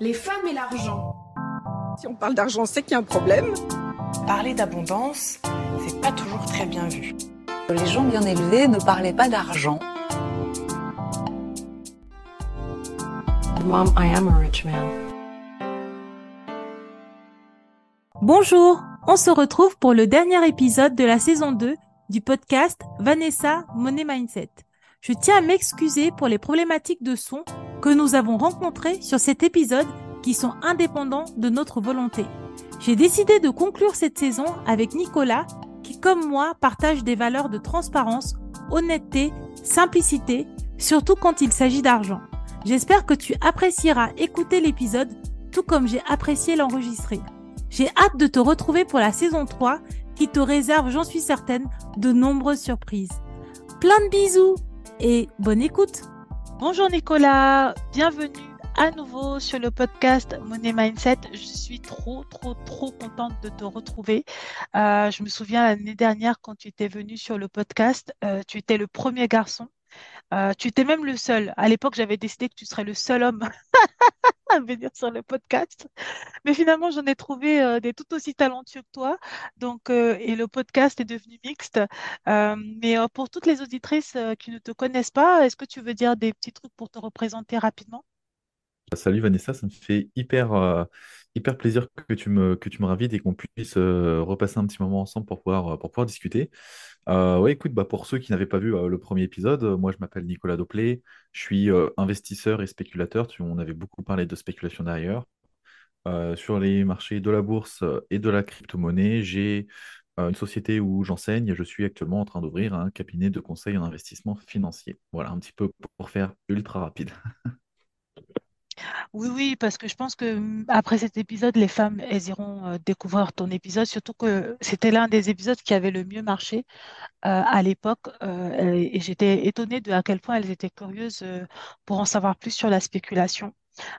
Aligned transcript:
Les 0.00 0.12
femmes 0.12 0.46
et 0.48 0.52
l'argent. 0.52 1.16
Si 1.98 2.06
on 2.06 2.14
parle 2.14 2.34
d'argent, 2.34 2.64
c'est 2.66 2.82
qu'il 2.84 2.92
y 2.92 2.94
a 2.94 2.98
un 2.98 3.02
problème. 3.02 3.52
Parler 4.28 4.54
d'abondance, 4.54 5.40
c'est 5.84 6.00
pas 6.00 6.12
toujours 6.12 6.44
très 6.46 6.66
bien 6.66 6.86
vu. 6.86 7.16
Les 7.68 7.84
gens 7.84 8.04
bien 8.04 8.22
élevés 8.22 8.68
ne 8.68 8.78
parlaient 8.78 9.12
pas 9.12 9.28
d'argent. 9.28 9.80
Mom, 13.64 13.92
I 13.98 14.14
am 14.14 14.28
a 14.28 14.38
rich 14.38 14.64
man. 14.64 14.88
Bonjour, 18.22 18.80
on 19.08 19.16
se 19.16 19.30
retrouve 19.30 19.76
pour 19.78 19.94
le 19.94 20.06
dernier 20.06 20.46
épisode 20.46 20.94
de 20.94 21.04
la 21.04 21.18
saison 21.18 21.50
2 21.50 21.74
du 22.08 22.20
podcast 22.20 22.80
Vanessa 23.00 23.64
Money 23.74 24.04
Mindset. 24.04 24.50
Je 25.00 25.12
tiens 25.12 25.38
à 25.38 25.40
m'excuser 25.40 26.12
pour 26.12 26.28
les 26.28 26.38
problématiques 26.38 27.02
de 27.02 27.16
son 27.16 27.42
que 27.80 27.88
nous 27.88 28.14
avons 28.14 28.36
rencontrées 28.36 29.00
sur 29.00 29.20
cet 29.20 29.42
épisode 29.42 29.86
qui 30.22 30.34
sont 30.34 30.54
indépendants 30.62 31.24
de 31.36 31.48
notre 31.48 31.80
volonté. 31.80 32.24
J'ai 32.80 32.96
décidé 32.96 33.40
de 33.40 33.50
conclure 33.50 33.94
cette 33.94 34.18
saison 34.18 34.46
avec 34.66 34.94
Nicolas 34.94 35.46
qui, 35.82 36.00
comme 36.00 36.28
moi, 36.28 36.54
partage 36.60 37.04
des 37.04 37.14
valeurs 37.14 37.48
de 37.48 37.58
transparence, 37.58 38.34
honnêteté, 38.70 39.32
simplicité, 39.62 40.46
surtout 40.76 41.14
quand 41.14 41.40
il 41.40 41.52
s'agit 41.52 41.82
d'argent. 41.82 42.20
J'espère 42.64 43.06
que 43.06 43.14
tu 43.14 43.34
apprécieras 43.40 44.10
écouter 44.16 44.60
l'épisode 44.60 45.08
tout 45.52 45.62
comme 45.62 45.88
j'ai 45.88 46.02
apprécié 46.08 46.56
l'enregistrer. 46.56 47.20
J'ai 47.70 47.88
hâte 47.96 48.16
de 48.16 48.26
te 48.26 48.38
retrouver 48.38 48.84
pour 48.84 48.98
la 48.98 49.12
saison 49.12 49.44
3 49.44 49.80
qui 50.14 50.28
te 50.28 50.40
réserve, 50.40 50.90
j'en 50.90 51.04
suis 51.04 51.20
certaine, 51.20 51.68
de 51.96 52.12
nombreuses 52.12 52.60
surprises. 52.60 53.12
Plein 53.80 53.98
de 54.04 54.10
bisous 54.10 54.56
et 55.00 55.28
bonne 55.38 55.62
écoute. 55.62 56.02
Bonjour 56.60 56.90
Nicolas, 56.90 57.72
bienvenue 57.92 58.32
à 58.76 58.90
nouveau 58.90 59.38
sur 59.38 59.60
le 59.60 59.70
podcast 59.70 60.36
Money 60.44 60.72
Mindset. 60.72 61.18
Je 61.32 61.38
suis 61.38 61.78
trop, 61.78 62.24
trop, 62.24 62.54
trop 62.66 62.90
contente 62.90 63.32
de 63.44 63.48
te 63.48 63.62
retrouver. 63.62 64.24
Euh, 64.74 65.08
je 65.12 65.22
me 65.22 65.28
souviens 65.28 65.62
l'année 65.62 65.94
dernière 65.94 66.40
quand 66.40 66.56
tu 66.56 66.66
étais 66.66 66.88
venu 66.88 67.16
sur 67.16 67.38
le 67.38 67.46
podcast, 67.46 68.12
euh, 68.24 68.42
tu 68.48 68.58
étais 68.58 68.76
le 68.76 68.88
premier 68.88 69.28
garçon. 69.28 69.68
Euh, 70.34 70.52
tu 70.54 70.68
étais 70.68 70.84
même 70.84 71.04
le 71.04 71.16
seul. 71.16 71.54
À 71.56 71.68
l'époque, 71.68 71.94
j'avais 71.94 72.16
décidé 72.16 72.48
que 72.48 72.54
tu 72.54 72.66
serais 72.66 72.84
le 72.84 72.94
seul 72.94 73.22
homme 73.22 73.40
à 74.50 74.60
venir 74.60 74.90
sur 74.94 75.10
le 75.10 75.22
podcast. 75.22 75.88
Mais 76.44 76.54
finalement, 76.54 76.90
j'en 76.90 77.04
ai 77.06 77.14
trouvé 77.14 77.62
euh, 77.62 77.80
des 77.80 77.94
tout 77.94 78.12
aussi 78.14 78.34
talentueux 78.34 78.82
que 78.82 78.92
toi. 78.92 79.18
Donc, 79.56 79.90
euh, 79.90 80.16
et 80.20 80.36
le 80.36 80.46
podcast 80.46 81.00
est 81.00 81.04
devenu 81.04 81.38
mixte. 81.44 81.80
Mais 82.26 82.96
pour 83.14 83.30
toutes 83.30 83.46
les 83.46 83.62
auditrices 83.62 84.16
qui 84.38 84.50
ne 84.50 84.58
te 84.58 84.72
connaissent 84.72 85.10
pas, 85.10 85.46
est-ce 85.46 85.56
que 85.56 85.64
tu 85.64 85.80
veux 85.80 85.94
dire 85.94 86.16
des 86.16 86.32
petits 86.32 86.52
trucs 86.52 86.74
pour 86.76 86.90
te 86.90 86.98
représenter 86.98 87.58
rapidement? 87.58 88.04
Salut 88.94 89.20
Vanessa, 89.20 89.52
ça 89.52 89.66
me 89.66 89.70
fait 89.70 90.08
hyper, 90.16 90.86
hyper 91.38 91.56
plaisir 91.56 91.88
que 92.08 92.14
tu 92.14 92.30
me, 92.30 92.56
que 92.56 92.68
tu 92.68 92.82
me 92.82 92.86
ravides 92.86 93.14
et 93.14 93.18
qu'on 93.18 93.34
puisse 93.34 93.76
repasser 93.76 94.58
un 94.58 94.66
petit 94.66 94.82
moment 94.82 95.00
ensemble 95.02 95.26
pour 95.26 95.42
pouvoir, 95.42 95.78
pour 95.78 95.90
pouvoir 95.90 96.06
discuter. 96.06 96.50
ouais, 97.06 97.52
écoute, 97.52 97.72
bah, 97.72 97.84
pour 97.84 98.06
ceux 98.06 98.18
qui 98.18 98.32
n'avaient 98.32 98.46
pas 98.46 98.58
vu 98.58 98.70
le 98.72 98.98
premier 98.98 99.22
épisode, 99.22 99.62
moi 99.78 99.92
je 99.92 99.96
m'appelle 100.00 100.24
Nicolas 100.26 100.56
Doplé, 100.56 101.02
je 101.32 101.40
suis 101.40 101.68
investisseur 101.96 102.62
et 102.62 102.66
spéculateur. 102.66 103.26
Tu, 103.26 103.42
on 103.42 103.58
avait 103.58 103.72
beaucoup 103.72 104.02
parlé 104.02 104.26
de 104.26 104.36
spéculation 104.36 104.84
derrière. 104.84 105.24
sur 106.36 106.58
les 106.60 106.84
marchés 106.84 107.20
de 107.20 107.30
la 107.30 107.42
bourse 107.42 107.84
et 108.10 108.18
de 108.18 108.30
la 108.30 108.42
crypto-monnaie, 108.42 109.22
j'ai 109.22 109.66
une 110.18 110.34
société 110.34 110.80
où 110.80 111.04
j'enseigne 111.04 111.48
et 111.48 111.54
je 111.54 111.62
suis 111.62 111.84
actuellement 111.84 112.20
en 112.20 112.24
train 112.24 112.40
d'ouvrir 112.40 112.74
un 112.74 112.90
cabinet 112.90 113.30
de 113.30 113.40
conseil 113.40 113.76
en 113.76 113.84
investissement 113.84 114.36
financier. 114.36 114.98
Voilà, 115.12 115.30
un 115.30 115.38
petit 115.38 115.52
peu 115.52 115.70
pour 115.96 116.10
faire 116.10 116.34
ultra 116.48 116.80
rapide. 116.80 117.10
Oui, 119.14 119.28
oui, 119.32 119.56
parce 119.56 119.78
que 119.78 119.88
je 119.88 119.94
pense 119.94 120.14
que 120.16 120.34
mm, 120.38 120.66
après 120.68 120.98
cet 120.98 121.16
épisode, 121.16 121.56
les 121.56 121.68
femmes, 121.68 122.00
elles 122.00 122.28
iront 122.28 122.64
euh, 122.66 122.78
découvrir 122.84 123.32
ton 123.32 123.50
épisode, 123.50 123.86
surtout 123.86 124.12
que 124.14 124.56
c'était 124.60 124.90
l'un 124.90 125.08
des 125.08 125.30
épisodes 125.30 125.56
qui 125.62 125.74
avait 125.74 125.90
le 125.90 126.04
mieux 126.04 126.22
marché 126.22 126.66
euh, 127.26 127.42
à 127.46 127.62
l'époque. 127.62 128.08
euh, 128.22 128.72
et 128.92 129.00
j'étais 129.00 129.46
étonnée 129.46 129.80
de 129.80 129.92
à 129.92 130.02
quel 130.02 130.20
point 130.20 130.36
elles 130.36 130.50
étaient 130.50 130.70
curieuses 130.70 131.24
pour 131.86 132.00
en 132.00 132.06
savoir 132.06 132.36
plus 132.36 132.52
sur 132.52 132.70
la 132.70 132.80
spéculation. 132.80 133.54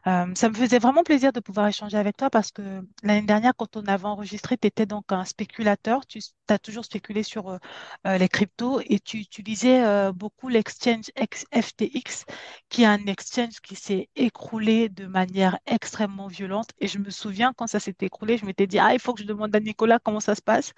Ça 0.06 0.26
me 0.50 0.54
faisait 0.56 0.80
vraiment 0.80 1.04
plaisir 1.04 1.32
de 1.34 1.40
pouvoir 1.42 1.68
échanger 1.68 1.98
avec 1.98 2.18
toi 2.18 2.30
parce 2.30 2.52
que 2.52 2.82
l'année 3.04 3.26
dernière, 3.26 3.54
quand 3.58 3.78
on 3.78 3.86
avait 3.88 4.06
enregistré, 4.06 4.58
tu 4.58 4.68
étais 4.68 4.86
donc 4.88 5.06
un 5.12 5.26
spéculateur. 5.26 6.02
As 6.52 6.60
toujours 6.60 6.86
spéculé 6.86 7.24
sur 7.24 7.50
euh, 7.50 7.58
euh, 8.08 8.18
les 8.18 8.30
cryptos 8.30 8.82
et 8.86 9.00
tu 9.00 9.18
utilisais 9.18 10.12
beaucoup 10.14 10.50
l'exchange 10.50 11.06
FTX, 11.16 12.26
qui 12.70 12.84
est 12.84 12.86
un 12.86 13.06
exchange 13.08 13.60
qui 13.62 13.76
s'est 13.76 14.10
écroulé 14.16 14.90
de 14.90 15.06
manière 15.06 15.58
extrêmement 15.66 16.28
violente. 16.28 16.70
Et 16.80 16.88
je 16.88 17.00
me 17.00 17.10
souviens, 17.10 17.54
quand 17.56 17.68
ça 17.68 17.80
s'est 17.80 17.96
écroulé, 18.02 18.38
je 18.38 18.46
m'étais 18.46 18.68
dit, 18.68 18.80
ah, 18.80 18.94
il 18.94 19.00
faut 19.00 19.14
que 19.14 19.22
je 19.22 19.28
demande 19.28 19.56
à 19.56 19.60
Nicolas 19.60 20.00
comment 20.00 20.20
ça 20.20 20.36
se 20.36 20.42
passe. 20.42 20.74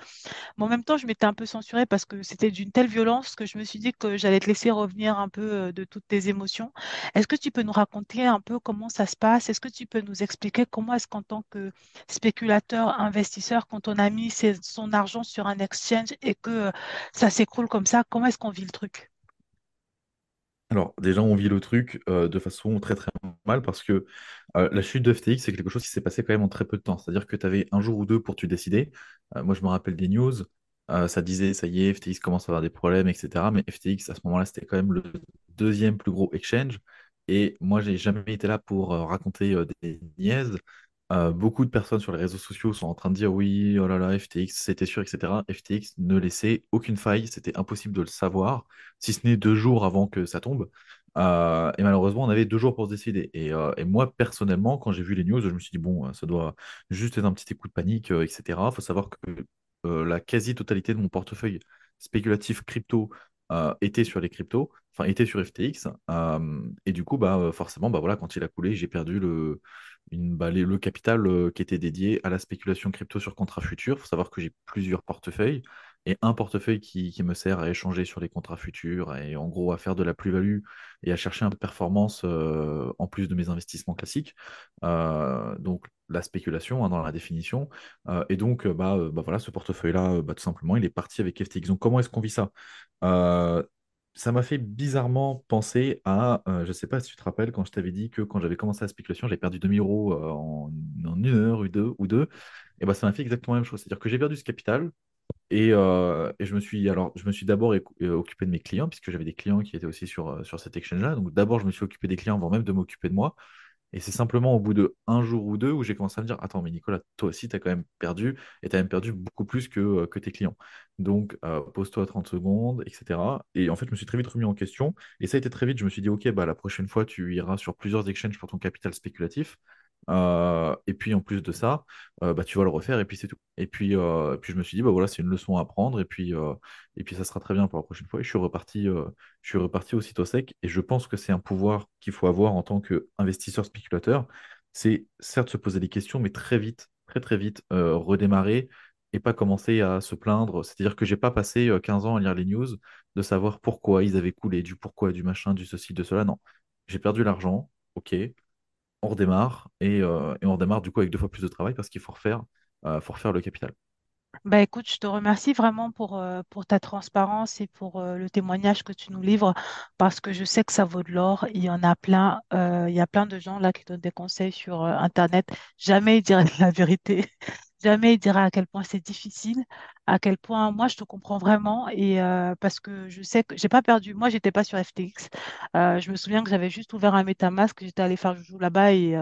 Mais 0.57 0.65
en 0.65 0.67
même 0.67 0.83
temps, 0.83 0.97
je 0.97 1.07
m'étais 1.07 1.25
un 1.25 1.33
peu 1.33 1.45
censurée 1.45 1.85
parce 1.85 2.05
que 2.05 2.23
c'était 2.23 2.51
d'une 2.51 2.71
telle 2.71 2.87
violence 2.87 3.35
que 3.35 3.45
je 3.45 3.57
me 3.57 3.63
suis 3.63 3.79
dit 3.79 3.93
que 3.93 4.17
j'allais 4.17 4.39
te 4.39 4.47
laisser 4.47 4.71
revenir 4.71 5.19
un 5.19 5.29
peu 5.29 5.71
de 5.73 5.83
toutes 5.83 6.07
tes 6.07 6.29
émotions. 6.29 6.71
Est-ce 7.15 7.27
que 7.27 7.35
tu 7.35 7.51
peux 7.51 7.63
nous 7.63 7.71
raconter 7.71 8.25
un 8.25 8.39
peu 8.39 8.59
comment 8.59 8.89
ça 8.89 9.05
se 9.05 9.15
passe? 9.15 9.49
Est-ce 9.49 9.59
que 9.61 9.69
tu 9.69 9.85
peux 9.85 10.01
nous 10.01 10.23
expliquer 10.23 10.65
comment 10.65 10.93
est-ce 10.93 11.07
qu'en 11.07 11.21
tant 11.21 11.43
que 11.49 11.71
spéculateur, 12.07 12.99
investisseur, 12.99 13.67
quand 13.67 13.87
on 13.87 13.97
a 13.97 14.09
mis 14.09 14.31
son 14.61 14.93
argent 14.93 15.23
sur 15.23 15.47
un 15.47 15.59
exchange 15.61 16.13
et 16.21 16.35
que 16.35 16.67
euh, 16.67 16.71
ça 17.13 17.29
s'écroule 17.29 17.67
comme 17.67 17.85
ça, 17.85 18.03
comment 18.09 18.25
est-ce 18.27 18.37
qu'on 18.37 18.49
vit 18.49 18.63
le 18.63 18.71
truc? 18.71 19.11
Alors, 20.69 20.93
déjà, 21.01 21.21
on 21.21 21.35
vit 21.35 21.49
le 21.49 21.59
truc 21.59 22.01
euh, 22.09 22.29
de 22.29 22.39
façon 22.39 22.79
très 22.79 22.95
très 22.95 23.11
mal 23.45 23.61
parce 23.61 23.83
que 23.83 24.05
euh, 24.55 24.69
la 24.71 24.81
chute 24.81 25.03
de 25.03 25.13
FTX, 25.13 25.39
c'est 25.39 25.51
quelque 25.53 25.69
chose 25.69 25.83
qui 25.83 25.89
s'est 25.89 25.99
passé 26.01 26.23
quand 26.23 26.33
même 26.33 26.43
en 26.43 26.47
très 26.49 26.63
peu 26.65 26.77
de 26.77 26.81
temps. 26.81 26.97
C'est-à-dire 26.97 27.27
que 27.27 27.35
tu 27.35 27.45
avais 27.45 27.67
un 27.73 27.81
jour 27.81 27.97
ou 27.97 28.05
deux 28.05 28.21
pour 28.21 28.35
te 28.37 28.45
décider. 28.45 28.91
moi, 29.43 29.53
je 29.53 29.61
me 29.61 29.67
rappelle 29.67 29.95
des 29.97 30.07
news. 30.07 30.33
ça 31.07 31.21
disait, 31.21 31.53
ça 31.53 31.67
y 31.67 31.83
est, 31.85 31.93
FTX 31.93 32.19
commence 32.21 32.43
à 32.47 32.51
avoir 32.51 32.61
des 32.61 32.69
problèmes, 32.69 33.07
etc. 33.09 33.51
Mais 33.51 33.63
FTX, 33.69 34.09
à 34.09 34.15
ce 34.15 34.21
moment-là, 34.25 34.45
c'était 34.45 34.65
quand 34.65 34.77
même 34.77 34.93
le 34.93 35.03
deuxième 35.57 35.97
plus 35.97 36.11
gros 36.11 36.29
exchange. 36.33 36.79
Et 37.27 37.57
moi, 37.61 37.81
j'ai 37.81 37.97
jamais 37.97 38.23
été 38.33 38.47
là 38.47 38.57
pour 38.57 38.89
raconter 38.91 39.55
des 39.81 39.99
niaises. 40.17 40.57
Euh, 41.11 41.31
beaucoup 41.31 41.65
de 41.65 41.69
personnes 41.69 41.99
sur 41.99 42.13
les 42.13 42.19
réseaux 42.19 42.37
sociaux 42.37 42.71
sont 42.73 42.87
en 42.87 42.95
train 42.95 43.09
de 43.09 43.15
dire 43.15 43.33
oui, 43.33 43.77
oh 43.79 43.87
là 43.87 43.97
là, 43.97 44.17
FTX, 44.17 44.47
c'était 44.53 44.85
sûr, 44.85 45.01
etc. 45.01 45.43
FTX 45.51 45.95
ne 45.97 46.17
laissait 46.17 46.63
aucune 46.71 46.95
faille, 46.95 47.27
c'était 47.27 47.57
impossible 47.57 47.93
de 47.93 48.01
le 48.01 48.07
savoir, 48.07 48.65
si 48.99 49.11
ce 49.13 49.27
n'est 49.27 49.35
deux 49.35 49.55
jours 49.55 49.83
avant 49.85 50.07
que 50.07 50.25
ça 50.25 50.39
tombe. 50.39 50.69
et 51.17 51.19
malheureusement, 51.83 52.23
on 52.23 52.29
avait 52.29 52.45
deux 52.45 52.57
jours 52.57 52.75
pour 52.75 52.85
se 52.85 52.91
décider. 52.91 53.29
Et, 53.33 53.47
et 53.77 53.85
moi, 53.85 54.13
personnellement, 54.15 54.77
quand 54.77 54.91
j'ai 54.93 55.03
vu 55.03 55.15
les 55.15 55.23
news, 55.25 55.41
je 55.41 55.49
me 55.49 55.59
suis 55.59 55.71
dit, 55.71 55.77
bon, 55.79 56.13
ça 56.13 56.25
doit 56.25 56.55
juste 56.89 57.17
être 57.17 57.25
un 57.25 57.33
petit 57.33 57.55
coup 57.55 57.67
de 57.67 57.73
panique, 57.73 58.11
etc. 58.11 58.69
Il 58.71 58.75
faut 58.75 58.81
savoir 58.81 59.09
que 59.09 59.45
la 59.83 60.19
quasi-totalité 60.21 60.93
de 60.93 60.99
mon 60.99 61.09
portefeuille 61.09 61.59
spéculatif 61.99 62.61
crypto 62.63 63.09
était 63.81 64.05
sur 64.05 64.21
les 64.21 64.29
cryptos 64.29 64.71
enfin 64.93 65.05
était 65.09 65.25
sur 65.25 65.43
FTX. 65.45 65.87
Euh, 66.09 66.61
et 66.85 66.91
du 66.91 67.03
coup, 67.03 67.17
bah, 67.17 67.37
euh, 67.37 67.51
forcément, 67.51 67.89
bah, 67.89 67.99
voilà, 67.99 68.15
quand 68.17 68.35
il 68.35 68.43
a 68.43 68.47
coulé, 68.47 68.75
j'ai 68.75 68.87
perdu 68.87 69.19
le, 69.19 69.61
une, 70.11 70.35
bah, 70.35 70.51
le 70.51 70.77
capital 70.77 71.25
euh, 71.27 71.51
qui 71.51 71.61
était 71.61 71.77
dédié 71.77 72.19
à 72.25 72.29
la 72.29 72.39
spéculation 72.39 72.91
crypto 72.91 73.19
sur 73.19 73.35
contrats 73.35 73.61
futurs. 73.61 73.97
Il 73.97 73.99
faut 74.01 74.07
savoir 74.07 74.29
que 74.29 74.41
j'ai 74.41 74.53
plusieurs 74.65 75.03
portefeuilles 75.03 75.61
et 76.05 76.17
un 76.21 76.33
portefeuille 76.33 76.79
qui, 76.79 77.11
qui, 77.11 77.23
me 77.23 77.33
sert 77.33 77.59
à 77.59 77.69
échanger 77.69 78.05
sur 78.05 78.19
les 78.19 78.29
contrats 78.29 78.57
futurs 78.57 79.15
et 79.15 79.35
en 79.35 79.47
gros 79.47 79.71
à 79.71 79.77
faire 79.77 79.95
de 79.95 80.03
la 80.03 80.13
plus-value 80.15 80.59
et 81.03 81.11
à 81.11 81.15
chercher 81.15 81.45
un 81.45 81.49
peu 81.49 81.55
de 81.55 81.59
performance 81.59 82.23
en 82.23 83.07
plus 83.07 83.27
de 83.27 83.35
mes 83.35 83.49
investissements 83.49 83.93
classiques. 83.93 84.35
donc 84.81 85.85
la 86.09 86.21
spéculation 86.23 86.83
hein, 86.83 86.89
dans 86.89 87.03
la 87.03 87.11
définition. 87.11 87.69
et 88.29 88.35
donc, 88.35 88.67
bah, 88.67 88.97
bah, 89.13 89.21
voilà, 89.21 89.37
ce 89.37 89.51
portefeuille-là, 89.51 90.23
bah, 90.23 90.33
tout 90.33 90.43
simplement, 90.43 90.75
il 90.75 90.83
est 90.85 90.89
parti 90.89 91.21
avec 91.21 91.43
FTX. 91.43 91.67
Donc 91.67 91.79
comment 91.79 91.99
est-ce 91.99 92.09
qu'on 92.09 92.19
vit 92.19 92.31
ça? 92.31 92.51
Ça 94.13 94.31
m'a 94.31 94.43
fait 94.43 94.57
bizarrement 94.57 95.43
penser 95.47 96.01
à, 96.05 96.43
euh, 96.47 96.63
je 96.63 96.69
ne 96.69 96.73
sais 96.73 96.87
pas 96.87 96.99
si 96.99 97.09
tu 97.11 97.15
te 97.15 97.23
rappelles, 97.23 97.51
quand 97.51 97.63
je 97.65 97.71
t'avais 97.71 97.91
dit 97.91 98.09
que 98.09 98.21
quand 98.21 98.39
j'avais 98.39 98.57
commencé 98.57 98.81
la 98.81 98.87
spéculation, 98.89 99.27
j'avais 99.27 99.37
perdu 99.39 99.59
2000 99.59 99.79
euros 99.79 100.13
euh, 100.13 100.29
en, 100.31 100.71
une 101.15 101.27
heure 101.27 101.59
ou 101.59 101.67
deux, 101.67 101.93
ou 101.97 102.07
deux. 102.07 102.27
Et 102.81 102.85
ben 102.85 102.93
ça 102.93 103.07
m'a 103.07 103.13
fait 103.13 103.21
exactement 103.23 103.55
la 103.55 103.61
même 103.61 103.65
chose. 103.65 103.81
C'est-à-dire 103.81 103.99
que 103.99 104.09
j'ai 104.09 104.19
perdu 104.19 104.35
ce 104.35 104.43
capital 104.43 104.91
et, 105.51 105.69
euh, 105.73 106.31
et 106.39 106.45
je 106.45 106.55
me 106.55 106.59
suis, 106.61 106.89
alors, 106.89 107.13
je 107.15 107.25
me 107.25 107.31
suis 107.33 107.45
d'abord 107.45 107.75
occupé 108.01 108.45
de 108.45 108.51
mes 108.51 108.59
clients, 108.59 108.89
puisque 108.89 109.11
j'avais 109.11 109.25
des 109.25 109.33
clients 109.33 109.61
qui 109.61 109.75
étaient 109.75 109.85
aussi 109.87 110.07
sur, 110.07 110.45
sur 110.45 110.59
cet 110.59 110.77
exchange-là. 110.77 111.15
Donc 111.15 111.33
d'abord, 111.33 111.59
je 111.59 111.65
me 111.65 111.71
suis 111.71 111.83
occupé 111.85 112.07
des 112.07 112.17
clients 112.17 112.37
avant 112.37 112.49
même 112.49 112.63
de 112.63 112.71
m'occuper 112.73 113.09
de 113.09 113.15
moi. 113.15 113.35
Et 113.93 113.99
c'est 113.99 114.11
simplement 114.11 114.55
au 114.55 114.59
bout 114.59 114.73
de 114.73 114.95
un 115.07 115.21
jour 115.23 115.45
ou 115.45 115.57
deux 115.57 115.71
où 115.71 115.83
j'ai 115.83 115.95
commencé 115.95 116.19
à 116.19 116.23
me 116.23 116.27
dire, 116.27 116.37
attends, 116.41 116.61
mais 116.61 116.71
Nicolas, 116.71 116.99
toi 117.17 117.29
aussi, 117.29 117.49
tu 117.49 117.55
as 117.55 117.59
quand 117.59 117.69
même 117.69 117.83
perdu, 117.99 118.37
et 118.63 118.69
tu 118.69 118.75
as 118.75 118.79
même 118.79 118.87
perdu 118.89 119.11
beaucoup 119.13 119.45
plus 119.45 119.67
que, 119.67 119.79
euh, 119.79 120.07
que 120.07 120.19
tes 120.19 120.31
clients. 120.31 120.55
Donc, 120.99 121.37
euh, 121.45 121.61
pose-toi 121.61 122.05
30 122.05 122.27
secondes, 122.27 122.83
etc. 122.85 123.45
Et 123.55 123.69
en 123.69 123.75
fait, 123.75 123.85
je 123.85 123.91
me 123.91 123.95
suis 123.97 124.05
très 124.05 124.17
vite 124.17 124.27
remis 124.27 124.45
en 124.45 124.53
question. 124.53 124.95
Et 125.19 125.27
ça 125.27 125.37
a 125.37 125.39
été 125.39 125.49
très 125.49 125.65
vite, 125.65 125.77
je 125.77 125.85
me 125.85 125.89
suis 125.89 126.01
dit, 126.01 126.09
OK, 126.09 126.27
bah, 126.29 126.45
la 126.45 126.55
prochaine 126.55 126.87
fois, 126.87 127.05
tu 127.05 127.35
iras 127.35 127.57
sur 127.57 127.75
plusieurs 127.75 128.07
exchanges 128.09 128.37
pour 128.39 128.49
ton 128.49 128.57
capital 128.57 128.93
spéculatif. 128.93 129.57
Euh, 130.09 130.75
et 130.87 130.93
puis 130.93 131.13
en 131.13 131.21
plus 131.21 131.41
de 131.43 131.51
ça, 131.51 131.85
euh, 132.23 132.33
bah, 132.33 132.43
tu 132.43 132.57
vas 132.57 132.63
le 132.63 132.69
refaire 132.69 132.99
et 132.99 133.05
puis 133.05 133.17
c'est 133.17 133.27
tout. 133.27 133.37
Et 133.57 133.67
puis, 133.67 133.95
euh, 133.95 134.37
puis 134.37 134.53
je 134.53 134.57
me 134.57 134.63
suis 134.63 134.75
dit, 134.75 134.81
bah 134.81 134.89
voilà, 134.91 135.07
c'est 135.07 135.21
une 135.21 135.29
leçon 135.29 135.57
à 135.57 135.61
apprendre 135.61 135.99
et 135.99 136.05
puis, 136.05 136.33
et 136.97 137.03
puis 137.03 137.15
ça 137.15 137.23
sera 137.23 137.39
très 137.39 137.53
bien 137.53 137.67
pour 137.67 137.79
la 137.79 137.83
prochaine 137.83 138.07
fois. 138.07 138.19
Et 138.19 138.23
je 138.23 138.29
suis 138.29 138.37
reparti, 138.39 138.85
je 138.85 139.49
suis 139.49 139.57
reparti 139.57 139.95
aussitôt 139.95 140.25
sec. 140.25 140.55
Et 140.63 140.67
je 140.67 140.81
pense 140.81 141.07
que 141.07 141.17
c'est 141.17 141.31
un 141.31 141.39
pouvoir 141.39 141.87
qu'il 141.99 142.13
faut 142.13 142.27
avoir 142.27 142.53
en 142.53 142.63
tant 142.63 142.81
qu'investisseur 142.81 143.65
spéculateur. 143.65 144.27
c'est 144.73 145.05
certes 145.19 145.49
se 145.49 145.57
poser 145.57 145.79
des 145.79 145.89
questions, 145.89 146.19
mais 146.19 146.29
très 146.31 146.57
vite, 146.59 146.89
très 147.07 147.19
très 147.19 147.37
vite, 147.37 147.63
redémarrer 147.69 148.69
et 149.13 149.19
pas 149.19 149.33
commencer 149.33 149.81
à 149.81 150.01
se 150.01 150.15
plaindre. 150.15 150.63
C'est-à-dire 150.63 150.95
que 150.95 151.05
j'ai 151.05 151.17
pas 151.17 151.31
passé 151.31 151.67
euh, 151.69 151.79
15 151.79 152.05
ans 152.05 152.15
à 152.15 152.19
lire 152.19 152.33
les 152.35 152.45
news, 152.45 152.67
de 153.15 153.21
savoir 153.21 153.59
pourquoi 153.59 154.03
ils 154.03 154.15
avaient 154.17 154.31
coulé, 154.31 154.61
du 154.63 154.75
pourquoi, 154.75 155.11
du 155.11 155.23
machin, 155.23 155.53
du 155.53 155.65
ceci, 155.65 155.93
de 155.93 156.03
cela. 156.03 156.23
Non, 156.25 156.39
j'ai 156.87 156.99
perdu 156.99 157.23
l'argent, 157.23 157.69
ok, 157.95 158.15
on 159.01 159.09
redémarre 159.09 159.69
et, 159.79 160.01
euh, 160.01 160.35
et 160.41 160.45
on 160.45 160.53
redémarre 160.53 160.81
du 160.81 160.91
coup 160.91 160.99
avec 161.01 161.11
deux 161.11 161.17
fois 161.19 161.29
plus 161.29 161.41
de 161.41 161.47
travail 161.47 161.73
parce 161.73 161.89
qu'il 161.89 162.01
faut 162.01 162.11
refaire, 162.13 162.43
euh, 162.85 163.01
faut 163.01 163.13
refaire 163.13 163.33
le 163.33 163.41
capital. 163.41 163.73
Bah 164.45 164.61
écoute, 164.61 164.89
je 164.89 164.97
te 164.97 165.05
remercie 165.07 165.53
vraiment 165.53 165.91
pour, 165.91 166.17
euh, 166.17 166.41
ta 166.67 166.79
transparence 166.79 167.59
et 167.61 167.67
pour 167.67 168.01
le 168.01 168.29
témoignage 168.29 168.83
que 168.83 168.93
tu 168.93 169.11
nous 169.11 169.21
livres 169.21 169.53
parce 169.97 170.19
que 170.21 170.31
je 170.33 170.45
sais 170.45 170.63
que 170.63 170.71
ça 170.73 170.85
vaut 170.85 171.03
de 171.03 171.11
l'or. 171.11 171.45
Il 171.53 171.63
y 171.63 171.69
en 171.69 171.83
a 171.83 171.95
plein, 171.95 172.39
il 172.53 172.93
y 172.93 172.99
a 173.01 173.07
plein 173.07 173.25
de 173.25 173.39
gens 173.39 173.59
là 173.59 173.73
qui 173.73 173.83
donnent 173.85 173.99
des 173.99 174.11
conseils 174.11 174.51
sur 174.51 174.83
Internet. 174.83 175.47
Jamais 175.77 176.17
ils 176.19 176.21
diraient 176.23 176.45
la 176.59 176.71
vérité. 176.71 177.25
Jamais 177.83 178.13
il 178.15 178.19
dira 178.19 178.43
à 178.45 178.51
quel 178.51 178.67
point 178.67 178.83
c'est 178.83 178.99
difficile, 179.05 179.57
à 180.07 180.19
quel 180.19 180.37
point 180.37 180.71
moi 180.71 180.87
je 180.87 180.95
te 180.95 181.03
comprends 181.03 181.37
vraiment 181.37 181.87
et 181.89 182.17
parce 182.59 182.79
que 182.79 183.07
je 183.09 183.21
sais 183.21 183.43
que 183.43 183.55
j'ai 183.57 183.69
pas 183.69 183.81
perdu. 183.81 184.13
Moi 184.13 184.29
j'étais 184.29 184.51
pas 184.51 184.63
sur 184.63 184.77
FTX. 184.79 185.29
Je 185.75 186.11
me 186.11 186.15
souviens 186.15 186.43
que 186.43 186.49
j'avais 186.49 186.69
juste 186.69 186.93
ouvert 186.93 187.15
un 187.15 187.23
MetaMask, 187.23 187.83
j'étais 187.83 188.01
allée 188.01 188.17
faire 188.17 188.35
joujou 188.35 188.59
là-bas 188.59 188.93
et 188.93 189.15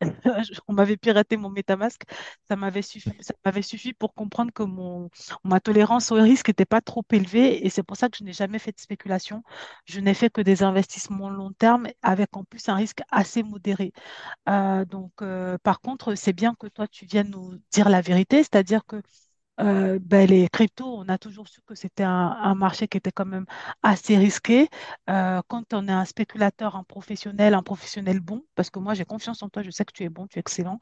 on 0.68 0.72
m'avait 0.72 0.96
piraté 0.96 1.36
mon 1.36 1.50
MetaMask. 1.50 2.02
Ça 2.48 2.56
m'avait 2.56 2.82
suffi, 2.82 3.10
ça 3.20 3.34
m'avait 3.44 3.62
suffi 3.62 3.92
pour 3.92 4.14
comprendre 4.14 4.52
que 4.52 4.62
mon 4.62 5.10
ma 5.44 5.60
tolérance 5.60 6.12
au 6.12 6.16
risque 6.16 6.48
n'était 6.48 6.64
pas 6.66 6.80
trop 6.80 7.04
élevée 7.10 7.66
et 7.66 7.70
c'est 7.70 7.82
pour 7.82 7.96
ça 7.96 8.08
que 8.08 8.16
je 8.18 8.24
n'ai 8.24 8.32
jamais 8.32 8.58
fait 8.58 8.72
de 8.72 8.80
spéculation. 8.80 9.42
Je 9.86 10.00
n'ai 10.00 10.14
fait 10.14 10.30
que 10.30 10.40
des 10.40 10.62
investissements 10.62 11.30
long 11.30 11.52
terme 11.52 11.88
avec 12.02 12.36
en 12.36 12.44
plus 12.44 12.68
un 12.68 12.74
risque 12.74 13.00
assez 13.10 13.42
modéré. 13.42 13.92
Donc, 14.46 15.12
par 15.62 15.80
contre, 15.80 16.14
c'est 16.14 16.32
bien 16.32 16.54
que 16.54 16.66
toi, 16.68 16.86
tu 16.88 17.06
viennes 17.06 17.30
nous 17.30 17.58
dire 17.72 17.88
la 17.88 18.00
vérité, 18.00 18.38
c'est-à-dire 18.38 18.84
que 18.86 19.02
euh, 19.60 19.98
ben, 20.00 20.28
les 20.28 20.48
cryptos, 20.48 20.86
on 20.86 21.08
a 21.08 21.18
toujours 21.18 21.48
su 21.48 21.60
que 21.62 21.74
c'était 21.74 22.04
un, 22.04 22.54
marché 22.54 22.88
qui 22.88 22.96
était 22.98 23.12
quand 23.12 23.26
même 23.26 23.46
assez 23.82 24.16
risqué. 24.16 24.68
Euh, 25.10 25.40
quand 25.48 25.74
on 25.74 25.88
est 25.88 25.92
un 25.92 26.04
spéculateur, 26.04 26.76
un 26.76 26.84
professionnel, 26.84 27.54
un 27.54 27.62
professionnel 27.62 28.20
bon, 28.20 28.44
parce 28.54 28.70
que 28.70 28.78
moi, 28.78 28.94
j'ai 28.94 29.04
confiance 29.04 29.42
en 29.42 29.48
toi, 29.48 29.62
je 29.62 29.70
sais 29.70 29.84
que 29.84 29.92
tu 29.92 30.04
es 30.04 30.08
bon, 30.08 30.26
tu 30.26 30.38
es 30.38 30.40
excellent, 30.40 30.78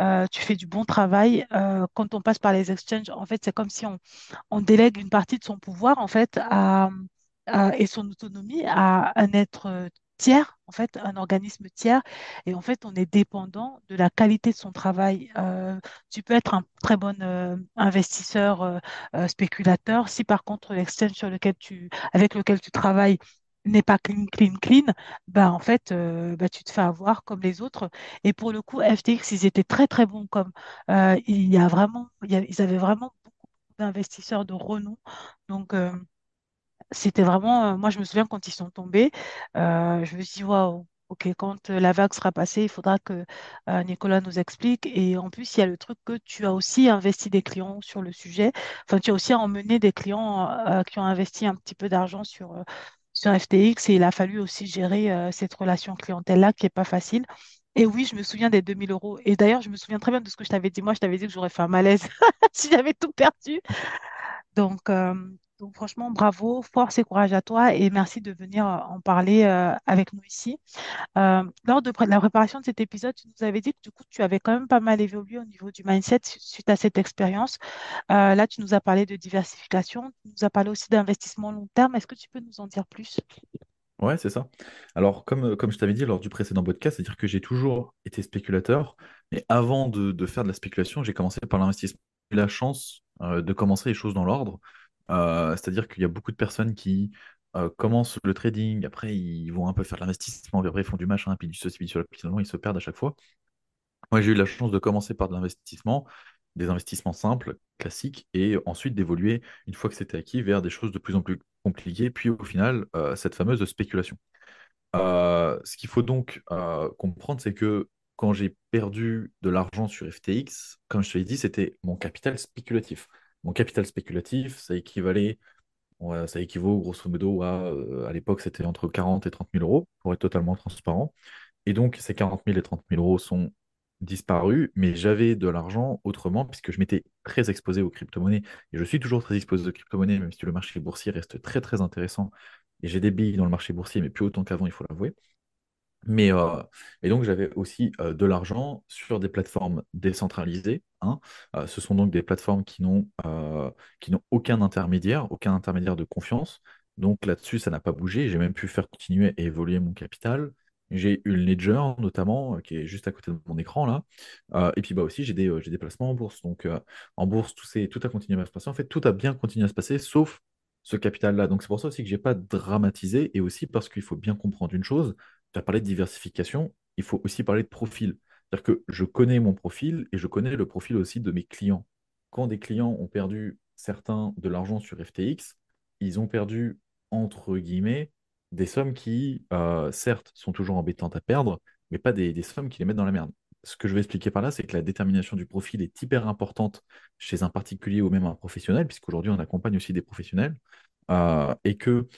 euh, 0.00 0.26
tu 0.30 0.40
fais 0.40 0.56
du 0.56 0.66
bon 0.66 0.84
travail. 0.84 1.46
Quand 1.94 2.14
on 2.14 2.20
passe 2.20 2.38
par 2.38 2.52
les 2.52 2.70
exchanges, 2.72 3.10
en 3.10 3.26
fait, 3.26 3.44
c'est 3.44 3.52
comme 3.52 3.70
si 3.70 3.86
on, 3.86 4.60
délègue 4.60 4.98
une 4.98 5.10
partie 5.10 5.38
de 5.38 5.44
son 5.44 5.58
pouvoir, 5.58 5.98
en 5.98 6.06
fait, 6.06 6.38
et 7.78 7.86
son 7.86 8.08
autonomie 8.10 8.64
à 8.66 9.12
un 9.16 9.32
être 9.32 9.90
tiers, 10.20 10.58
en 10.66 10.72
fait, 10.72 10.98
un 10.98 11.16
organisme 11.16 11.66
tiers. 11.74 12.02
Et 12.46 12.54
en 12.54 12.60
fait, 12.60 12.84
on 12.84 12.94
est 12.94 13.06
dépendant 13.10 13.80
de 13.88 13.96
la 13.96 14.10
qualité 14.10 14.50
de 14.50 14.56
son 14.56 14.72
travail. 14.72 15.30
Euh, 15.38 15.80
tu 16.10 16.22
peux 16.22 16.34
être 16.34 16.54
un 16.54 16.62
très 16.82 16.96
bon 16.96 17.16
euh, 17.22 17.56
investisseur, 17.76 18.62
euh, 18.62 19.28
spéculateur. 19.28 20.08
Si 20.08 20.24
par 20.24 20.44
contre 20.44 20.74
l'exchange 20.74 21.12
sur 21.12 21.30
lequel 21.30 21.54
tu, 21.58 21.88
avec 22.12 22.34
lequel 22.34 22.60
tu 22.60 22.70
travailles 22.70 23.18
n'est 23.64 23.82
pas 23.82 23.98
clean, 23.98 24.26
clean, 24.32 24.54
clean, 24.60 24.84
bah 25.28 25.50
en 25.52 25.58
fait, 25.58 25.92
euh, 25.92 26.36
bah, 26.36 26.48
tu 26.48 26.64
te 26.64 26.70
fais 26.72 26.80
avoir 26.82 27.24
comme 27.24 27.40
les 27.42 27.60
autres. 27.62 27.90
Et 28.24 28.32
pour 28.32 28.52
le 28.52 28.62
coup, 28.62 28.80
FTX, 28.80 29.32
ils 29.32 29.46
étaient 29.46 29.64
très 29.64 29.86
très 29.86 30.06
bons 30.06 30.26
comme 30.28 30.52
il 31.26 31.48
y 31.52 31.56
a 31.58 31.68
vraiment, 31.68 32.08
il 32.24 32.32
y 32.32 32.46
ils 32.48 32.62
avaient 32.62 32.78
vraiment 32.78 33.12
beaucoup 33.24 33.46
d'investisseurs 33.78 34.44
de 34.44 34.54
renom. 34.54 34.98
Donc 35.48 35.74
c'était 36.92 37.22
vraiment, 37.22 37.72
euh, 37.72 37.76
moi 37.76 37.90
je 37.90 37.98
me 37.98 38.04
souviens 38.04 38.26
quand 38.26 38.46
ils 38.46 38.52
sont 38.52 38.70
tombés, 38.70 39.10
euh, 39.56 40.04
je 40.04 40.16
me 40.16 40.22
suis 40.22 40.40
dit, 40.40 40.44
waouh, 40.44 40.86
ok, 41.08 41.28
quand 41.36 41.70
euh, 41.70 41.80
la 41.80 41.92
vague 41.92 42.12
sera 42.14 42.32
passée, 42.32 42.62
il 42.64 42.68
faudra 42.68 42.98
que 42.98 43.24
Nicolas 43.84 44.20
nous 44.20 44.38
explique. 44.38 44.86
Et 44.86 45.16
en 45.16 45.30
plus, 45.30 45.56
il 45.56 45.60
y 45.60 45.62
a 45.62 45.66
le 45.66 45.76
truc 45.76 45.98
que 46.04 46.18
tu 46.24 46.46
as 46.46 46.52
aussi 46.52 46.88
investi 46.88 47.30
des 47.30 47.42
clients 47.42 47.80
sur 47.82 48.02
le 48.02 48.12
sujet. 48.12 48.52
Enfin, 48.88 48.98
tu 49.00 49.10
as 49.10 49.14
aussi 49.14 49.34
emmené 49.34 49.78
des 49.78 49.92
clients 49.92 50.48
qui 50.86 50.98
ont 50.98 51.04
investi 51.04 51.46
un 51.46 51.54
petit 51.56 51.74
peu 51.74 51.88
d'argent 51.88 52.24
sur, 52.24 52.54
sur 53.12 53.32
FTX 53.34 53.88
et 53.90 53.94
il 53.96 54.02
a 54.04 54.10
fallu 54.12 54.38
aussi 54.40 54.66
gérer 54.66 55.30
cette 55.32 55.54
relation 55.54 55.94
clientèle-là 55.96 56.52
qui 56.52 56.66
n'est 56.66 56.70
pas 56.70 56.84
facile. 56.84 57.24
Et 57.76 57.86
oui, 57.86 58.04
je 58.04 58.16
me 58.16 58.22
souviens 58.22 58.50
des 58.50 58.62
2000 58.62 58.90
euros. 58.92 59.18
Et 59.24 59.36
d'ailleurs, 59.36 59.62
je 59.62 59.68
me 59.70 59.76
souviens 59.76 59.98
très 59.98 60.10
bien 60.10 60.20
de 60.20 60.28
ce 60.28 60.36
que 60.36 60.44
je 60.44 60.48
t'avais 60.50 60.70
dit. 60.70 60.82
Moi, 60.82 60.94
je 60.94 60.98
t'avais 61.00 61.18
dit 61.18 61.26
que 61.26 61.32
j'aurais 61.32 61.48
fait 61.50 61.62
un 61.62 61.68
malaise 61.68 62.02
si 62.52 62.70
j'avais 62.70 62.94
tout 62.94 63.12
perdu. 63.12 63.60
Donc, 64.56 64.90
donc 65.60 65.74
franchement, 65.76 66.10
bravo, 66.10 66.62
force 66.62 66.98
et 66.98 67.04
courage 67.04 67.32
à 67.32 67.42
toi 67.42 67.74
et 67.74 67.90
merci 67.90 68.20
de 68.20 68.32
venir 68.32 68.66
euh, 68.66 68.78
en 68.78 69.00
parler 69.00 69.44
euh, 69.44 69.74
avec 69.86 70.12
nous 70.12 70.22
ici. 70.26 70.58
Euh, 71.18 71.44
lors 71.64 71.82
de 71.82 71.92
la 72.06 72.18
préparation 72.18 72.60
de 72.60 72.64
cet 72.64 72.80
épisode, 72.80 73.14
tu 73.14 73.28
nous 73.28 73.46
avais 73.46 73.60
dit 73.60 73.72
que 73.72 73.78
du 73.82 73.90
coup, 73.92 74.02
tu 74.10 74.22
avais 74.22 74.40
quand 74.40 74.52
même 74.52 74.66
pas 74.68 74.80
mal 74.80 75.00
évolué 75.00 75.38
au 75.38 75.44
niveau 75.44 75.70
du 75.70 75.82
mindset 75.84 76.20
su- 76.24 76.40
suite 76.40 76.70
à 76.70 76.76
cette 76.76 76.98
expérience. 76.98 77.58
Là, 78.08 78.46
tu 78.46 78.60
nous 78.62 78.74
as 78.74 78.80
parlé 78.80 79.06
de 79.06 79.16
diversification, 79.16 80.10
tu 80.22 80.28
nous 80.28 80.44
as 80.44 80.50
parlé 80.50 80.70
aussi 80.70 80.88
d'investissement 80.90 81.52
long 81.52 81.68
terme. 81.74 81.94
Est-ce 81.94 82.06
que 82.06 82.14
tu 82.14 82.28
peux 82.30 82.40
nous 82.40 82.60
en 82.60 82.66
dire 82.66 82.86
plus? 82.86 83.20
Ouais, 84.00 84.16
c'est 84.16 84.30
ça. 84.30 84.48
Alors, 84.94 85.26
comme, 85.26 85.70
je 85.70 85.76
t'avais 85.76 85.92
dit 85.92 86.06
lors 86.06 86.20
du 86.20 86.30
précédent 86.30 86.64
podcast, 86.64 86.96
c'est-à-dire 86.96 87.18
que 87.18 87.26
j'ai 87.26 87.42
toujours 87.42 87.94
été 88.06 88.22
spéculateur, 88.22 88.96
mais 89.30 89.44
avant 89.50 89.88
de, 89.88 90.26
faire 90.26 90.42
de 90.42 90.48
la 90.48 90.54
spéculation, 90.54 91.02
j'ai 91.02 91.12
commencé 91.12 91.38
par 91.40 91.60
l'investissement. 91.60 92.00
J'ai 92.30 92.36
eu 92.36 92.40
la 92.40 92.48
chance 92.48 93.04
de 93.20 93.52
commencer 93.52 93.90
les 93.90 93.94
choses 93.94 94.14
dans 94.14 94.24
l'ordre, 94.24 94.58
Euh, 95.10 95.52
c'est-à-dire 95.56 95.88
qu'il 95.88 96.02
y 96.02 96.04
a 96.04 96.08
beaucoup 96.08 96.30
de 96.32 96.36
personnes 96.36 96.74
qui 96.74 97.10
euh, 97.56 97.68
commencent 97.70 98.18
le 98.24 98.34
trading, 98.34 98.84
après 98.86 99.16
ils 99.16 99.50
vont 99.50 99.68
un 99.68 99.72
peu 99.72 99.82
faire 99.84 99.98
l'investissement, 100.00 100.60
puis 100.60 100.68
après 100.68 100.82
ils 100.82 100.84
font 100.84 100.96
du 100.96 101.06
machin, 101.06 101.34
puis 101.36 101.48
du 101.48 101.58
ceci, 101.58 101.78
puis 101.78 101.88
cela, 101.88 102.04
puis 102.10 102.20
finalement 102.20 102.40
ils 102.40 102.46
se 102.46 102.56
perdent 102.56 102.76
à 102.76 102.80
chaque 102.80 102.96
fois. 102.96 103.14
Moi, 104.12 104.20
j'ai 104.22 104.32
eu 104.32 104.34
la 104.34 104.44
chance 104.46 104.70
de 104.70 104.78
commencer 104.78 105.14
par 105.14 105.28
de 105.28 105.34
l'investissement, 105.34 106.06
des 106.56 106.68
investissements 106.68 107.12
simples, 107.12 107.58
classiques, 107.78 108.26
et 108.34 108.56
ensuite 108.66 108.94
d'évoluer, 108.94 109.42
une 109.66 109.74
fois 109.74 109.90
que 109.90 109.96
c'était 109.96 110.18
acquis, 110.18 110.42
vers 110.42 110.62
des 110.62 110.70
choses 110.70 110.90
de 110.92 110.98
plus 110.98 111.14
en 111.16 111.22
plus 111.22 111.38
compliquées, 111.64 112.10
puis 112.10 112.28
au 112.30 112.42
final, 112.44 112.86
euh, 112.96 113.14
cette 113.16 113.34
fameuse 113.34 113.64
spéculation. 113.64 114.16
Ce 114.94 115.76
qu'il 115.76 115.88
faut 115.88 116.02
donc 116.02 116.42
comprendre, 116.98 117.40
c'est 117.40 117.54
que 117.54 117.88
quand 118.16 118.32
j'ai 118.32 118.54
perdu 118.70 119.32
de 119.42 119.50
l'argent 119.50 119.88
sur 119.88 120.06
FTX, 120.12 120.78
comme 120.88 121.02
je 121.02 121.12
te 121.12 121.18
l'ai 121.18 121.24
dit, 121.24 121.38
c'était 121.38 121.76
mon 121.84 121.96
capital 121.96 122.38
spéculatif. 122.38 123.08
Mon 123.44 123.52
capital 123.52 123.86
spéculatif, 123.86 124.58
ça 124.58 124.76
équivalait, 124.76 125.38
ça 126.26 126.40
équivaut 126.40 126.78
grosso 126.80 127.08
modo 127.08 127.42
à, 127.42 127.62
euh, 127.72 128.06
à 128.06 128.12
l'époque, 128.12 128.40
c'était 128.40 128.64
entre 128.64 128.88
40 128.88 129.26
et 129.26 129.30
30 129.30 129.48
000 129.52 129.62
euros, 129.64 129.88
pour 130.00 130.12
être 130.12 130.20
totalement 130.20 130.56
transparent. 130.56 131.14
Et 131.66 131.74
donc, 131.74 131.96
ces 132.00 132.14
40 132.14 132.42
000 132.46 132.58
et 132.58 132.62
30 132.62 132.84
000 132.90 133.00
euros 133.00 133.18
sont 133.18 133.52
disparus, 134.02 134.70
mais 134.76 134.94
j'avais 134.96 135.36
de 135.36 135.48
l'argent 135.48 136.00
autrement, 136.04 136.46
puisque 136.46 136.72
je 136.72 136.78
m'étais 136.80 137.04
très 137.24 137.50
exposé 137.50 137.82
aux 137.82 137.90
crypto-monnaies. 137.90 138.42
Et 138.72 138.78
je 138.78 138.84
suis 138.84 139.00
toujours 139.00 139.22
très 139.24 139.36
exposé 139.36 139.68
aux 139.68 139.72
crypto-monnaies, 139.72 140.18
même 140.18 140.32
si 140.32 140.46
le 140.46 140.52
marché 140.52 140.80
boursier 140.80 141.12
reste 141.12 141.42
très, 141.42 141.60
très 141.62 141.80
intéressant. 141.82 142.30
Et 142.82 142.88
j'ai 142.88 143.00
des 143.00 143.10
billes 143.12 143.36
dans 143.36 143.44
le 143.44 143.50
marché 143.50 143.72
boursier, 143.74 144.00
mais 144.02 144.10
plus 144.10 144.26
autant 144.26 144.44
qu'avant, 144.44 144.66
il 144.66 144.72
faut 144.72 144.84
l'avouer. 144.90 145.14
Mais, 146.06 146.32
euh, 146.32 146.62
et 147.02 147.08
donc, 147.10 147.24
j'avais 147.24 147.52
aussi 147.54 147.92
euh, 148.00 148.14
de 148.14 148.24
l'argent 148.26 148.82
sur 148.88 149.20
des 149.20 149.28
plateformes 149.28 149.82
décentralisées. 149.94 150.82
hein. 151.02 151.20
Euh, 151.56 151.66
ce 151.66 151.80
sont 151.80 151.94
donc 151.94 152.10
des 152.10 152.22
plateformes 152.22 152.64
qui 152.64 152.82
n'ont 152.82 153.06
aucun 154.30 154.62
intermédiaire, 154.62 155.30
aucun 155.32 155.54
intermédiaire 155.54 155.96
de 155.96 156.04
confiance. 156.04 156.60
Donc 156.96 157.24
là-dessus, 157.26 157.58
ça 157.58 157.70
n'a 157.70 157.80
pas 157.80 157.92
bougé. 157.92 158.28
J'ai 158.28 158.38
même 158.38 158.52
pu 158.54 158.68
faire 158.68 158.88
continuer 158.88 159.34
et 159.36 159.44
évoluer 159.44 159.78
mon 159.78 159.92
capital. 159.92 160.52
J'ai 160.90 161.22
une 161.24 161.36
Ledger, 161.36 161.80
notamment, 161.98 162.58
qui 162.58 162.76
est 162.76 162.86
juste 162.86 163.06
à 163.06 163.12
côté 163.12 163.30
de 163.30 163.38
mon 163.46 163.58
écran, 163.58 163.86
là. 163.86 164.02
Et 164.76 164.82
puis 164.82 164.94
bah, 164.94 165.02
aussi, 165.02 165.22
j'ai 165.24 165.34
des, 165.34 165.48
des 165.60 165.78
placements 165.78 166.10
en 166.10 166.14
bourse. 166.14 166.42
Donc, 166.42 166.66
en 167.16 167.26
bourse, 167.26 167.54
tout, 167.54 167.66
tout 167.88 168.00
a 168.02 168.08
continué 168.08 168.40
à 168.42 168.46
se 168.46 168.50
passer. 168.50 168.68
En 168.68 168.74
fait, 168.74 168.84
tout 168.86 169.00
a 169.04 169.12
bien 169.12 169.34
continué 169.34 169.64
à 169.64 169.68
se 169.68 169.74
passer, 169.74 169.98
sauf 169.98 170.40
ce 170.82 170.96
capital-là. 170.96 171.46
Donc, 171.46 171.62
c'est 171.62 171.68
pour 171.68 171.78
ça 171.80 171.88
aussi 171.88 172.02
que 172.02 172.08
j'ai 172.08 172.18
pas 172.18 172.34
dramatisé. 172.34 173.30
Et 173.36 173.40
aussi 173.40 173.66
parce 173.66 173.88
qu'il 173.88 174.02
faut 174.02 174.16
bien 174.16 174.34
comprendre 174.34 174.74
une 174.74 174.84
chose 174.84 175.14
tu 175.52 175.58
as 175.58 175.62
parlé 175.62 175.80
de 175.80 175.86
diversification, 175.86 176.74
il 176.96 177.04
faut 177.04 177.20
aussi 177.24 177.42
parler 177.44 177.62
de 177.62 177.68
profil. 177.68 178.16
C'est-à-dire 178.50 178.62
que 178.64 178.84
je 178.88 179.04
connais 179.04 179.40
mon 179.40 179.54
profil 179.54 180.06
et 180.12 180.18
je 180.18 180.26
connais 180.26 180.56
le 180.56 180.66
profil 180.66 180.96
aussi 180.96 181.20
de 181.20 181.30
mes 181.30 181.44
clients. 181.44 181.86
Quand 182.30 182.46
des 182.46 182.58
clients 182.58 182.96
ont 182.98 183.08
perdu 183.08 183.58
certains 183.76 184.34
de 184.36 184.48
l'argent 184.48 184.80
sur 184.80 184.98
FTX, 184.98 185.56
ils 186.00 186.18
ont 186.20 186.26
perdu, 186.26 186.78
entre 187.10 187.58
guillemets, 187.58 188.10
des 188.52 188.66
sommes 188.66 188.94
qui, 188.94 189.44
euh, 189.52 189.92
certes, 189.92 190.32
sont 190.34 190.52
toujours 190.52 190.76
embêtantes 190.76 191.16
à 191.16 191.20
perdre, 191.20 191.60
mais 191.90 191.98
pas 191.98 192.12
des, 192.12 192.42
sommes 192.42 192.68
qui 192.68 192.80
les 192.80 192.84
mettent 192.84 192.96
dans 192.96 193.04
la 193.04 193.12
merde. 193.12 193.30
Ce 193.62 193.76
que 193.76 193.88
je 193.88 193.94
vais 193.94 194.00
expliquer 194.00 194.30
par 194.30 194.42
là, 194.42 194.50
c'est 194.50 194.64
que 194.64 194.76
la 194.76 194.82
détermination 194.82 195.36
du 195.36 195.46
profil 195.46 195.82
est 195.82 196.02
hyper 196.02 196.26
importante 196.26 196.82
chez 197.18 197.42
un 197.42 197.50
particulier 197.50 198.00
ou 198.00 198.10
même 198.10 198.24
un 198.24 198.34
professionnel, 198.34 198.86
puisqu'aujourd'hui 198.86 199.30
on 199.30 199.38
accompagne 199.38 199.76
aussi 199.76 199.92
des 199.92 200.02
professionnels, 200.02 200.56
euh, 201.10 201.54
et 201.64 201.76
que 201.76 202.08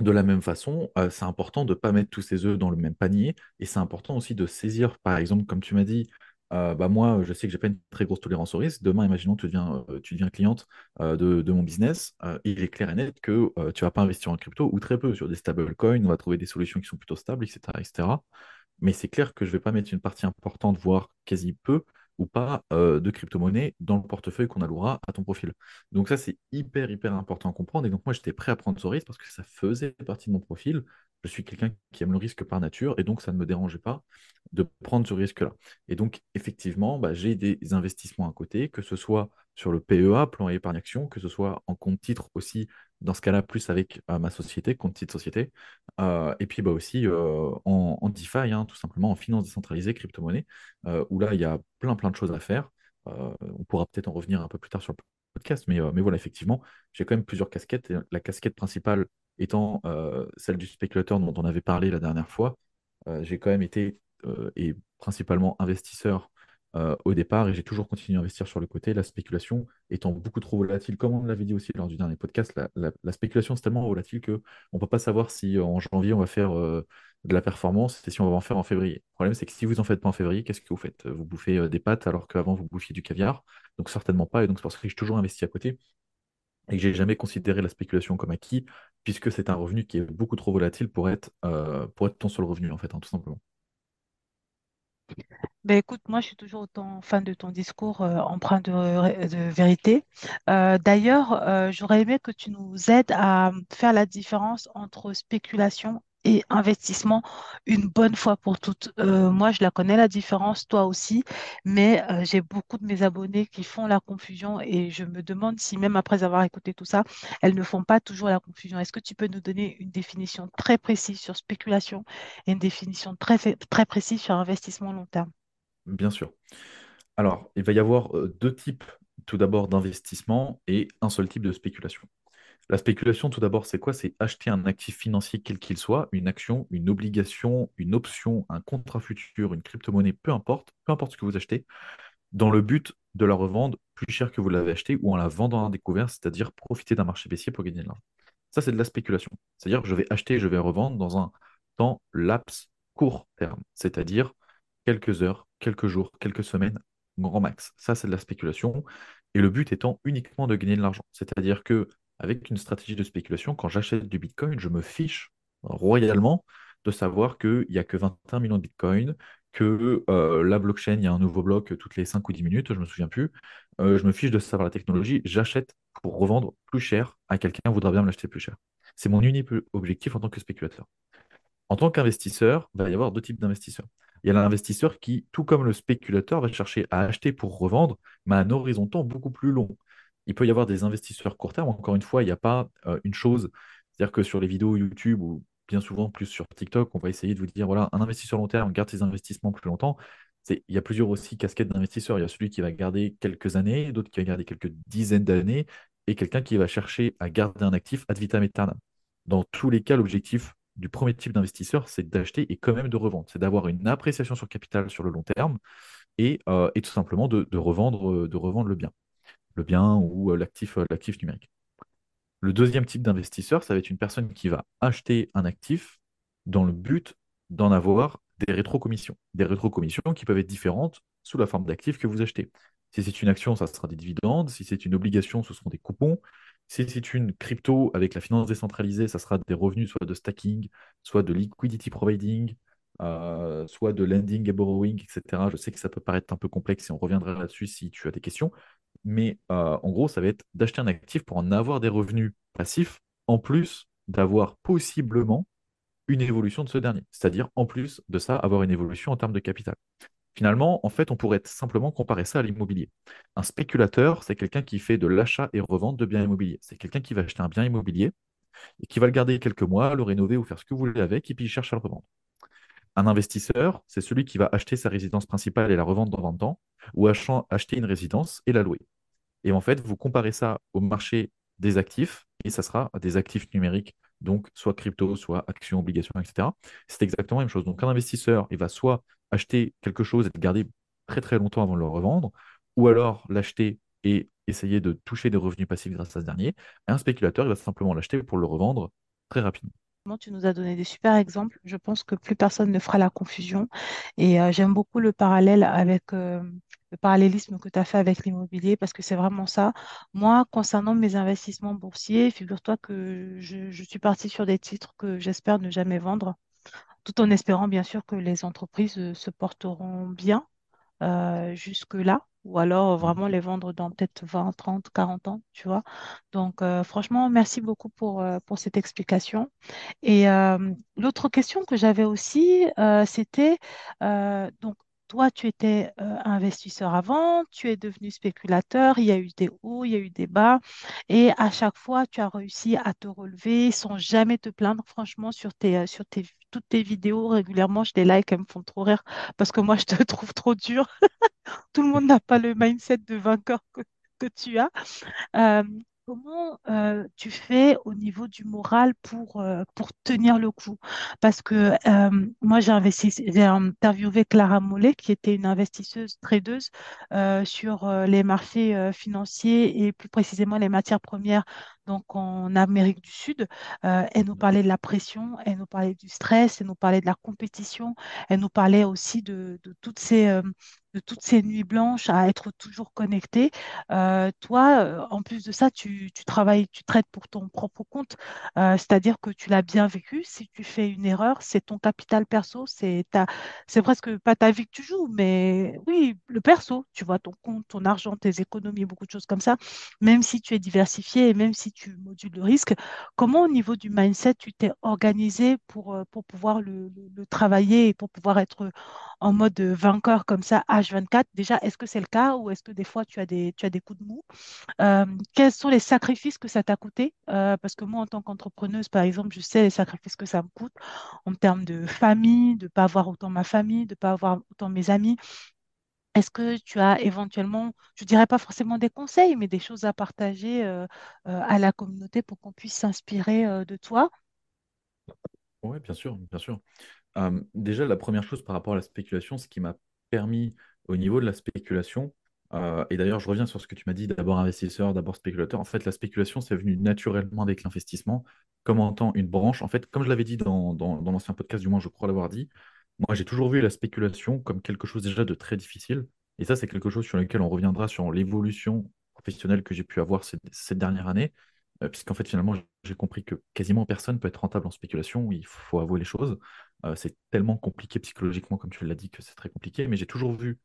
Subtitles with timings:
[0.00, 2.70] de la même façon, euh, c'est important de ne pas mettre tous ses œufs dans
[2.70, 6.08] le même panier et c'est important aussi de saisir, par exemple, comme tu m'as dit,
[6.52, 8.82] euh, bah moi, je sais que j'ai pas une très grosse tolérance au risque.
[8.82, 10.66] Demain, imaginons, tu deviens, euh, tu deviens cliente
[10.98, 12.14] de, mon business.
[12.44, 15.14] il est clair et net que tu vas pas investir en crypto ou très peu
[15.14, 16.04] sur des stablecoins.
[16.04, 18.22] On va trouver des solutions qui sont plutôt stables, etc., etc.
[18.80, 21.84] Mais c'est clair que je ne vais pas mettre une partie importante, voire quasi peu,
[22.18, 25.52] ou pas, euh, de crypto-monnaie dans le portefeuille qu'on allouera à ton profil.
[25.92, 27.86] Donc ça, c'est hyper, hyper important à comprendre.
[27.86, 30.32] Et donc moi, j'étais prêt à prendre ce risque parce que ça faisait partie de
[30.34, 30.84] mon profil.
[31.24, 33.78] Je suis quelqu'un qui aime le risque par nature et donc ça ne me dérangeait
[33.78, 34.02] pas
[34.52, 35.52] de prendre ce risque-là.
[35.88, 40.26] Et donc, effectivement, bah, j'ai des investissements à côté, que ce soit sur le PEA,
[40.30, 42.68] plan épargne action, que ce soit en compte titre aussi,
[43.00, 45.52] dans ce cas-là, plus avec euh, ma société, compte titre société,
[46.00, 50.46] euh, et puis bah, aussi euh, en, DeFi, hein, tout simplement en finance décentralisée, crypto-monnaie,
[51.10, 52.70] où là, il y a plein, plein de choses à faire.
[53.06, 54.98] on pourra peut-être en revenir un peu plus tard sur le
[55.34, 57.92] podcast, mais, mais voilà, effectivement, j'ai quand même plusieurs casquettes.
[58.12, 59.06] la casquette principale
[59.38, 59.82] étant
[60.36, 62.58] celle du spéculateur dont on avait parlé la dernière fois.
[63.22, 63.98] j'ai quand même été
[64.56, 66.30] et principalement investisseur
[66.76, 68.92] euh, au départ et j'ai toujours continué à investir sur le côté.
[68.92, 72.52] La spéculation étant beaucoup trop volatile, comme on l'avait dit aussi lors du dernier podcast,
[72.76, 74.40] la, spéculation c'est tellement volatile qu'on
[74.74, 76.86] ne peut pas savoir si euh, en janvier on va faire euh,
[77.24, 78.96] de la performance et si on va en faire en février.
[78.96, 81.06] Le problème c'est que si vous n'en faites pas en février, qu'est-ce que vous faites?
[81.06, 83.44] Vous bouffez des pâtes alors qu'avant vous bouffiez du caviar.
[83.78, 85.78] Donc certainement pas et donc c'est pour ça que j'ai toujours investi à côté
[86.70, 88.64] et que j'ai jamais considéré la spéculation comme acquis
[89.04, 91.30] puisque c'est un revenu qui est beaucoup trop volatile pour être,
[91.96, 93.38] pour être ton seul revenu en fait, hein, tout simplement.
[95.64, 98.72] Ben écoute, moi je suis toujours autant fan de ton discours euh, empreint de,
[99.28, 100.04] de vérité.
[100.48, 106.02] Euh, d'ailleurs, euh, j'aurais aimé que tu nous aides à faire la différence entre spéculation
[106.28, 107.22] et investissement
[107.66, 108.92] une bonne fois pour toutes.
[108.98, 111.24] Euh, moi, je la connais la différence, toi aussi,
[111.64, 115.58] mais euh, j'ai beaucoup de mes abonnés qui font la confusion et je me demande
[115.58, 117.02] si même après avoir écouté tout ça,
[117.40, 118.78] elles ne font pas toujours la confusion.
[118.78, 122.04] Est-ce que tu peux nous donner une définition très précise sur spéculation
[122.46, 123.38] et une définition très,
[123.86, 125.30] précise sur investissement long terme?
[125.86, 126.30] Bien sûr.
[127.16, 128.84] Alors, il va y avoir euh, deux types,
[129.24, 132.02] tout d'abord, d'investissement et un seul type de spéculation.
[132.70, 133.94] La spéculation, tout d'abord, c'est quoi?
[133.94, 138.60] C'est acheter un actif financier quel qu'il soit, une action, une obligation, une option, un
[138.60, 141.64] contrat futur, une crypto-monnaie, peu importe, peu importe ce que vous achetez,
[142.32, 145.28] dans le but de la revendre plus cher que vous l'avez acheté ou en la
[145.28, 148.02] vendant à découvert, c'est-à-dire profiter d'un marché baissier pour gagner de l'argent.
[148.50, 149.30] Ça, c'est de la spéculation.
[149.56, 151.32] C'est-à-dire je vais acheter et je vais revendre dans un
[151.76, 154.32] temps laps court terme, c'est-à-dire
[154.84, 156.78] quelques heures, quelques jours, quelques semaines,
[157.18, 157.72] grand max.
[157.76, 158.84] Ça, c'est de la spéculation.
[159.34, 161.04] Et le but étant uniquement de gagner de l'argent.
[161.12, 165.30] C'est-à-dire que avec une stratégie de spéculation, quand j'achète du Bitcoin, je me fiche
[165.62, 166.44] royalement
[166.84, 169.16] de savoir qu'il n'y a que 21 millions de Bitcoin,
[169.52, 172.42] que euh, la blockchain, il y a un nouveau bloc toutes les 5 ou 10
[172.42, 173.32] minutes, je ne me souviens plus.
[173.80, 177.60] Euh, je me fiche de savoir la technologie, j'achète pour revendre plus cher à quelqu'un
[177.64, 178.56] qui voudra bien me l'acheter plus cher.
[178.96, 180.86] C'est mon unique objectif en tant que spéculateur.
[181.68, 183.86] En tant qu'investisseur, il va y avoir deux types d'investisseurs.
[184.24, 187.98] Il y a l'investisseur qui, tout comme le spéculateur, va chercher à acheter pour revendre,
[188.26, 189.76] mais à un horizon temps beaucoup plus long
[190.28, 191.68] il peut y avoir des investisseurs court terme.
[191.68, 193.50] Encore une fois, il n'y a pas euh, une chose,
[193.90, 197.34] c'est-à-dire que sur les vidéos YouTube ou bien souvent plus sur TikTok, on va essayer
[197.34, 199.96] de vous dire, voilà, un investisseur long terme garde ses investissements plus longtemps.
[200.50, 202.18] Il y a plusieurs aussi casquettes d'investisseurs.
[202.18, 205.24] Il y a celui qui va garder quelques années, d'autres qui va garder quelques dizaines
[205.24, 205.66] d'années,
[206.06, 208.78] et quelqu'un qui va chercher à garder un actif ad vitam aeternam.
[209.26, 212.96] Dans tous les cas, l'objectif du premier type d'investisseur, c'est d'acheter et quand même de
[212.96, 213.26] revendre.
[213.30, 215.58] C'est d'avoir une appréciation sur capital sur le long terme
[216.18, 218.92] et, euh, tout simplement revendre, de revendre le bien
[219.58, 221.50] le bien ou euh, l'actif, euh, l'actif numérique.
[222.40, 225.98] Le deuxième type d'investisseur, ça va être une personne qui va acheter un actif
[226.46, 227.14] dans le but
[227.50, 229.16] d'en avoir des rétrocommissions.
[229.34, 232.50] Des rétrocommissions qui peuvent être différentes sous la forme d'actifs que vous achetez.
[232.92, 234.48] Si c'est une action, ça sera des dividendes.
[234.48, 236.18] Si c'est une obligation, ce seront des coupons.
[236.68, 240.68] Si c'est une crypto avec la finance décentralisée, ça sera des revenus soit de stacking,
[241.02, 242.54] soit de liquidity providing,
[243.02, 245.48] euh, soit de lending et borrowing, etc.
[245.50, 248.06] Je sais que ça peut paraître un peu complexe et on reviendra là-dessus si tu
[248.08, 248.52] as des questions
[249.04, 252.32] mais euh, en gros, ça va être d'acheter un actif pour en avoir des revenus
[252.52, 255.46] passifs, en plus d'avoir possiblement
[256.08, 257.02] une évolution de ce dernier.
[257.10, 259.74] C'est-à-dire, en plus de ça, avoir une évolution en termes de capital.
[260.34, 262.90] Finalement, en fait, on pourrait simplement comparer ça à l'immobilier.
[263.36, 266.58] Un spéculateur, c'est quelqu'un qui fait de l'achat et revente de biens immobiliers.
[266.62, 268.12] C'est quelqu'un qui va acheter un bien immobilier
[268.80, 271.00] et qui va le garder quelques mois, le rénover ou faire ce que vous voulez
[271.00, 272.04] avec, et puis il cherche à le revendre.
[272.98, 276.42] Un investisseur, c'est celui qui va acheter sa résidence principale et la revendre dans 20
[276.42, 276.58] ans,
[276.94, 278.80] ou acheter une résidence et la louer.
[279.44, 283.46] Et en fait, vous comparez ça au marché des actifs, et ça sera des actifs
[283.54, 286.56] numériques, donc soit crypto, soit actions, obligations, etc.
[286.88, 287.64] C'est exactement la même chose.
[287.64, 290.66] Donc un investisseur, il va soit acheter quelque chose et le garder
[291.06, 292.32] très très longtemps avant de le revendre,
[292.74, 296.56] ou alors l'acheter et essayer de toucher des revenus passifs grâce à ce dernier.
[296.88, 298.90] Un spéculateur, il va simplement l'acheter pour le revendre
[299.28, 299.72] très rapidement.
[300.20, 301.58] Tu nous as donné des super exemples.
[301.64, 303.68] Je pense que plus personne ne fera la confusion.
[304.16, 306.42] Et euh, j'aime beaucoup le parallèle avec euh,
[306.90, 309.74] le parallélisme que tu as fait avec l'immobilier parce que c'est vraiment ça.
[310.14, 315.58] Moi, concernant mes investissements boursiers, figure-toi que je, suis partie sur des titres que j'espère
[315.58, 316.36] ne jamais vendre
[317.04, 320.46] tout en espérant bien sûr que les entreprises euh, se porteront bien
[321.54, 322.98] jusque-là, ou alors Mhm.
[322.98, 325.82] vraiment les vendre dans peut-être 20, 30, 40 ans, tu vois.
[326.32, 329.50] Donc, euh, franchement, merci beaucoup pour, euh, pour cette explication.
[330.02, 332.66] Et euh, l'autre question que j'avais aussi,
[333.06, 333.58] c'était,
[334.00, 334.76] donc,
[335.08, 339.84] toi, tu étais investisseur avant, tu es devenu spéculateur, il y a eu des hauts,
[339.84, 340.60] il y a eu des bas,
[341.08, 345.32] et à chaque fois, tu as réussi à te relever sans jamais te plaindre, franchement,
[345.32, 348.82] sur tes, sur tes, toutes tes vidéos, régulièrement, je les like, elles me font trop
[348.84, 349.02] rire,
[349.36, 350.88] parce que moi, je te trouve trop dur.
[351.72, 353.82] Tout le monde n'a pas le mindset de vainqueur que,
[354.34, 354.70] tu as.
[355.36, 355.62] Euh,
[356.08, 360.78] comment euh, tu fais au niveau du moral pour, euh, pour tenir le coup?
[361.20, 366.70] Parce que euh, moi, j'ai interviewé Clara Mollet, qui était une investisseuse tradeuse
[367.44, 371.44] sur les marchés financiers et plus précisément les matières premières,
[371.88, 373.48] donc en Amérique du Sud.
[373.84, 377.00] Euh, elle nous parlait de la pression, elle nous parlait du stress, elle nous parlait
[377.00, 377.94] de la compétition,
[378.28, 380.42] elle nous parlait aussi de, de toutes ces, euh,
[380.94, 383.50] de toutes ces nuits blanches à être toujours connectée.
[383.92, 388.16] Euh, toi, euh, en plus de ça, tu, travailles, tu traites pour ton propre compte,
[388.58, 390.22] euh, c'est-à-dire que tu l'as bien vécu.
[390.24, 393.04] Si tu fais une erreur, c'est ton capital perso, c'est
[393.66, 397.32] c'est presque pas ta vie que tu joues, mais oui, le perso, tu vois, ton
[397.42, 399.56] compte, ton argent, tes économies, beaucoup de choses comme ça.
[400.00, 402.74] Même si tu es diversifié et même si tu modules le risque,
[403.16, 406.90] comment au niveau du mindset, tu t'es organisé pour, pour pouvoir le
[407.30, 408.70] travailler et pour pouvoir être
[409.20, 411.28] en mode vainqueur comme ça, H24.
[411.34, 413.66] Déjà, est-ce que c'est le cas ou est-ce que des fois tu as des, tu
[413.66, 414.22] as des coups de mou?
[414.80, 417.14] Euh, quels sont les sacrifices que ça t'a coûté?
[417.30, 420.42] Euh, parce que moi, en tant qu'entrepreneuse, par exemple, je sais les sacrifices que ça
[420.42, 420.74] me coûte
[421.26, 424.40] en termes de famille, de ne pas avoir autant ma famille, de ne pas avoir
[424.52, 425.16] autant mes amis.
[426.14, 429.92] Est-ce que tu as éventuellement, je dirais pas forcément des conseils, mais des choses à
[429.94, 430.86] partager euh,
[431.24, 434.10] à la communauté pour qu'on puisse s'inspirer de toi?
[435.62, 436.60] Ouais, bien sûr, bien sûr.
[437.54, 439.76] Déjà, la première chose par rapport à la spéculation, ce qui m'a
[440.10, 440.54] permis
[440.88, 442.14] au niveau de la spéculation,
[442.54, 445.60] euh, et d'ailleurs je reviens sur ce que tu m'as dit, d'abord investisseur, d'abord spéculateur,
[445.60, 448.24] en fait la spéculation c'est venu naturellement avec l'investissement,
[448.64, 451.34] comme en tant une branche, en fait comme je l'avais dit dans, dans, dans l'ancien
[451.34, 452.48] podcast, du moins je crois l'avoir dit,
[453.06, 456.06] moi j'ai toujours vu la spéculation comme quelque chose déjà de très difficile,
[456.38, 460.00] et ça c'est quelque chose sur lequel on reviendra sur l'évolution professionnelle que j'ai pu
[460.00, 461.32] avoir cette, cette dernière année,
[461.82, 465.46] euh, puisqu'en fait finalement j'ai compris que quasiment personne peut être rentable en spéculation, il
[465.46, 466.38] faut avouer les choses.
[466.84, 470.06] Euh, c'est tellement compliqué psychologiquement, comme tu l'as dit, que c'est très compliqué, mais j'ai
[470.06, 470.58] toujours vu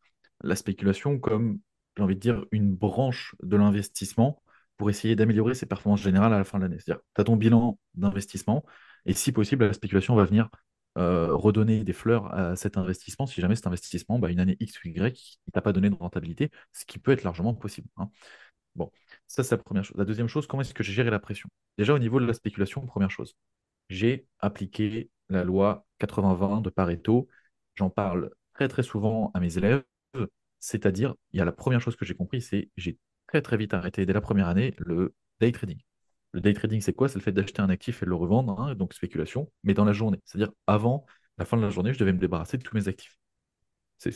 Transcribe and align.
la 0.44 0.56
spéculation 0.56 1.20
comme, 1.20 1.60
j'ai 1.98 2.04
envie 2.04 2.16
de 2.16 2.20
dire, 2.20 2.46
une 2.52 2.76
branche 2.76 3.36
de 3.44 3.56
l'investissement 3.58 4.42
pour 4.78 4.90
essayer 4.90 5.16
d'améliorer 5.16 5.56
ses 5.56 5.66
performances 5.66 6.02
générales 6.02 6.34
à 6.34 6.38
la 6.38 6.44
fin 6.44 6.58
de 6.58 6.64
l'année. 6.64 6.78
C'est-à-dire, 6.80 7.02
tu 7.16 7.22
as 7.22 7.24
ton 7.24 7.36
bilan 7.38 7.80
d'investissement, 7.96 8.64
et 9.06 9.14
si 9.14 9.32
possible, 9.32 9.66
la 9.66 9.74
spéculation 9.74 10.16
va 10.16 10.26
venir 10.26 10.50
euh, 10.98 11.34
redonner 11.34 11.84
des 11.84 11.94
fleurs 11.94 12.34
à 12.34 12.56
cet 12.56 12.78
investissement 12.78 13.26
si 13.26 13.42
jamais 13.42 13.56
cet 13.56 13.68
investissement, 13.68 14.20
bah, 14.20 14.30
une 14.30 14.40
année 14.40 14.58
X 14.60 14.84
ou 14.84 14.88
Y, 14.90 15.40
il 15.48 15.52
t'a 15.52 15.62
pas 15.62 15.74
donné 15.74 15.90
de 15.90 15.96
rentabilité, 15.96 16.52
ce 16.72 16.86
qui 16.86 17.00
peut 17.00 17.12
être 17.12 17.24
largement 17.24 17.54
possible. 17.54 17.88
hein. 17.98 18.10
Bon, 18.76 18.92
ça 19.28 19.44
c'est 19.44 19.56
la 19.56 19.64
première 19.64 19.84
chose. 19.86 19.98
La 19.98 20.06
deuxième 20.06 20.28
chose, 20.28 20.48
comment 20.48 20.62
est-ce 20.62 20.74
que 20.74 20.84
j'ai 20.84 20.94
géré 20.94 21.10
la 21.12 21.20
pression? 21.20 21.50
Déjà 21.78 21.94
au 21.94 22.00
niveau 22.00 22.20
de 22.20 22.26
la 22.26 22.34
spéculation, 22.34 22.86
première 22.86 23.12
chose 23.12 23.36
j'ai 23.90 24.28
appliqué 24.40 25.12
la 25.30 25.44
loi 25.46 25.86
80-20 26.00 26.62
de 26.62 26.70
Pareto. 26.72 27.30
J'en 27.76 27.90
parle 27.92 28.32
très 28.54 28.68
très 28.68 28.84
souvent 28.84 29.32
à 29.36 29.40
mes 29.40 29.58
élèves. 29.58 29.84
C'est-à-dire, 30.60 31.16
il 31.32 31.40
y 31.40 31.42
a 31.42 31.46
la 31.46 31.52
première 31.52 31.82
chose 31.82 31.96
que 31.96 32.06
j'ai 32.06 32.16
compris, 32.16 32.42
c'est 32.42 32.70
j'ai 32.78 32.98
très 33.28 33.42
très 33.42 33.58
vite 33.58 33.74
arrêté 33.74 34.06
dès 34.06 34.14
la 34.14 34.22
première 34.22 34.48
année 34.48 34.74
le 34.78 35.14
day 35.40 35.52
trading. 35.52 35.80
Le 36.32 36.42
day 36.42 36.54
trading, 36.54 36.82
c'est 36.82 36.94
quoi? 36.94 37.10
C'est 37.10 37.20
le 37.20 37.24
fait 37.24 37.32
d'acheter 37.32 37.62
un 37.62 37.70
actif 37.70 38.02
et 38.02 38.06
de 38.06 38.10
le 38.10 38.16
revendre, 38.16 38.60
hein, 38.60 38.76
donc 38.76 38.94
spéculation, 38.94 39.52
mais 39.64 39.74
dans 39.74 39.86
la 39.86 39.94
journée. 39.94 40.20
C'est-à-dire, 40.26 40.52
avant 40.68 41.06
la 41.38 41.46
fin 41.46 41.58
de 41.58 41.62
la 41.62 41.70
journée, 41.70 41.94
je 41.94 42.00
devais 42.00 42.14
me 42.14 42.18
débarrasser 42.20 42.58
de 42.58 42.64
tous 42.64 42.76
mes 42.76 42.88
actifs. 42.88 43.18
C'est 43.98 44.12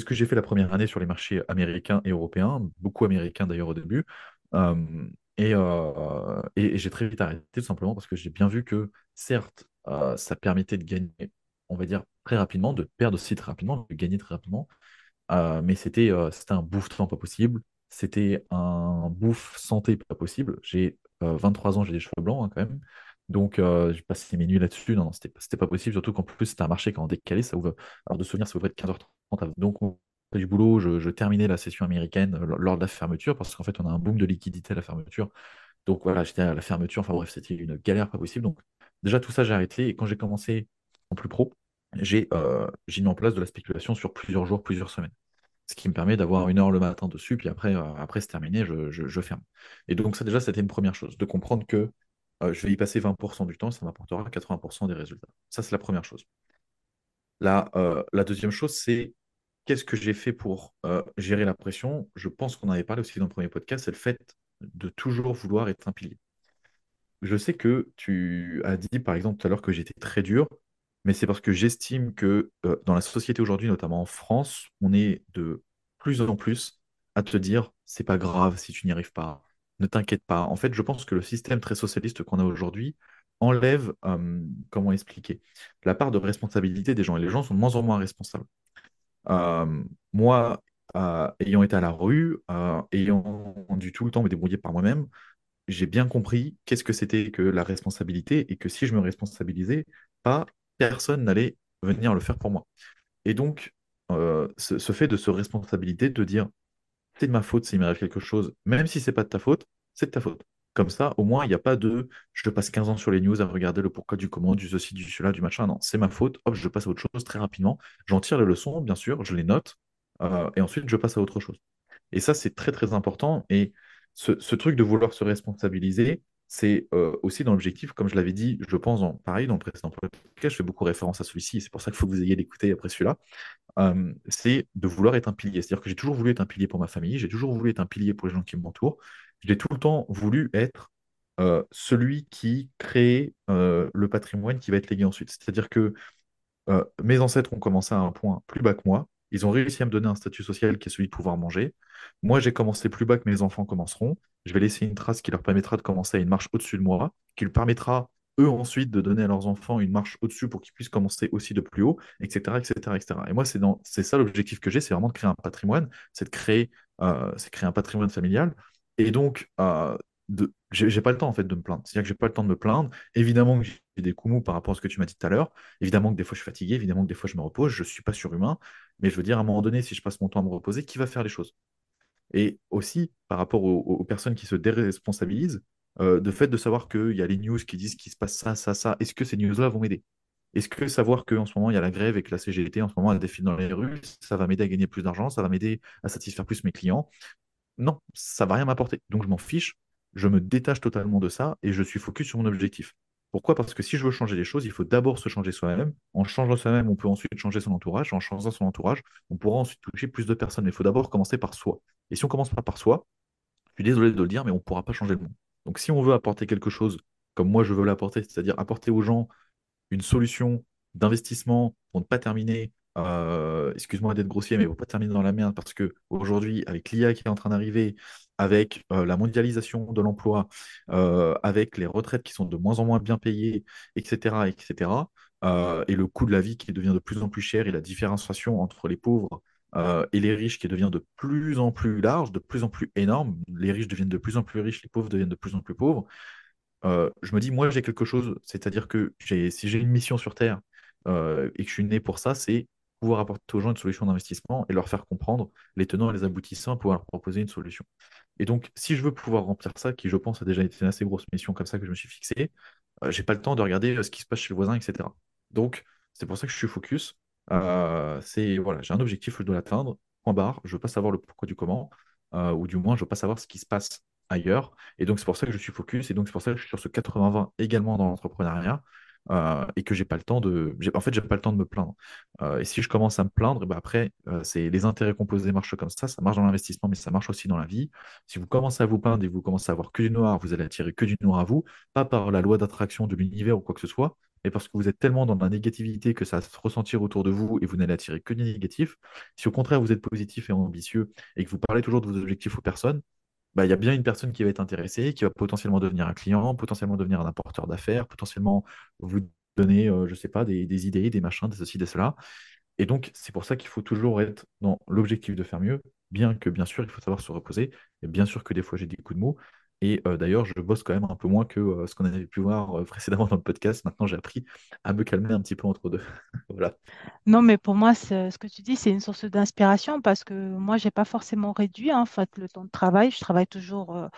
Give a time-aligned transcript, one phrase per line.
[0.00, 3.46] ce que j'ai fait la première année sur les marchés américains et européens, beaucoup américains
[3.46, 4.04] d'ailleurs au début.
[5.38, 8.64] Et, euh, et- et j'ai très vite arrêté tout simplement parce que j'ai bien vu
[8.64, 11.30] que certes, euh, ça permettait de gagner,
[11.68, 14.66] on va dire, très rapidement, de perdre aussi très rapidement, de gagner très rapidement.
[15.32, 17.60] Euh, mais c'était euh, un bouffe-temps pas possible.
[17.88, 20.58] C'était un bouffe santé pas possible.
[20.62, 22.80] J'ai euh, 23 ans, j'ai des cheveux blancs hein, quand même.
[23.28, 24.94] Donc euh, j'ai passé mes nuits là-dessus.
[24.96, 25.94] Non, c'était pas possible.
[25.94, 27.42] Surtout qu'en plus, c'était un marché quand décalé.
[27.42, 27.74] Ça ouvre,
[28.06, 29.42] alors de souvenir, ça ouvrait de 15h30.
[29.42, 29.98] à- Donc on
[30.32, 30.78] fait du boulot.
[30.78, 33.86] Je, je terminais la session américaine euh, lors de la fermeture parce qu'en fait, on
[33.88, 35.28] a un boom de liquidité à la fermeture.
[35.86, 37.00] Donc voilà, j'étais à la fermeture.
[37.00, 38.42] Enfin bref, c'était une galère pas possible.
[38.44, 38.58] Donc
[39.02, 39.88] déjà, tout ça, j'ai arrêté.
[39.88, 40.68] Et quand j'ai commencé
[41.10, 41.52] en plus pro,
[42.02, 45.12] j'ai euh, j'ai mis en place de la spéculation sur plusieurs jours, plusieurs semaines
[45.70, 48.28] ce qui me permet d'avoir une heure le matin dessus, puis après, euh, après c'est
[48.28, 49.42] terminé, je, je- ferme.
[49.88, 51.92] Et donc ça déjà, c'était une première chose, de comprendre que
[52.42, 55.28] euh, je vais y passer 20% du temps ça m'apportera 80% des résultats.
[55.50, 56.24] Ça, c'est la première chose.
[57.40, 57.70] La,
[58.12, 59.14] la deuxième chose, c'est
[59.64, 60.74] qu'est-ce que j'ai fait pour
[61.18, 62.08] gérer la pression?
[62.16, 64.18] Je pense qu'on avait parlé aussi dans le premier podcast, c'est le fait
[64.62, 66.18] de toujours vouloir être un pilier.
[67.22, 70.48] Je sais que tu as dit, par exemple, tout à l'heure que j'étais très dur,
[71.06, 74.92] mais c'est parce que j'estime que euh, dans la société aujourd'hui, notamment en France, on
[74.92, 75.62] est de
[75.98, 76.80] plus en plus
[77.14, 79.42] à te dire, c'est pas grave si tu n'y arrives pas,
[79.80, 80.42] ne t'inquiète pas.
[80.42, 82.96] En fait, je pense que le système très socialiste qu'on a aujourd'hui
[83.40, 83.92] enlève,
[84.70, 85.40] comment expliquer,
[85.84, 88.46] la part de responsabilité des gens, et les gens sont de moins en moins responsables.
[90.12, 90.62] Moi,
[90.96, 94.72] euh, ayant été à la rue, euh, ayant dû tout le temps me débrouiller par
[94.72, 95.06] moi-même,
[95.68, 99.86] j'ai bien compris qu'est-ce que c'était que la responsabilité et que si je me responsabilisais
[100.22, 100.46] pas,
[100.78, 102.66] personne n'allait venir le faire pour moi.
[103.24, 103.74] Et donc,
[104.12, 106.48] euh, ce, fait de se responsabiliser, de dire
[107.18, 109.66] c'est de ma faute s'il m'arrive quelque chose, même si c'est pas de ta faute,
[109.94, 110.42] c'est de ta faute.
[110.74, 113.20] Comme ça, au moins, il n'y a pas de je passe 15 ans sur les
[113.20, 115.66] news à regarder le pourquoi du comment, du ceci, du cela, du machin.
[115.66, 116.38] Non, c'est ma faute.
[116.44, 117.78] Hop, je passe à autre chose très rapidement.
[118.06, 119.76] J'en tire les leçons, bien sûr, je les note,
[120.22, 121.56] euh, et ensuite je passe à autre chose.
[122.12, 123.46] Et ça, c'est très très important.
[123.48, 123.72] Et
[124.14, 126.88] ce, ce truc de vouloir se responsabiliser, c'est
[127.22, 130.20] aussi dans l'objectif, comme je l'avais dit, je pense, en, pareil, dans le précédent podcast,
[130.42, 132.72] je fais beaucoup référence à celui-ci, c'est pour ça qu'il faut que vous ayez l'écouter
[132.72, 133.18] après celui-là,
[134.28, 135.62] c'est de vouloir être un pilier.
[135.62, 137.80] C'est-à-dire que j'ai toujours voulu être un pilier pour ma famille, j'ai toujours voulu être
[137.80, 138.98] un pilier pour les gens qui m'entourent,
[139.42, 140.92] j'ai tout le temps voulu être
[141.70, 145.30] celui qui crée le patrimoine qui va être légué ensuite.
[145.30, 145.94] C'est-à-dire que
[147.02, 149.86] mes ancêtres ont commencé à un point plus bas que moi, ils ont réussi à
[149.86, 151.74] me donner un statut social qui est celui de pouvoir manger.
[152.22, 154.16] Moi, j'ai commencé plus bas que mes enfants commenceront.
[154.46, 156.82] Je vais laisser une trace qui leur permettra de commencer à une marche au-dessus de
[156.82, 160.62] moi, qui leur permettra, eux, ensuite, de donner à leurs enfants une marche au-dessus pour
[160.62, 162.58] qu'ils puissent commencer aussi de plus haut, etc.
[162.58, 163.20] etc., etc.
[163.28, 166.30] Et moi, c'est ça l'objectif que j'ai, c'est vraiment de créer un patrimoine, c'est de
[166.30, 166.70] créer,
[167.02, 167.32] euh,
[167.62, 168.54] un patrimoine familial.
[168.98, 170.52] Et donc, euh, de...
[170.70, 171.82] j'ai pas le temps en fait de me plaindre.
[171.84, 172.90] C'est-à-dire que j'ai pas le temps de me plaindre.
[173.14, 175.26] Évidemment que j'ai des coups mous par rapport à ce que tu m'as dit tout
[175.26, 175.50] à l'heure.
[175.80, 177.84] Évidemment que des fois je suis fatigué, évidemment que des fois je me repose, je
[177.84, 178.58] suis pas surhumain.
[179.00, 180.48] Mais je veux dire, à un moment donné, si je passe mon temps à me
[180.48, 181.54] reposer, qui va faire les choses?
[182.34, 185.62] Et aussi, par rapport aux, personnes qui se déresponsabilisent,
[186.00, 188.36] euh, de fait de savoir qu'il y a les news qui disent qu'il se passe
[188.36, 190.02] ça, ça, ça, est-ce que ces news-là vont m'aider?
[190.54, 192.82] Est-ce que savoir qu'en ce moment, il y a la grève et que la CGT,
[192.82, 195.28] en ce moment, elle défile dans les rues, ça va m'aider à gagner plus d'argent,
[195.30, 197.08] ça va m'aider à satisfaire plus mes clients?
[197.78, 199.02] Non, ça va rien m'apporter.
[199.10, 199.74] Donc je m'en fiche,
[200.14, 202.94] je me détache totalement de ça et je suis focus sur mon objectif.
[203.32, 203.54] Pourquoi?
[203.54, 205.92] Parce que si je veux changer les choses, il faut d'abord se changer soi-même.
[206.14, 208.12] En changeant soi-même, on peut ensuite changer son entourage.
[208.12, 210.64] En changeant son entourage, on pourra ensuite toucher plus de personnes.
[210.64, 211.80] Mais il faut d'abord commencer par soi.
[212.10, 213.06] Et si on commence pas par soi,
[213.68, 215.32] je suis désolé de le dire, mais on ne pourra pas changer le monde.
[215.66, 216.98] Donc si on veut apporter quelque chose
[217.34, 219.28] comme moi je veux l'apporter, c'est-à-dire apporter aux gens
[219.90, 224.86] une solution d'investissement pour ne pas terminer, euh, excuse-moi d'être grossier, mais pour ne pas
[224.86, 227.96] terminer dans la merde, parce qu'aujourd'hui, avec l'IA qui est en train d'arriver,
[228.38, 230.48] avec euh, la mondialisation de l'emploi,
[230.90, 233.64] euh, avec les retraites qui sont de moins en moins bien payées,
[233.96, 234.90] etc., etc.,
[235.88, 237.80] et le coût de la vie qui devient de plus en plus cher et la
[237.80, 239.42] différenciation entre les pauvres
[240.12, 243.38] et les riches qui devient de plus en plus large, de plus en plus énorme.
[243.46, 245.76] Les riches deviennent de plus en plus riches, les pauvres deviennent de plus en plus
[245.76, 246.06] pauvres.
[246.82, 250.60] je me dis, moi, j'ai quelque chose, c'est-à-dire que si j'ai une mission sur Terre
[251.06, 252.66] et que je suis né pour ça, c'est
[253.00, 256.24] pouvoir apporter aux gens une solution d'investissement et leur faire comprendre les tenants et les
[256.24, 257.84] aboutissants, pouvoir leur proposer une solution.
[258.38, 260.88] Et donc, si je veux pouvoir remplir ça, qui je pense a déjà été une
[260.88, 262.50] assez grosse mission comme ça que je me suis fixé,
[263.04, 264.74] euh, j'ai pas le temps de regarder euh, ce qui se passe chez le voisin,
[264.74, 265.14] etc.
[265.50, 267.16] Donc, c'est pour ça que je suis focus.
[267.52, 269.98] Euh, c'est voilà, j'ai un objectif, je dois l'atteindre.
[270.24, 270.60] Point barre.
[270.64, 271.90] Je veux pas savoir le pourquoi du comment,
[272.32, 274.74] ou du moins, je veux pas savoir ce qui se passe ailleurs.
[274.98, 276.10] Et donc, c'est pour ça que je suis focus.
[276.10, 278.82] Et donc, c'est pour ça que je suis sur ce 80-20 également dans l'entrepreneuriat.
[279.30, 280.76] Euh, et que j'ai pas le temps de.
[280.94, 281.94] En fait, j'ai pas le temps de me plaindre.
[282.42, 285.14] Euh, et si je commence à me plaindre, et ben après, euh, c'est les intérêts
[285.14, 286.08] composés marchent comme ça.
[286.08, 287.90] Ça marche dans l'investissement, mais ça marche aussi dans la vie.
[288.26, 290.52] Si vous commencez à vous plaindre et vous commencez à avoir que du noir, vous
[290.54, 293.60] allez attirer que du noir à vous, pas par la loi d'attraction de l'univers ou
[293.60, 296.36] quoi que ce soit, mais parce que vous êtes tellement dans la négativité que ça
[296.38, 298.96] va se ressentir autour de vous et vous n'allez attirer que du négatif.
[299.36, 302.16] Si au contraire vous êtes positif et ambitieux et que vous parlez toujours de vos
[302.16, 303.02] objectifs aux personnes,
[303.56, 306.06] bah, il y a bien une personne qui va être intéressée, qui va potentiellement devenir
[306.08, 308.64] un client, potentiellement devenir un apporteur d'affaires, potentiellement
[309.00, 309.20] vous
[309.56, 312.16] donner, euh, je sais pas, des, des, idées, des machins, des ceci, des cela.
[312.78, 316.34] Et donc, c'est pour ça qu'il faut toujours être dans l'objectif de faire mieux, bien
[316.34, 317.70] que, bien sûr, il faut savoir se reposer,
[318.02, 319.36] et bien sûr que des fois j'ai des coups de mots,
[319.82, 322.84] et d'ailleurs, je bosse quand même un peu moins que ce qu'on avait pu voir
[322.86, 323.84] précédemment dans le podcast.
[323.84, 324.44] Maintenant, j'ai appris
[324.84, 326.00] à me calmer un petit peu entre deux.
[326.48, 326.74] voilà.
[327.26, 330.78] Non, mais pour moi, ce que tu dis, c'est une source d'inspiration parce que moi,
[330.78, 333.10] j'ai pas forcément réduit hein, en fait, le temps de travail.
[333.10, 334.08] Je travaille toujours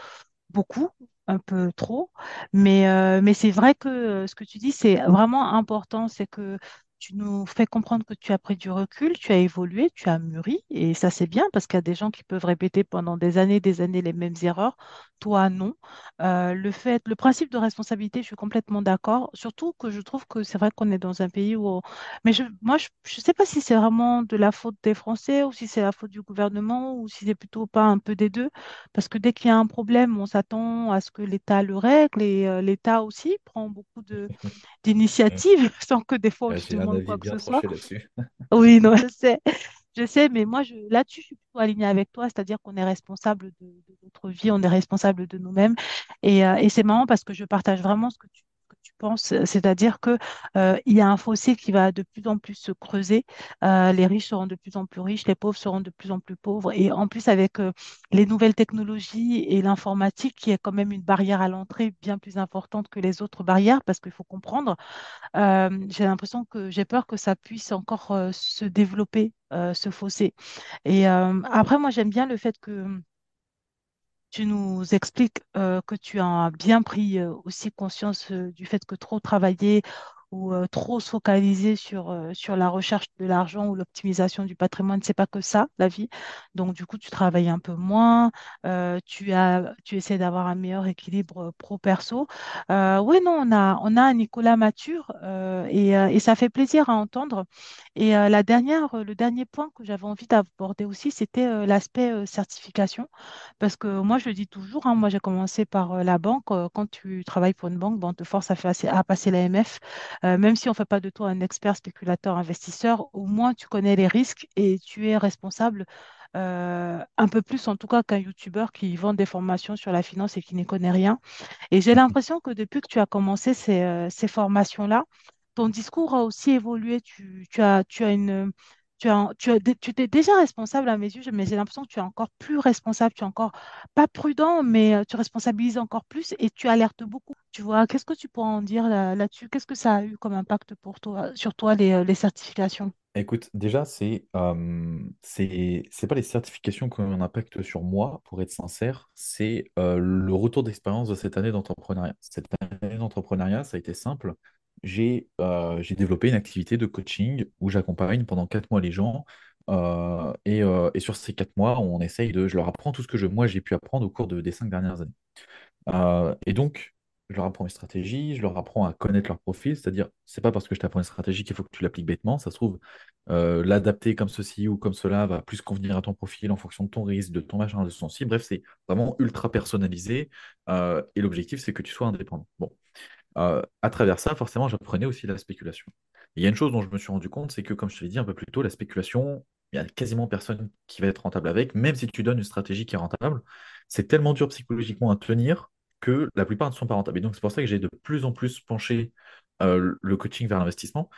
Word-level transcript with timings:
beaucoup, 0.51 0.91
un 1.27 1.39
peu 1.39 1.73
trop. 1.73 2.13
Mais, 2.53 3.21
mais 3.21 3.35
c'est 3.35 3.51
vrai 3.51 3.75
que 3.75 4.27
ce 4.29 4.35
que 4.37 4.45
tu 4.45 4.59
dis, 4.59 4.71
c'est 4.73 4.97
vraiment 4.97 5.55
important. 5.55 6.07
C'est 6.07 6.27
que 6.29 6.59
tu 6.99 7.15
nous 7.17 7.47
fais 7.47 7.67
comprendre 7.67 8.05
que 8.05 8.15
tu 8.15 8.33
as 8.33 8.39
pris 8.39 8.57
du 8.57 8.71
recul, 8.71 9.13
tu 9.19 9.33
as 9.33 9.37
évolué, 9.39 9.91
tu 9.95 10.09
as 10.09 10.19
mûri, 10.19 10.65
et 10.71 10.95
ça 10.95 11.11
c'est 11.11 11.27
bien 11.27 11.45
parce 11.53 11.67
qu'il 11.67 11.77
y 11.77 11.79
a 11.79 11.83
des 11.83 11.95
gens 11.95 12.11
qui 12.11 12.25
peuvent 12.25 12.45
répéter 12.45 12.85
pendant 12.85 13.17
des 13.17 13.39
années, 13.39 13.61
des 13.61 13.81
années 13.81 14.03
les 14.03 14.13
mêmes 14.13 14.35
erreurs. 14.43 14.77
Toi, 15.21 15.51
non. 15.51 15.75
Euh, 16.21 16.55
le 16.55 16.71
fait, 16.71 17.03
le 17.07 17.17
principe 17.17 17.51
de 17.51 17.59
responsabilité, 17.59 18.23
je 18.23 18.27
suis 18.27 18.37
complètement 18.37 18.83
d'accord. 18.83 19.31
Surtout 19.35 19.73
que 19.79 19.91
je 19.91 20.01
trouve 20.01 20.27
que 20.27 20.43
c'est 20.45 20.59
vrai 20.59 20.71
qu'on 20.75 20.91
est 20.93 20.99
dans 20.99 21.23
un 21.23 21.29
pays 21.29 21.57
où, 21.57 21.81
mais 22.25 22.33
je, 22.33 22.45
moi, 22.63 22.77
je 22.79 22.89
ne 23.17 23.23
sais 23.23 23.35
pas 23.35 23.45
si 23.47 23.61
c'est 23.61 23.75
vraiment 23.77 24.23
de 24.23 24.37
la 24.37 24.53
faute 24.53 24.77
des 24.83 24.95
Français 24.95 25.43
ou 25.45 25.53
si 25.53 25.67
c'est 25.67 25.83
la 25.83 25.93
faute 25.93 26.11
du 26.11 26.23
gouvernement 26.23 26.95
ou 26.97 27.09
si 27.09 27.25
c'est 27.25 27.35
plutôt 27.35 27.67
pas 27.67 27.83
un 27.85 27.99
peu 27.99 28.15
des 28.15 28.31
deux, 28.31 28.51
parce 28.93 29.09
que 29.09 29.19
dès 29.19 29.33
qu'il 29.33 29.49
y 29.49 29.51
a 29.51 29.57
un 29.57 29.67
problème, 29.67 30.19
on 30.19 30.27
s'attend 30.27 30.93
à 30.93 31.01
ce 31.01 31.11
que 31.11 31.23
l'État 31.23 31.63
le 31.63 31.77
règle 31.77 32.23
et 32.23 32.47
euh, 32.47 32.63
l'État 32.63 33.03
aussi 33.03 33.37
prend 33.45 33.69
beaucoup 33.69 34.03
de 34.03 34.29
d'initiatives 34.85 35.71
sans 35.89 36.01
que 36.03 36.15
des 36.17 36.31
fois 36.31 36.49
demande 36.93 37.05
quoi 37.05 37.19
que 37.19 37.29
ce 37.29 37.39
soit. 37.39 37.63
Oui, 38.53 38.81
non, 38.81 38.97
je 38.97 39.09
sais. 39.09 39.39
Je 39.97 40.07
sais, 40.07 40.29
mais 40.29 40.45
moi, 40.45 40.63
je, 40.63 40.75
là-dessus, 40.91 41.23
je 41.23 41.27
suis 41.27 41.37
plutôt 41.37 41.59
alignée 41.59 41.87
avec 41.87 42.13
toi, 42.13 42.25
c'est-à-dire 42.27 42.59
qu'on 42.63 42.77
est 42.77 42.85
responsable 42.85 43.51
de, 43.61 43.67
notre 44.03 44.29
vie, 44.31 44.51
on 44.51 44.63
est 44.63 44.69
responsable 44.69 45.27
de 45.27 45.39
nous-mêmes. 45.39 45.75
Et, 46.23 46.47
euh, 46.47 46.55
et 46.55 46.69
c'est 46.69 46.85
marrant 46.85 47.07
parce 47.07 47.25
que 47.25 47.33
je 47.35 47.45
partage 47.45 47.83
vraiment 47.83 48.09
ce 48.11 48.19
que 48.19 48.29
tu, 48.33 48.43
penses? 48.99 49.35
C'est-à-dire 49.45 50.01
que 50.01 50.19
euh, 50.57 50.79
il 50.87 50.97
y 50.97 51.01
a 51.01 51.09
un 51.09 51.17
fossé 51.17 51.57
qui 51.57 51.73
va 51.73 51.93
de 51.93 52.03
plus 52.03 52.27
en 52.27 52.39
plus 52.39 52.55
se 52.55 52.73
creuser. 52.73 53.25
Euh, 53.65 53.93
les 53.93 54.07
riches 54.07 54.29
seront 54.29 54.47
de 54.47 54.55
plus 54.57 54.77
en 54.77 54.87
plus 54.87 55.01
riches, 55.01 55.27
les 55.27 55.35
pauvres 55.35 55.57
seront 55.57 55.81
de 55.81 55.91
plus 55.91 56.11
en 56.11 56.21
plus 56.21 56.37
pauvres. 56.37 56.73
Et 56.73 56.93
en 56.93 57.09
plus, 57.09 57.29
avec 57.29 57.61
euh, 57.61 57.73
les 58.13 58.27
nouvelles 58.27 58.55
technologies 58.55 59.45
et 59.49 59.63
l'informatique, 59.63 60.35
qui 60.37 60.51
est 60.51 60.59
quand 60.59 60.73
même 60.73 60.93
une 60.93 61.03
barrière 61.03 61.41
à 61.41 61.49
l'entrée 61.49 61.95
bien 62.03 62.19
plus 62.19 62.39
importante 62.39 62.89
que 62.89 63.01
les 63.01 63.23
autres 63.23 63.45
barrières, 63.45 63.83
parce 63.85 64.01
qu'il 64.01 64.13
faut 64.13 64.25
comprendre, 64.25 64.77
j'ai 65.35 66.05
l'impression 66.05 66.45
que 66.45 66.71
j'ai 66.71 66.85
peur 66.85 67.07
que 67.07 67.17
ça 67.17 67.37
puisse 67.37 67.73
encore 67.73 68.17
se 68.33 68.65
développer, 68.65 69.33
ce 69.53 69.91
fossé. 69.91 70.35
Et 70.85 71.07
après, 71.07 71.79
moi, 71.79 71.91
j'aime 71.91 72.11
bien 72.11 72.27
le 72.27 72.37
fait 72.37 72.57
que 72.61 72.87
tu 74.31 74.47
nous 74.47 74.95
expliques 74.95 75.41
euh, 75.57 75.81
que 75.87 75.95
tu 75.95 76.21
as 76.21 76.51
bien 76.59 76.83
pris 76.83 77.19
euh, 77.19 77.33
aussi 77.45 77.73
conscience 77.73 78.31
euh, 78.31 78.53
du 78.53 78.67
fait 78.67 78.85
que 78.85 78.95
trop 78.95 79.21
travailler 79.21 79.83
ou 80.31 80.53
euh, 80.53 80.67
trop 80.67 81.01
se 81.01 81.09
focaliser 81.11 81.75
sur, 81.77 82.11
euh, 82.11 82.33
sur 82.35 82.57
la 82.57 82.69
recherche 82.69 83.07
de 83.19 83.25
l'argent 83.27 83.67
ou 83.69 83.75
l'optimisation 83.75 84.45
du 84.45 84.55
patrimoine, 84.57 85.03
c'est 85.03 85.15
pas 85.15 85.27
que 85.27 85.41
ça, 85.41 85.69
la 85.79 85.89
vie. 85.89 86.09
Donc, 86.55 86.75
du 86.75 86.85
coup, 86.87 86.99
tu 86.99 87.11
travailles 87.11 87.49
un 87.49 87.59
peu 87.59 87.75
moins, 87.75 88.31
euh, 88.67 88.99
tu 89.07 89.33
as, 89.33 89.75
tu 89.85 89.97
essaies 89.97 90.19
d'avoir 90.19 90.47
un 90.47 90.55
meilleur 90.55 90.87
équilibre 90.87 91.53
pro-perso. 91.59 92.27
Oui, 92.69 93.19
non, 93.25 93.39
on 93.43 93.53
a, 93.53 93.79
on 93.83 93.97
a 93.97 94.03
un 94.03 94.15
Nicolas 94.15 94.57
mature 94.57 95.13
et, 95.71 95.91
et 95.93 96.21
ça 96.21 96.35
fait 96.37 96.49
plaisir 96.51 96.89
à 96.91 96.95
entendre. 96.95 97.45
Et 97.95 98.11
la 98.13 98.43
dernière, 98.43 98.95
le 98.97 99.15
dernier 99.15 99.45
point 99.45 99.71
que 99.75 99.85
j'avais 99.85 100.05
envie 100.05 100.27
d'aborder 100.27 100.85
aussi, 100.85 101.11
c'était 101.11 101.67
l'aspect 101.67 102.27
certification. 102.27 103.09
Parce 103.59 103.77
que 103.77 104.01
moi, 104.01 104.19
je 104.19 104.29
le 104.29 104.35
dis 104.35 104.47
toujours, 104.47 104.87
hein, 104.87 104.95
moi 104.95 105.09
j'ai 105.09 105.19
commencé 105.21 105.65
par 105.65 106.03
la 106.05 106.19
banque. 106.19 106.45
Quand 106.47 106.91
tu 106.91 107.25
travailles 107.25 107.55
pour 107.55 107.69
une 107.69 107.79
banque, 107.79 107.99
bon, 107.99 108.09
on 108.09 108.15
te 108.15 108.25
force 108.25 108.51
à, 108.51 108.57
faire, 108.57 108.73
à 108.95 109.05
passer 109.05 109.31
l'AMF. 109.31 109.81
Euh, 110.25 110.39
même 110.39 110.57
si 110.57 110.69
on 110.69 110.73
ne 110.73 110.77
fait 110.77 110.85
pas 110.85 111.01
de 111.01 111.11
toi 111.11 111.29
un 111.29 111.41
expert 111.41 111.77
spéculateur 111.77 112.37
investisseur, 112.37 113.09
au 113.15 113.27
moins 113.27 113.55
tu 113.55 113.69
connais 113.69 113.97
les 113.97 114.07
risques 114.09 114.47
et 114.57 114.79
tu 114.81 115.09
es 115.09 115.17
responsable 115.17 115.87
euh, 116.37 117.03
un 117.17 117.29
peu 117.29 117.43
plus 117.43 117.69
en 117.69 117.77
tout 117.77 117.87
cas 117.87 118.03
qu'un 118.03 118.19
YouTuber 118.19 118.67
qui 118.75 118.97
vend 118.97 119.15
des 119.15 119.27
formations 119.27 119.77
sur 119.77 119.93
la 119.93 120.03
finance 120.03 120.37
et 120.37 120.43
qui 120.43 120.55
n'y 120.55 120.67
connaît 120.67 120.91
rien. 120.91 121.19
Et 121.71 121.81
j'ai 121.81 121.95
l'impression 121.95 122.41
que 122.41 122.51
depuis 122.53 122.81
que 122.81 122.89
tu 122.89 123.01
as 123.01 123.07
commencé 123.07 123.55
ces, 123.55 123.83
euh, 123.83 124.09
ces 124.11 124.29
formations-là, 124.29 125.05
ton 125.55 125.69
discours 125.69 126.15
a 126.15 126.23
aussi 126.25 126.53
évolué. 126.53 127.01
Tu, 127.01 127.47
tu 127.51 127.63
as, 127.63 127.85
tu 127.85 128.05
as 128.05 128.13
une, 128.13 128.53
tu 128.99 129.95
t'es 129.95 130.07
déjà 130.09 130.37
responsable 130.37 130.89
à 130.89 130.99
mes 130.99 131.07
yeux, 131.07 131.23
mais 131.33 131.47
j'ai 131.47 131.57
l'impression 131.57 131.83
que 131.83 131.89
tu 131.89 131.99
es 131.99 132.03
encore 132.03 132.31
plus 132.39 132.59
responsable, 132.59 133.15
tu 133.15 133.23
es 133.23 133.27
encore 133.27 133.53
pas 133.95 134.09
prudent, 134.09 134.63
mais 134.63 134.95
euh, 134.95 135.05
tu 135.09 135.17
responsabilises 135.17 135.79
encore 135.79 136.05
plus 136.05 136.35
et 136.39 136.51
tu 136.51 136.69
alertes 136.69 137.05
beaucoup. 137.05 137.35
Tu 137.53 137.63
vois, 137.63 137.87
qu'est-ce 137.87 138.05
que 138.05 138.15
tu 138.15 138.29
pourras 138.29 138.49
en 138.49 138.63
dire 138.63 138.89
là, 138.89 139.15
là-dessus? 139.15 139.49
Qu'est-ce 139.49 139.67
que 139.67 139.75
ça 139.75 139.97
a 139.97 140.05
eu 140.05 140.17
comme 140.19 140.35
impact 140.35 140.75
pour 140.77 141.01
toi, 141.01 141.31
sur 141.35 141.55
toi, 141.55 141.75
les, 141.75 141.93
euh, 141.93 142.15
certifications? 142.15 142.93
Écoute, 143.15 143.51
déjà, 143.55 143.85
c'est 143.85 144.27
euh, 144.37 144.99
c'est 145.23 146.07
pas 146.09 146.15
les 146.15 146.23
certifications 146.23 146.89
qui 146.89 147.01
ont 147.01 147.11
un 147.13 147.21
impact 147.21 147.63
sur 147.63 147.83
moi, 147.83 148.21
pour 148.25 148.41
être 148.43 148.51
sincère, 148.51 149.11
c'est 149.15 149.73
euh, 149.79 149.97
le 149.99 150.35
retour 150.35 150.63
d'expérience 150.63 151.09
de 151.09 151.15
cette 151.15 151.37
année 151.37 151.51
d'entrepreneuriat. 151.51 152.15
Cette 152.21 152.47
année 152.83 152.99
d'entrepreneuriat, 152.99 153.65
ça 153.65 153.77
a 153.77 153.81
été 153.81 153.95
simple. 153.95 154.35
J'ai 154.83 155.29
euh, 155.41 155.83
j'ai 155.83 155.95
développé 155.97 156.29
une 156.29 156.35
activité 156.35 156.77
de 156.77 156.87
coaching 156.87 157.45
où 157.61 157.69
j'accompagne 157.71 158.25
pendant 158.25 158.47
quatre 158.47 158.71
mois 158.71 158.81
les 158.81 158.93
gens. 158.93 159.25
euh, 159.71 160.33
et, 160.45 160.63
euh, 160.63 160.91
et 160.95 161.01
sur 161.01 161.17
ces 161.17 161.35
quatre 161.35 161.57
mois, 161.57 161.79
on 161.81 162.01
essaye 162.01 162.33
de, 162.33 162.49
je 162.49 162.57
leur 162.57 162.69
apprends 162.69 162.93
tout 162.93 163.03
ce 163.03 163.09
que 163.09 163.19
je, 163.19 163.27
moi 163.27 163.47
j'ai 163.47 163.61
pu 163.61 163.75
apprendre 163.75 164.07
au 164.07 164.11
cours 164.11 164.27
de- 164.29 164.41
des 164.41 164.53
cinq 164.53 164.71
dernières 164.71 165.01
années. 165.03 165.13
Et 166.47 166.53
donc, 166.55 166.95
je 167.31 167.37
leur 167.37 167.45
apprends 167.47 167.65
une 167.65 167.71
stratégie, 167.71 168.35
je 168.37 168.43
leur 168.43 168.57
apprends 168.57 168.87
à 168.87 168.93
connaître 168.95 169.29
leur 169.29 169.39
profil, 169.41 169.77
c'est-à-dire, 169.77 170.09
c'est 170.27 170.41
pas 170.41 170.53
parce 170.53 170.67
que 170.69 170.75
je 170.75 170.81
t'apprends 170.81 171.01
une 171.01 171.05
stratégie 171.05 171.45
qu'il 171.45 171.55
faut 171.57 171.63
que 171.63 171.69
tu 171.71 171.83
l'appliques 171.83 172.07
bêtement, 172.07 172.39
ça 172.39 172.51
se 172.51 172.57
trouve, 172.57 172.79
l'adapter 173.29 174.15
comme 174.15 174.29
ceci 174.29 174.69
ou 174.69 174.77
comme 174.79 174.95
cela 174.95 175.27
va 175.27 175.43
plus 175.43 175.61
convenir 175.61 175.97
à 175.97 176.03
ton 176.03 176.15
profil 176.15 176.51
en 176.51 176.57
fonction 176.57 176.85
de 176.85 176.89
ton 176.91 177.03
risque, 177.05 177.33
de 177.33 177.41
ton 177.41 177.59
machin, 177.59 177.85
de 177.85 177.91
ton 177.91 178.09
cible. 178.09 178.31
Bref, 178.31 178.43
c'est 178.43 178.63
vraiment 178.89 179.17
ultra 179.19 179.51
personnalisé, 179.51 180.31
et 180.69 181.21
l'objectif, 181.21 181.61
c'est 181.61 181.73
que 181.73 181.83
tu 181.83 181.93
sois 181.93 182.07
indépendant. 182.09 182.47
Bon. 182.59 182.73
Euh, 183.37 183.63
à 183.83 183.91
travers 183.91 184.19
ça, 184.19 184.35
forcément, 184.35 184.69
j'apprenais 184.69 185.07
aussi 185.07 185.27
la 185.27 185.39
spéculation. 185.39 185.87
Il 186.37 186.43
y 186.43 186.47
a 186.47 186.49
une 186.49 186.55
chose 186.55 186.73
dont 186.73 186.83
je 186.83 186.89
me 186.89 186.99
suis 186.99 187.13
rendu 187.13 187.29
compte, 187.29 187.53
c'est 187.53 187.63
que, 187.63 187.75
comme 187.75 187.91
je 187.91 187.99
te 187.99 188.05
l'ai 188.05 188.11
dit 188.11 188.19
un 188.19 188.25
peu 188.25 188.35
plus 188.35 188.47
tôt, 188.47 188.63
la 188.63 188.71
spéculation, 188.71 189.45
il 189.73 189.77
y 189.77 189.79
a 189.79 189.85
quasiment 189.85 190.27
personne 190.27 190.71
qui 190.87 191.03
va 191.03 191.09
être 191.09 191.23
rentable 191.23 191.49
avec, 191.49 191.75
même 191.75 191.95
si 191.95 192.07
tu 192.07 192.23
donnes 192.23 192.39
une 192.39 192.45
stratégie 192.45 192.87
qui 192.87 192.95
est 192.95 192.99
rentable, 192.99 193.43
c'est 193.89 194.09
tellement 194.09 194.33
dur 194.35 194.49
psychologiquement 194.49 195.11
à 195.11 195.17
tenir 195.17 195.71
que 196.01 196.29
la 196.35 196.45
plupart 196.45 196.71
ne 196.71 196.75
sont 196.75 196.87
pas 196.87 196.95
rentables. 196.95 197.19
Et 197.19 197.21
donc, 197.21 197.35
c'est 197.35 197.41
pour 197.41 197.53
ça 197.53 197.61
que 197.63 197.67
j'ai 197.67 197.79
de 197.79 197.89
plus 198.03 198.25
en 198.25 198.33
plus 198.33 198.61
penché 198.61 199.13
euh, 199.63 199.95
le 200.01 200.17
coaching 200.17 200.49
vers 200.49 200.59
l'investissement. 200.59 201.11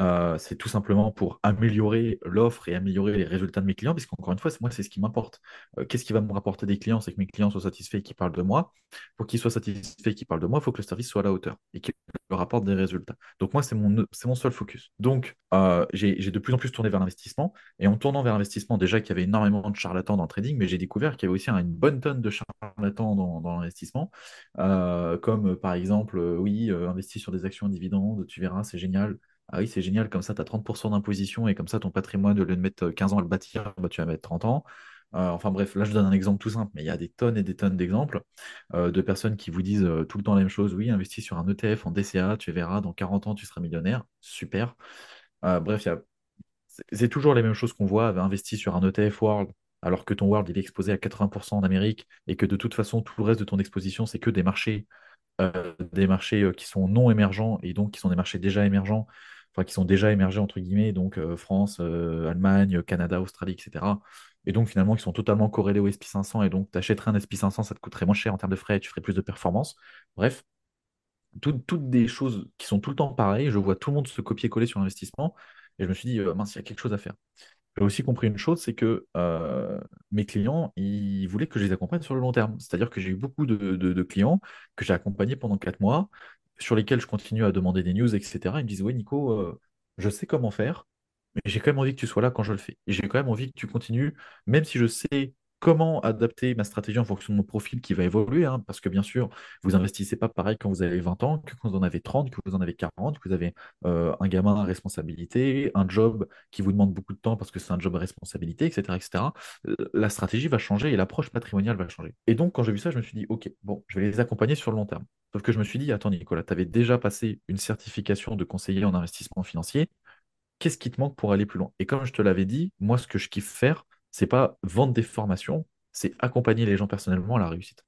Euh, 0.00 0.36
c'est 0.38 0.56
tout 0.56 0.68
simplement 0.68 1.10
pour 1.10 1.40
améliorer 1.42 2.18
l'offre 2.24 2.68
et 2.68 2.74
améliorer 2.74 3.16
les 3.16 3.24
résultats 3.24 3.60
de 3.60 3.66
mes 3.66 3.74
clients, 3.74 3.94
puisqu'encore 3.94 4.32
une 4.32 4.38
fois, 4.38 4.50
moi, 4.60 4.70
c'est 4.70 4.82
ce 4.82 4.90
qui 4.90 5.00
m'importe. 5.00 5.40
Euh, 5.78 5.84
qu'est-ce 5.84 6.04
qui 6.04 6.12
va 6.12 6.20
me 6.20 6.32
rapporter 6.32 6.66
des 6.66 6.78
clients? 6.78 7.00
C'est 7.00 7.12
que 7.12 7.18
mes 7.18 7.26
clients 7.26 7.50
soient 7.50 7.62
satisfaits 7.62 7.96
et 7.98 8.02
qu'ils 8.02 8.16
parlent 8.16 8.32
de 8.32 8.42
moi. 8.42 8.72
Pour 9.16 9.26
qu'ils 9.26 9.40
soient 9.40 9.50
satisfaits 9.50 10.10
et 10.10 10.14
qu'ils 10.14 10.26
parlent 10.26 10.40
de 10.40 10.46
moi, 10.46 10.60
il 10.60 10.62
faut 10.62 10.72
que 10.72 10.78
le 10.78 10.86
service 10.86 11.08
soit 11.08 11.22
à 11.22 11.24
la 11.24 11.32
hauteur 11.32 11.56
et 11.74 11.80
qu'il 11.80 11.94
rapporte 12.30 12.64
des 12.64 12.74
résultats. 12.74 13.16
Donc 13.38 13.52
moi, 13.54 13.62
c'est 13.62 13.74
mon, 13.74 14.04
mon 14.24 14.34
seul 14.34 14.52
focus. 14.52 14.92
Donc, 14.98 15.36
euh, 15.54 15.86
j'ai 15.92 16.14
de 16.16 16.38
plus 16.38 16.52
en 16.54 16.58
plus 16.58 16.70
tourné 16.70 16.90
vers 16.90 17.00
l'investissement. 17.00 17.54
Et 17.78 17.86
en 17.86 17.96
tournant 17.96 18.22
vers 18.22 18.34
l'investissement, 18.34 18.78
déjà 18.78 19.00
qu'il 19.00 19.10
y 19.10 19.12
avait 19.12 19.24
énormément 19.24 19.68
de 19.70 19.76
charlatans 19.76 20.16
dans 20.16 20.24
le 20.24 20.28
trading, 20.28 20.56
mais 20.58 20.68
j'ai 20.68 20.78
découvert 20.78 21.16
qu'il 21.16 21.26
y 21.26 21.30
avait 21.30 21.34
aussi 21.34 21.50
une 21.50 21.72
bonne 21.72 22.00
tonne 22.00 22.20
de 22.20 22.30
charlatans 22.30 23.16
dans, 23.16 23.56
l'investissement. 23.58 24.10
Comme 24.56 25.56
par 25.56 25.72
exemple, 25.74 26.18
oui, 26.18 26.70
investis 26.70 27.22
sur 27.22 27.32
des 27.32 27.44
actions 27.44 27.66
à 27.66 27.70
dividendes, 27.70 28.26
tu 28.26 28.40
verras, 28.40 28.64
c'est 28.64 28.78
génial. 28.78 29.18
Ah 29.50 29.58
oui, 29.60 29.68
c'est 29.68 29.80
génial, 29.80 30.10
comme 30.10 30.20
ça, 30.22 30.34
tu 30.34 30.40
as 30.42 30.44
30% 30.44 30.90
d'imposition 30.90 31.48
et 31.48 31.54
comme 31.54 31.68
ça, 31.68 31.80
ton 31.80 31.90
patrimoine, 31.90 32.38
au 32.38 32.44
lieu 32.44 32.54
de 32.56 32.60
mettre 32.60 32.90
15 32.90 33.12
ans 33.14 33.18
à 33.18 33.22
le 33.22 33.28
bâtir, 33.28 33.72
bah, 33.78 33.88
tu 33.88 34.00
vas 34.00 34.06
mettre 34.06 34.22
30 34.22 34.44
ans. 34.44 34.64
Euh, 35.14 35.30
enfin 35.30 35.50
bref, 35.50 35.74
là, 35.74 35.84
je 35.84 35.92
donne 35.92 36.04
un 36.04 36.12
exemple 36.12 36.38
tout 36.38 36.50
simple, 36.50 36.70
mais 36.74 36.82
il 36.82 36.86
y 36.86 36.90
a 36.90 36.98
des 36.98 37.08
tonnes 37.08 37.38
et 37.38 37.42
des 37.42 37.56
tonnes 37.56 37.76
d'exemples 37.78 38.20
euh, 38.74 38.90
de 38.90 39.00
personnes 39.00 39.36
qui 39.38 39.50
vous 39.50 39.62
disent 39.62 39.84
euh, 39.84 40.04
tout 40.04 40.18
le 40.18 40.24
temps 40.24 40.34
la 40.34 40.40
même 40.40 40.50
chose. 40.50 40.74
Oui, 40.74 40.90
investis 40.90 41.24
sur 41.24 41.38
un 41.38 41.46
ETF 41.46 41.86
en 41.86 41.90
DCA, 41.92 42.36
tu 42.36 42.52
verras, 42.52 42.82
dans 42.82 42.92
40 42.92 43.26
ans, 43.26 43.34
tu 43.34 43.46
seras 43.46 43.62
millionnaire. 43.62 44.04
Super. 44.20 44.76
Euh, 45.44 45.60
bref, 45.60 45.88
c'est 46.92 47.08
toujours 47.08 47.34
les 47.34 47.42
mêmes 47.42 47.54
choses 47.54 47.72
qu'on 47.72 47.86
voit. 47.86 48.08
Investi 48.08 48.56
sur 48.56 48.76
un 48.76 48.80
ETF 48.80 49.22
World, 49.22 49.50
alors 49.82 50.04
que 50.04 50.14
ton 50.14 50.26
World, 50.26 50.48
est 50.50 50.60
exposé 50.60 50.92
à 50.92 50.98
80% 50.98 51.58
en 51.58 51.62
Amérique 51.62 52.06
et 52.26 52.36
que 52.36 52.46
de 52.46 52.56
toute 52.56 52.74
façon, 52.74 53.02
tout 53.02 53.14
le 53.18 53.24
reste 53.24 53.40
de 53.40 53.44
ton 53.44 53.58
exposition, 53.58 54.06
c'est 54.06 54.18
que 54.18 54.30
des 54.30 54.42
marchés 54.42 54.86
euh, 55.40 55.74
des 55.92 56.06
marchés 56.06 56.42
euh, 56.42 56.52
qui 56.52 56.66
sont 56.66 56.88
non 56.88 57.10
émergents 57.10 57.58
et 57.64 57.74
donc 57.74 57.92
qui 57.92 58.00
sont 58.00 58.10
des 58.10 58.16
marchés 58.16 58.38
déjà 58.38 58.66
émergents, 58.66 59.08
qui 59.64 59.72
sont 59.74 59.84
déjà 59.84 60.12
émergés 60.12 60.40
entre 60.40 60.60
guillemets, 60.60 60.92
donc 60.92 61.18
euh, 61.18 61.36
France, 61.36 61.78
euh, 61.80 62.28
Allemagne, 62.30 62.82
Canada, 62.82 63.20
Australie, 63.20 63.54
etc. 63.54 64.00
Et 64.46 64.52
donc 64.52 64.68
finalement 64.68 64.96
qui 64.96 65.02
sont 65.02 65.12
totalement 65.12 65.48
corrélés 65.50 65.80
au 65.80 65.86
SP 65.88 66.06
500 66.06 66.42
et 66.42 66.50
donc 66.50 66.70
tu 66.70 66.78
achèterais 66.78 67.10
un 67.10 67.14
SP 67.14 67.36
500, 67.36 67.62
ça 67.62 67.74
te 67.74 67.80
coûterait 67.80 68.06
moins 68.06 68.14
cher 68.14 68.34
en 68.34 68.38
termes 68.38 68.50
de 68.52 68.56
frais 68.56 68.76
et 68.78 68.80
tu 68.80 68.88
ferais 68.90 69.00
plus 69.02 69.14
de 69.14 69.20
performance. 69.20 69.76
Bref, 70.16 70.44
tout- 71.40 71.52
toutes 71.66 71.90
des 71.90 72.08
choses 72.08 72.48
qui 72.58 72.66
sont 72.66 72.80
tout 72.80 72.90
le 72.90 72.96
temps 72.96 73.12
pareilles, 73.14 73.50
je 73.50 73.58
vois 73.58 73.76
tout 73.76 73.90
le 73.90 73.96
monde 73.96 74.08
se 74.08 74.20
copier-coller 74.20 74.66
sur 74.66 74.80
l'investissement 74.80 75.34
et 75.78 75.84
je 75.84 75.88
me 75.88 75.94
suis 75.94 76.08
dit, 76.08 76.18
euh, 76.20 76.34
mince, 76.34 76.54
il 76.54 76.58
y 76.58 76.60
a 76.60 76.62
quelque 76.64 76.80
chose 76.80 76.92
à 76.92 76.98
faire. 76.98 77.14
J'ai 77.78 77.84
aussi 77.84 78.02
compris 78.04 78.28
une 78.28 78.38
chose, 78.38 78.62
c'est 78.62 78.74
que 78.74 79.06
euh, 79.16 79.80
mes 80.12 80.26
clients, 80.26 80.72
ils 80.76 81.26
voulaient 81.28 81.46
que 81.48 81.58
je 81.60 81.64
les 81.66 81.72
accompagne 81.72 82.02
sur 82.02 82.14
le 82.14 82.20
long 82.20 82.32
terme. 82.32 82.58
C'est-à-dire 82.60 82.90
que 82.90 83.00
j'ai 83.00 83.10
eu 83.10 83.16
beaucoup 83.16 83.46
de, 83.46 83.56
de- 83.56 83.92
de 83.94 84.02
clients 84.04 84.40
que 84.76 84.84
j'ai 84.84 84.94
accompagnés 84.94 85.36
pendant 85.36 85.58
quatre 85.58 85.80
mois, 85.80 86.10
sur 86.60 86.76
lesquels 86.76 87.00
je 87.00 87.06
continue 87.06 87.44
à 87.44 87.52
demander 87.52 87.82
des 87.82 87.94
news, 87.94 88.14
etc. 88.14 88.60
Ils 88.60 88.64
me 88.64 88.68
disent, 88.68 88.82
oui, 88.82 88.94
Nico, 88.94 89.32
euh, 89.32 89.60
je 89.98 90.10
sais 90.10 90.26
comment 90.26 90.50
faire, 90.50 90.86
mais 91.34 91.42
j'ai 91.46 91.60
quand 91.60 91.68
même 91.72 91.78
envie 91.78 91.94
que 91.94 92.00
tu 92.00 92.06
sois 92.06 92.22
là 92.22 92.30
quand 92.30 92.42
je 92.42 92.52
le 92.52 92.58
fais. 92.58 92.78
J'ai 92.86 93.08
quand 93.08 93.18
même 93.18 93.28
envie 93.28 93.52
que 93.52 93.58
tu 93.58 93.66
continues, 93.66 94.16
même 94.46 94.64
si 94.64 94.78
je 94.78 94.86
sais 94.86 95.34
comment 95.58 96.00
adapter 96.00 96.54
ma 96.54 96.64
stratégie 96.64 96.98
en 96.98 97.04
fonction 97.04 97.32
de 97.32 97.38
mon 97.38 97.44
profil 97.44 97.80
qui 97.80 97.94
va 97.94 98.04
évoluer, 98.04 98.44
hein, 98.46 98.62
parce 98.66 98.80
que 98.80 98.88
bien 98.88 99.02
sûr, 99.02 99.28
vous 99.62 99.74
investissez 99.74 100.16
pas 100.16 100.28
pareil 100.28 100.56
quand 100.58 100.68
vous 100.68 100.82
avez 100.82 101.00
20 101.00 101.22
ans, 101.24 101.38
que 101.38 101.54
quand 101.56 101.68
vous 101.70 101.76
en 101.76 101.82
avez 101.82 102.00
30, 102.00 102.30
que 102.30 102.40
vous 102.44 102.54
en 102.54 102.60
avez 102.60 102.74
40, 102.74 103.18
que 103.18 103.28
vous 103.28 103.34
avez 103.34 103.54
euh, 103.84 104.14
un 104.20 104.28
gamin 104.28 104.56
à 104.56 104.64
responsabilité, 104.64 105.70
un 105.74 105.88
job 105.88 106.26
qui 106.50 106.62
vous 106.62 106.72
demande 106.72 106.92
beaucoup 106.94 107.12
de 107.12 107.18
temps 107.18 107.36
parce 107.36 107.50
que 107.50 107.58
c'est 107.58 107.72
un 107.72 107.78
job 107.78 107.96
à 107.96 107.98
responsabilité, 107.98 108.66
etc., 108.66 108.96
etc. 108.96 109.32
Euh, 109.66 109.74
La 109.94 110.08
stratégie 110.08 110.48
va 110.48 110.58
changer 110.58 110.92
et 110.92 110.96
l'approche 110.96 111.30
patrimoniale 111.30 111.76
va 111.76 111.88
changer. 111.88 112.14
Et 112.26 112.34
donc, 112.34 112.52
quand 112.54 112.62
j'ai 112.62 112.72
vu 112.72 112.78
ça, 112.78 112.90
je 112.90 112.96
me 112.96 113.02
suis 113.02 113.16
dit, 113.18 113.26
OK, 113.28 113.50
bon, 113.62 113.84
je 113.88 113.98
vais 114.00 114.06
les 114.06 114.20
accompagner 114.20 114.54
sur 114.54 114.70
le 114.70 114.76
long 114.76 114.86
terme. 114.86 115.04
Sauf 115.32 115.42
que 115.42 115.52
je 115.52 115.58
me 115.58 115.64
suis 115.64 115.78
dit, 115.78 115.92
attends, 115.92 116.10
Nicolas, 116.10 116.42
tu 116.42 116.52
avais 116.52 116.64
déjà 116.64 116.98
passé 116.98 117.40
une 117.48 117.58
certification 117.58 118.36
de 118.36 118.44
conseiller 118.44 118.84
en 118.84 118.94
investissement 118.94 119.42
financier 119.42 119.88
qu'est-ce 120.58 120.78
qui 120.78 120.90
te 120.90 121.00
manque 121.00 121.16
pour 121.16 121.32
aller 121.32 121.46
plus 121.46 121.58
loin? 121.58 121.72
Et 121.78 121.86
comme 121.86 122.04
je 122.04 122.12
te 122.12 122.22
l'avais 122.22 122.44
dit, 122.44 122.72
moi, 122.80 122.98
ce 122.98 123.06
que 123.06 123.18
je 123.18 123.28
kiffe 123.28 123.48
faire, 123.48 123.86
c'est 124.10 124.26
pas 124.26 124.58
vendre 124.62 124.92
des 124.92 125.02
formations, 125.02 125.66
c'est 125.92 126.14
accompagner 126.18 126.66
les 126.66 126.76
gens 126.76 126.86
personnellement 126.86 127.36
à 127.36 127.40
la 127.40 127.48
réussite. 127.48 127.84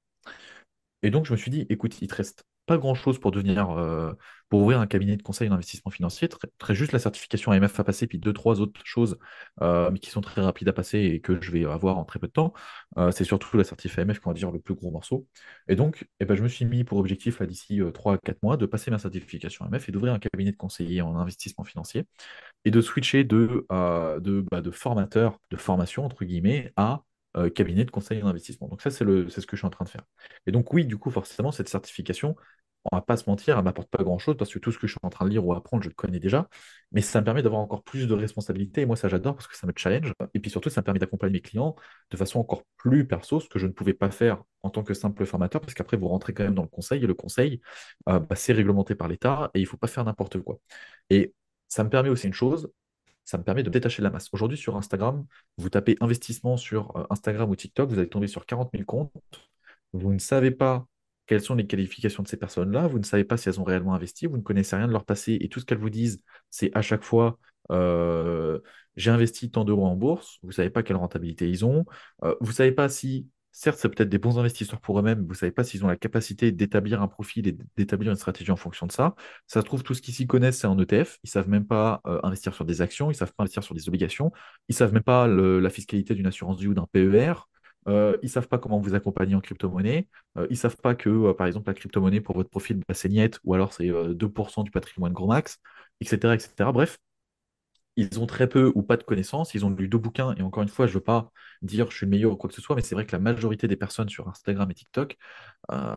Et 1.03 1.11
donc, 1.11 1.25
je 1.25 1.31
me 1.31 1.37
suis 1.37 1.51
dit, 1.51 1.65
écoute, 1.69 2.01
il 2.01 2.07
te 2.07 2.15
reste 2.15 2.43
pas 2.65 2.77
grand-chose 2.77 3.19
pour 3.19 3.31
devenir, 3.31 3.71
euh, 3.71 4.13
pour 4.49 4.61
ouvrir 4.61 4.79
un 4.79 4.87
cabinet 4.87 5.17
de 5.17 5.23
conseil 5.23 5.49
en 5.49 5.53
investissement 5.53 5.91
financier. 5.91 6.29
Très, 6.57 6.75
juste 6.75 6.91
la 6.91 6.99
certification 6.99 7.51
AMF 7.51 7.79
à 7.79 7.83
passer, 7.83 8.07
puis 8.07 8.19
deux, 8.19 8.33
trois 8.33 8.61
autres 8.61 8.81
choses, 8.85 9.17
euh, 9.61 9.91
qui 9.95 10.09
sont 10.11 10.21
très 10.21 10.41
rapides 10.41 10.69
à 10.69 10.73
passer 10.73 10.99
et 10.99 11.21
que 11.21 11.41
je 11.41 11.51
vais 11.51 11.65
avoir 11.65 11.97
en 11.97 12.05
très 12.05 12.19
peu 12.19 12.27
de 12.27 12.31
temps. 12.31 12.53
Euh, 12.97 13.11
c'est 13.11 13.23
surtout 13.23 13.57
la 13.57 13.63
certif 13.63 13.97
AMF 13.97 14.19
qui 14.19 14.25
va 14.25 14.33
dire 14.33 14.51
le 14.51 14.59
plus 14.59 14.75
gros 14.75 14.91
morceau. 14.91 15.27
Et 15.67 15.75
donc, 15.75 16.07
eh 16.19 16.25
ben, 16.25 16.35
je 16.35 16.43
me 16.43 16.47
suis 16.47 16.65
mis 16.65 16.83
pour 16.83 16.99
objectif 16.99 17.41
d'ici 17.41 17.81
trois 17.93 18.13
à 18.15 18.17
quatre 18.17 18.41
mois 18.43 18.57
de 18.57 18.65
passer 18.65 18.91
ma 18.91 18.99
certification 18.99 19.65
AMF 19.65 19.89
et 19.89 19.91
d'ouvrir 19.91 20.13
un 20.13 20.19
cabinet 20.19 20.51
de 20.51 20.57
conseiller 20.57 21.01
en 21.01 21.15
investissement 21.17 21.63
financier 21.63 22.05
et 22.65 22.71
de 22.71 22.81
switcher 22.81 23.23
de, 23.23 23.65
de, 23.69 24.45
bah, 24.51 24.61
de 24.61 24.71
formateur, 24.71 25.39
de 25.49 25.57
formation 25.57 26.05
entre 26.05 26.25
guillemets, 26.25 26.73
à 26.75 27.03
cabinet 27.55 27.85
de 27.85 27.91
conseil 27.91 28.21
en 28.23 28.27
investissement. 28.27 28.67
Donc 28.67 28.81
ça, 28.81 28.89
c'est 28.91 29.05
ce 29.05 29.47
que 29.47 29.55
je 29.55 29.57
suis 29.57 29.67
en 29.67 29.69
train 29.69 29.85
de 29.85 29.89
faire. 29.89 30.03
Et 30.47 30.51
donc 30.51 30.73
oui, 30.73 30.85
du 30.85 30.97
coup, 30.97 31.09
forcément, 31.11 31.51
cette 31.51 31.69
certification, 31.69 32.35
on 32.91 32.95
va 32.97 33.01
pas 33.01 33.15
se 33.15 33.29
mentir, 33.29 33.57
elle 33.57 33.63
m'apporte 33.63 33.89
pas 33.89 34.03
grand-chose 34.03 34.35
parce 34.37 34.51
que 34.51 34.57
tout 34.59 34.71
ce 34.71 34.79
que 34.79 34.87
je 34.87 34.93
suis 34.93 34.99
en 35.03 35.09
train 35.09 35.25
de 35.25 35.29
lire 35.29 35.45
ou 35.45 35.53
apprendre, 35.53 35.83
je 35.83 35.89
le 35.89 35.93
connais 35.93 36.19
déjà. 36.19 36.49
Mais 36.91 37.01
ça 37.01 37.19
me 37.19 37.25
permet 37.25 37.43
d'avoir 37.43 37.61
encore 37.61 37.83
plus 37.83 38.07
de 38.07 38.13
responsabilités. 38.13 38.81
Et 38.81 38.85
moi, 38.85 38.95
ça, 38.95 39.07
j'adore 39.07 39.35
parce 39.35 39.47
que 39.47 39.55
ça 39.55 39.67
me 39.67 39.73
challenge. 39.75 40.13
Et 40.33 40.39
puis 40.39 40.49
surtout, 40.49 40.69
ça 40.69 40.81
me 40.81 40.85
permet 40.85 40.99
d'accompagner 40.99 41.33
mes 41.33 41.41
clients 41.41 41.75
de 42.09 42.17
façon 42.17 42.39
encore 42.39 42.63
plus 42.77 43.05
perso, 43.07 43.39
ce 43.39 43.47
que 43.49 43.59
je 43.59 43.67
ne 43.67 43.71
pouvais 43.71 43.93
pas 43.93 44.09
faire 44.09 44.43
en 44.63 44.69
tant 44.71 44.83
que 44.83 44.93
simple 44.95 45.25
formateur, 45.25 45.61
parce 45.61 45.73
qu'après, 45.75 45.95
vous 45.95 46.07
rentrez 46.07 46.33
quand 46.33 46.43
même 46.43 46.55
dans 46.55 46.63
le 46.63 46.67
conseil. 46.67 47.03
Et 47.03 47.07
le 47.07 47.13
conseil, 47.13 47.61
euh, 48.09 48.19
bah, 48.19 48.35
c'est 48.35 48.53
réglementé 48.53 48.95
par 48.95 49.07
l'État 49.07 49.51
et 49.53 49.59
il 49.59 49.63
ne 49.63 49.67
faut 49.67 49.77
pas 49.77 49.87
faire 49.87 50.03
n'importe 50.03 50.39
quoi. 50.39 50.57
Et 51.09 51.33
ça 51.71 51.85
me 51.85 51.89
permet 51.89 52.09
aussi 52.09 52.27
une 52.27 52.33
chose, 52.33 52.69
ça 53.23 53.37
me 53.37 53.43
permet 53.43 53.63
de 53.63 53.69
détacher 53.69 54.01
la 54.01 54.09
masse. 54.09 54.27
Aujourd'hui, 54.33 54.57
sur 54.57 54.75
Instagram, 54.75 55.25
vous 55.57 55.69
tapez 55.69 55.95
investissement 56.01 56.57
sur 56.57 56.95
euh, 56.97 57.05
Instagram 57.09 57.49
ou 57.49 57.55
TikTok, 57.55 57.89
vous 57.89 57.97
allez 57.97 58.09
tomber 58.09 58.27
sur 58.27 58.45
40 58.45 58.71
000 58.73 58.83
comptes. 58.83 59.13
Vous 59.93 60.11
ne 60.11 60.19
savez 60.19 60.51
pas 60.51 60.85
quelles 61.27 61.41
sont 61.41 61.55
les 61.55 61.65
qualifications 61.65 62.23
de 62.23 62.27
ces 62.27 62.35
personnes-là, 62.35 62.87
vous 62.87 62.99
ne 62.99 63.05
savez 63.05 63.23
pas 63.23 63.37
si 63.37 63.47
elles 63.47 63.61
ont 63.61 63.63
réellement 63.63 63.93
investi, 63.93 64.25
vous 64.25 64.35
ne 64.35 64.41
connaissez 64.41 64.75
rien 64.75 64.87
de 64.87 64.91
leur 64.91 65.05
passé 65.05 65.37
et 65.39 65.47
tout 65.47 65.61
ce 65.61 65.65
qu'elles 65.65 65.77
vous 65.77 65.89
disent, 65.89 66.21
c'est 66.49 66.75
à 66.75 66.81
chaque 66.81 67.03
fois 67.03 67.39
euh, 67.71 68.59
j'ai 68.97 69.11
investi 69.11 69.49
tant 69.49 69.63
d'euros 69.63 69.85
en 69.85 69.95
bourse, 69.95 70.39
vous 70.41 70.49
ne 70.49 70.53
savez 70.53 70.69
pas 70.69 70.83
quelle 70.83 70.97
rentabilité 70.97 71.49
ils 71.49 71.63
ont, 71.63 71.85
euh, 72.23 72.35
vous 72.41 72.49
ne 72.49 72.55
savez 72.55 72.73
pas 72.73 72.89
si 72.89 73.29
certes, 73.51 73.79
c'est 73.79 73.89
peut-être 73.89 74.09
des 74.09 74.17
bons 74.17 74.39
investisseurs 74.39 74.79
pour 74.79 74.99
eux-mêmes, 74.99 75.21
vous 75.21 75.29
ne 75.29 75.35
savez 75.35 75.51
pas 75.51 75.63
s'ils 75.63 75.83
ont 75.83 75.87
la 75.87 75.95
capacité 75.97 76.51
d'établir 76.51 77.01
un 77.01 77.07
profil 77.07 77.47
et 77.47 77.57
d'établir 77.77 78.11
une 78.11 78.17
stratégie 78.17 78.51
en 78.51 78.55
fonction 78.55 78.87
de 78.87 78.91
ça. 78.91 79.15
Ça 79.47 79.61
se 79.61 79.65
trouve, 79.65 79.83
tout 79.83 79.93
ce 79.93 80.01
qu'ils 80.01 80.13
s'y 80.13 80.27
connaissent, 80.27 80.59
c'est 80.59 80.67
en 80.67 80.77
ETF. 80.79 81.19
Ils 81.23 81.27
ne 81.27 81.31
savent 81.31 81.49
même 81.49 81.65
pas 81.65 82.01
euh, 82.07 82.19
investir 82.23 82.53
sur 82.53 82.65
des 82.65 82.81
actions, 82.81 83.07
ils 83.07 83.13
ne 83.13 83.17
savent 83.17 83.33
pas 83.33 83.43
investir 83.43 83.63
sur 83.63 83.75
des 83.75 83.87
obligations, 83.87 84.31
ils 84.69 84.73
ne 84.73 84.77
savent 84.77 84.93
même 84.93 85.03
pas 85.03 85.27
la 85.27 85.69
fiscalité 85.69 86.15
d'une 86.15 86.27
assurance 86.27 86.59
vie 86.59 86.67
ou 86.67 86.73
d'un 86.73 86.87
PER. 86.91 87.33
Euh, 87.87 88.15
ils 88.21 88.27
ne 88.27 88.31
savent 88.31 88.47
pas 88.47 88.59
comment 88.59 88.79
vous 88.79 88.93
accompagner 88.93 89.35
en 89.35 89.41
crypto-monnaie. 89.41 90.07
Euh, 90.37 90.45
ils 90.49 90.53
ne 90.53 90.57
savent 90.57 90.77
pas 90.77 90.95
que, 90.95 91.31
par 91.33 91.47
exemple, 91.47 91.67
la 91.67 91.73
crypto-monnaie 91.73 92.21
pour 92.21 92.35
votre 92.35 92.49
profil, 92.49 92.77
bah, 92.87 92.93
c'est 92.93 93.09
niet, 93.09 93.39
ou 93.43 93.53
alors 93.53 93.73
c'est 93.73 93.87
2% 93.87 94.63
du 94.63 94.71
patrimoine 94.71 95.13
gros 95.13 95.27
max, 95.27 95.57
etc., 95.99 96.33
etc. 96.35 96.71
Bref, 96.71 96.99
ils 97.95 98.19
ont 98.19 98.25
très 98.25 98.47
peu 98.47 98.71
ou 98.75 98.83
pas 98.83 98.97
de 98.97 99.03
connaissances, 99.03 99.53
ils 99.53 99.65
ont 99.65 99.69
lu 99.69 99.87
deux 99.87 99.97
bouquins, 99.97 100.33
et 100.35 100.41
encore 100.41 100.63
une 100.63 100.69
fois, 100.69 100.87
je 100.87 100.91
ne 100.91 100.95
veux 100.95 101.03
pas 101.03 101.31
dire 101.61 101.91
je 101.91 101.97
suis 101.97 102.05
le 102.05 102.11
meilleur 102.11 102.31
ou 102.31 102.35
quoi 102.35 102.49
que 102.49 102.55
ce 102.55 102.61
soit, 102.61 102.75
mais 102.75 102.81
c'est 102.81 102.95
vrai 102.95 103.05
que 103.05 103.11
la 103.11 103.19
majorité 103.19 103.67
des 103.67 103.75
personnes 103.75 104.09
sur 104.09 104.27
Instagram 104.29 104.69
et 104.71 104.73
TikTok 104.73 105.17
euh, 105.71 105.93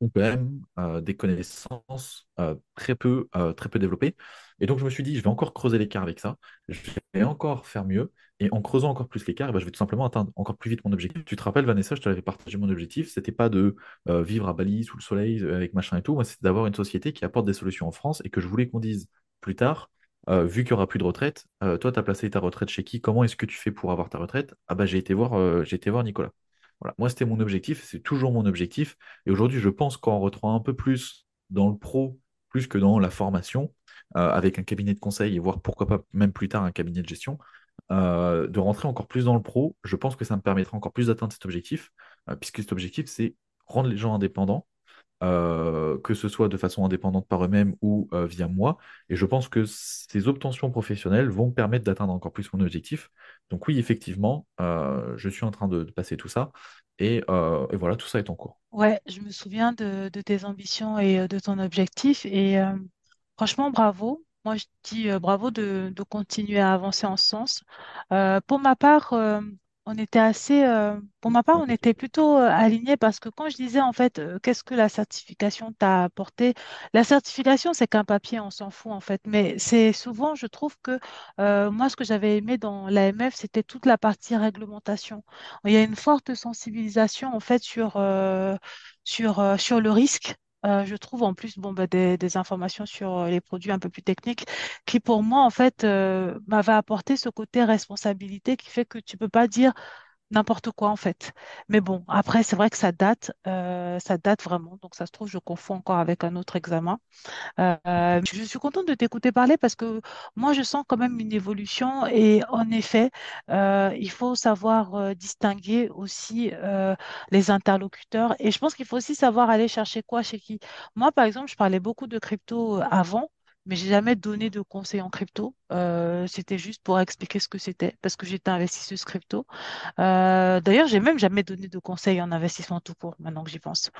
ont 0.00 0.08
quand 0.08 0.20
même 0.20 0.60
euh, 0.78 1.00
des 1.00 1.14
connaissances 1.16 2.28
euh, 2.38 2.54
très, 2.74 2.94
peu, 2.94 3.28
très 3.56 3.68
peu 3.68 3.78
développées. 3.78 4.16
Et 4.60 4.66
donc 4.66 4.78
je 4.78 4.84
me 4.84 4.90
suis 4.90 5.02
dit, 5.02 5.16
je 5.16 5.22
vais 5.22 5.28
encore 5.28 5.52
creuser 5.54 5.78
l'écart 5.78 6.02
avec 6.02 6.20
ça, 6.20 6.36
je 6.68 6.80
vais 7.14 7.22
encore 7.22 7.66
faire 7.66 7.84
mieux, 7.84 8.12
et 8.40 8.48
en 8.52 8.62
creusant 8.62 8.88
encore 8.90 9.08
plus 9.08 9.26
l'écart, 9.26 9.50
eh 9.50 9.52
ben, 9.52 9.58
je 9.58 9.66
vais 9.66 9.70
tout 9.70 9.78
simplement 9.78 10.06
atteindre 10.06 10.32
encore 10.36 10.56
plus 10.56 10.70
vite 10.70 10.80
mon 10.86 10.92
objectif. 10.92 11.24
Tu 11.26 11.36
te 11.36 11.42
rappelles, 11.42 11.66
Vanessa, 11.66 11.94
je 11.94 12.00
t'avais 12.00 12.22
partagé 12.22 12.56
mon 12.56 12.70
objectif, 12.70 13.10
c'était 13.12 13.32
pas 13.32 13.50
de 13.50 13.76
vivre 14.06 14.48
à 14.48 14.54
Bali 14.54 14.84
sous 14.84 14.96
le 14.96 15.02
soleil 15.02 15.42
avec 15.42 15.74
machin 15.74 15.98
et 15.98 16.02
tout, 16.02 16.14
moi 16.14 16.24
c'était 16.24 16.44
d'avoir 16.44 16.66
une 16.66 16.74
société 16.74 17.12
qui 17.12 17.24
apporte 17.26 17.46
des 17.46 17.52
solutions 17.52 17.86
en 17.86 17.92
France 17.92 18.22
et 18.24 18.30
que 18.30 18.40
je 18.40 18.48
voulais 18.48 18.68
qu'on 18.68 18.80
dise 18.80 19.08
plus 19.42 19.56
tard, 19.56 19.90
euh, 20.28 20.44
vu 20.44 20.64
qu'il 20.64 20.72
n'y 20.72 20.74
aura 20.74 20.86
plus 20.86 20.98
de 20.98 21.04
retraite, 21.04 21.46
euh, 21.62 21.78
toi, 21.78 21.92
tu 21.92 21.98
as 21.98 22.02
placé 22.02 22.28
ta 22.30 22.40
retraite 22.40 22.68
chez 22.68 22.84
qui? 22.84 23.00
Comment 23.00 23.24
est-ce 23.24 23.36
que 23.36 23.46
tu 23.46 23.56
fais 23.56 23.70
pour 23.72 23.92
avoir 23.92 24.10
ta 24.10 24.18
retraite? 24.18 24.54
Ah 24.68 24.74
bah 24.74 24.86
j'ai 24.86 24.98
été 24.98 25.14
voir, 25.14 25.34
euh, 25.34 25.64
été 25.64 25.90
voir 25.90 26.04
Nicolas. 26.04 26.30
Voilà. 26.80 26.94
Moi, 26.98 27.08
c'était 27.08 27.24
mon 27.24 27.40
objectif, 27.40 27.84
c'est 27.84 28.00
toujours 28.00 28.32
mon 28.32 28.46
objectif. 28.46 28.96
Et 29.26 29.30
aujourd'hui, 29.30 29.60
je 29.60 29.68
pense 29.68 29.96
qu'en 29.96 30.18
rentrant 30.18 30.54
un 30.54 30.60
peu 30.60 30.74
plus 30.74 31.26
dans 31.50 31.68
le 31.68 31.76
pro, 31.76 32.18
plus 32.48 32.66
que 32.66 32.78
dans 32.78 32.98
la 32.98 33.10
formation, 33.10 33.74
avec 34.14 34.58
un 34.58 34.64
cabinet 34.64 34.94
de 34.94 34.98
conseil 34.98 35.36
et 35.36 35.38
voir 35.38 35.60
pourquoi 35.60 35.86
pas 35.86 36.00
même 36.12 36.32
plus 36.32 36.48
tard 36.48 36.64
un 36.64 36.72
cabinet 36.72 37.02
de 37.02 37.08
gestion, 37.08 37.38
de 37.90 38.58
rentrer 38.58 38.88
encore 38.88 39.06
plus 39.06 39.26
dans 39.26 39.34
le 39.34 39.42
pro, 39.42 39.76
je 39.84 39.94
pense 39.94 40.16
que 40.16 40.24
ça 40.24 40.36
me 40.36 40.42
permettra 40.42 40.76
encore 40.76 40.92
plus 40.92 41.08
d'atteindre 41.08 41.32
cet 41.32 41.44
objectif, 41.44 41.92
puisque 42.40 42.60
cet 42.60 42.72
objectif, 42.72 43.06
c'est 43.06 43.36
rendre 43.66 43.88
les 43.88 43.96
gens 43.96 44.14
indépendants 44.14 44.66
euh, 45.22 45.98
que 45.98 46.14
ce 46.14 46.28
soit 46.28 46.48
de 46.48 46.56
façon 46.56 46.82
indépendante 46.82 47.28
par 47.28 47.44
eux-mêmes 47.44 47.76
ou 47.82 48.08
euh, 48.14 48.26
via 48.26 48.48
moi. 48.48 48.78
Et 49.10 49.16
je 49.16 49.26
pense 49.26 49.48
que 49.48 49.64
ces 49.66 50.28
obtentions 50.28 50.70
professionnelles 50.70 51.28
vont 51.28 51.50
permettre 51.50 51.84
d'atteindre 51.84 52.14
encore 52.14 52.32
plus 52.32 52.50
mon 52.54 52.60
objectif. 52.60 53.10
Donc 53.50 53.68
oui, 53.68 53.78
effectivement, 53.78 54.46
euh, 54.60 55.14
je 55.18 55.28
suis 55.28 55.44
en 55.44 55.50
train 55.50 55.68
de, 55.68 55.84
passer 55.84 56.16
tout 56.16 56.28
ça. 56.28 56.52
Et, 56.98 57.22
voilà, 57.28 57.96
tout 57.96 58.06
ça 58.06 58.18
est 58.18 58.30
en 58.30 58.34
cours. 58.34 58.60
Ouais, 58.72 59.00
je 59.06 59.20
me 59.20 59.30
souviens 59.30 59.72
de, 59.72 60.08
tes 60.08 60.44
ambitions 60.44 60.98
et 60.98 61.28
de 61.28 61.38
ton 61.38 61.58
objectif. 61.58 62.24
Et 62.26 62.58
franchement, 63.36 63.70
bravo. 63.70 64.24
Moi, 64.46 64.56
je 64.56 64.64
dis 64.84 65.08
bravo 65.18 65.50
de, 65.50 65.92
continuer 66.08 66.60
à 66.60 66.72
avancer 66.72 67.06
en 67.06 67.16
ce 67.16 67.26
sens. 67.26 67.64
pour 68.46 68.58
ma 68.58 68.76
part, 68.76 69.14
on 69.90 69.98
était 69.98 70.18
assez, 70.18 70.64
euh, 70.64 70.98
pour 71.20 71.30
ma 71.30 71.42
part, 71.42 71.58
on 71.60 71.66
était 71.66 71.94
plutôt 71.94 72.36
euh, 72.38 72.48
alignés 72.48 72.96
parce 72.96 73.18
que 73.20 73.28
quand 73.28 73.48
je 73.50 73.56
disais 73.56 73.80
en 73.80 73.92
fait, 73.92 74.18
euh, 74.18 74.38
qu'est-ce 74.40 74.62
que 74.64 74.74
la 74.74 74.88
certification 74.88 75.72
t'a 75.72 76.04
apporté? 76.04 76.54
La 76.94 77.04
certification, 77.04 77.72
c'est 77.74 77.86
qu'un 77.88 78.04
papier, 78.04 78.40
on 78.40 78.50
s'en 78.50 78.70
fout 78.70 78.92
en 78.92 79.00
fait. 79.00 79.20
Mais 79.26 79.58
c'est 79.58 79.92
souvent, 79.92 80.34
je 80.34 80.46
trouve 80.46 80.76
que 80.82 80.98
moi, 81.70 81.88
ce 81.88 81.96
que 81.96 82.04
j'avais 82.04 82.36
aimé 82.38 82.58
dans 82.58 82.88
l'AMF, 82.88 83.34
c'était 83.34 83.62
toute 83.62 83.86
la 83.86 83.98
partie 83.98 84.36
réglementation. 84.36 85.24
Il 85.64 85.72
y 85.72 85.76
a 85.76 85.82
une 85.82 85.96
forte 85.96 86.34
sensibilisation 86.34 87.34
en 87.34 87.40
fait 87.40 87.62
sur, 87.62 87.98
sur, 89.04 89.60
sur 89.60 89.80
le 89.80 89.90
risque. 89.90 90.34
Euh, 90.66 90.84
je 90.84 90.94
trouve 90.96 91.22
en 91.22 91.32
plus 91.34 91.58
bon, 91.58 91.72
bah, 91.72 91.86
des, 91.86 92.36
informations 92.36 92.84
sur 92.84 93.16
euh, 93.18 93.28
les 93.30 93.40
produits 93.40 93.72
un 93.72 93.78
peu 93.78 93.88
plus 93.88 94.02
techniques 94.02 94.46
qui, 94.86 95.00
pour 95.00 95.22
moi, 95.22 95.42
en 95.44 95.50
fait, 95.50 95.84
euh, 95.84 96.38
m'avaient 96.46 96.72
apporté 96.72 97.16
ce 97.16 97.28
côté 97.30 97.64
responsabilité 97.64 98.56
qui 98.56 98.68
fait 98.68 98.84
que 98.84 98.98
tu 98.98 99.16
peux 99.16 99.28
pas 99.28 99.48
dire 99.48 99.72
n'importe 100.30 100.70
quoi, 100.72 100.90
en 100.90 100.96
fait. 100.96 101.32
Mais 101.68 101.80
bon, 101.80 102.04
après, 102.08 102.42
c'est 102.42 102.56
vrai 102.56 102.70
que 102.70 102.76
ça 102.76 102.92
date, 102.92 103.32
ça 103.44 104.18
date 104.22 104.42
vraiment. 104.42 104.78
Donc, 104.82 104.94
ça 104.94 105.06
se 105.06 105.12
trouve, 105.12 105.28
je 105.28 105.38
confonds 105.38 105.76
encore 105.76 105.98
avec 105.98 106.24
un 106.24 106.36
autre 106.36 106.56
examen. 106.56 106.98
Euh, 107.60 108.20
je 108.32 108.42
suis 108.44 108.58
contente 108.58 108.86
de 108.88 108.94
t'écouter 108.94 109.32
parler 109.32 109.56
parce 109.56 109.76
que 109.76 110.00
moi, 110.36 110.52
je 110.52 110.62
sens 110.62 110.84
quand 110.88 110.96
même 110.96 111.18
une 111.20 111.32
évolution 111.32 112.06
et 112.06 112.42
en 112.50 112.70
effet, 112.70 113.10
euh, 113.50 113.94
il 113.98 114.10
faut 114.10 114.34
savoir 114.34 114.94
euh, 114.94 115.14
distinguer 115.14 115.88
aussi 115.90 116.52
les 117.30 117.50
interlocuteurs 117.50 118.34
et 118.38 118.50
je 118.50 118.58
pense 118.58 118.74
qu'il 118.74 118.86
faut 118.86 118.96
aussi 118.96 119.14
savoir 119.14 119.50
aller 119.50 119.68
chercher 119.68 120.02
quoi 120.02 120.22
chez 120.22 120.38
qui. 120.40 120.58
Moi, 120.94 121.12
par 121.12 121.24
exemple, 121.24 121.48
je 121.50 121.56
parlais 121.56 121.80
beaucoup 121.80 122.06
de 122.06 122.18
crypto 122.18 122.80
avant. 122.90 123.30
Mais 123.70 123.76
j'ai 123.76 123.88
jamais 123.88 124.16
donné 124.16 124.50
de 124.50 124.60
conseils 124.62 125.00
en 125.00 125.10
crypto. 125.10 125.54
c'était 126.26 126.58
juste 126.58 126.82
pour 126.82 126.98
expliquer 126.98 127.38
ce 127.38 127.48
que 127.48 127.58
c'était 127.58 127.96
parce 128.02 128.16
que 128.16 128.26
j'étais 128.26 128.50
investisseuse 128.50 129.04
crypto. 129.04 129.46
D'ailleurs, 129.98 130.88
j'ai 130.88 131.00
même 131.00 131.18
jamais 131.18 131.44
donné 131.44 131.68
de 131.68 131.78
conseils 131.78 132.20
en 132.20 132.32
investissement 132.32 132.80
tout 132.80 132.94
court, 132.94 133.14
maintenant 133.20 133.44
que 133.44 133.50
j'y 133.50 133.60
pense. 133.60 133.90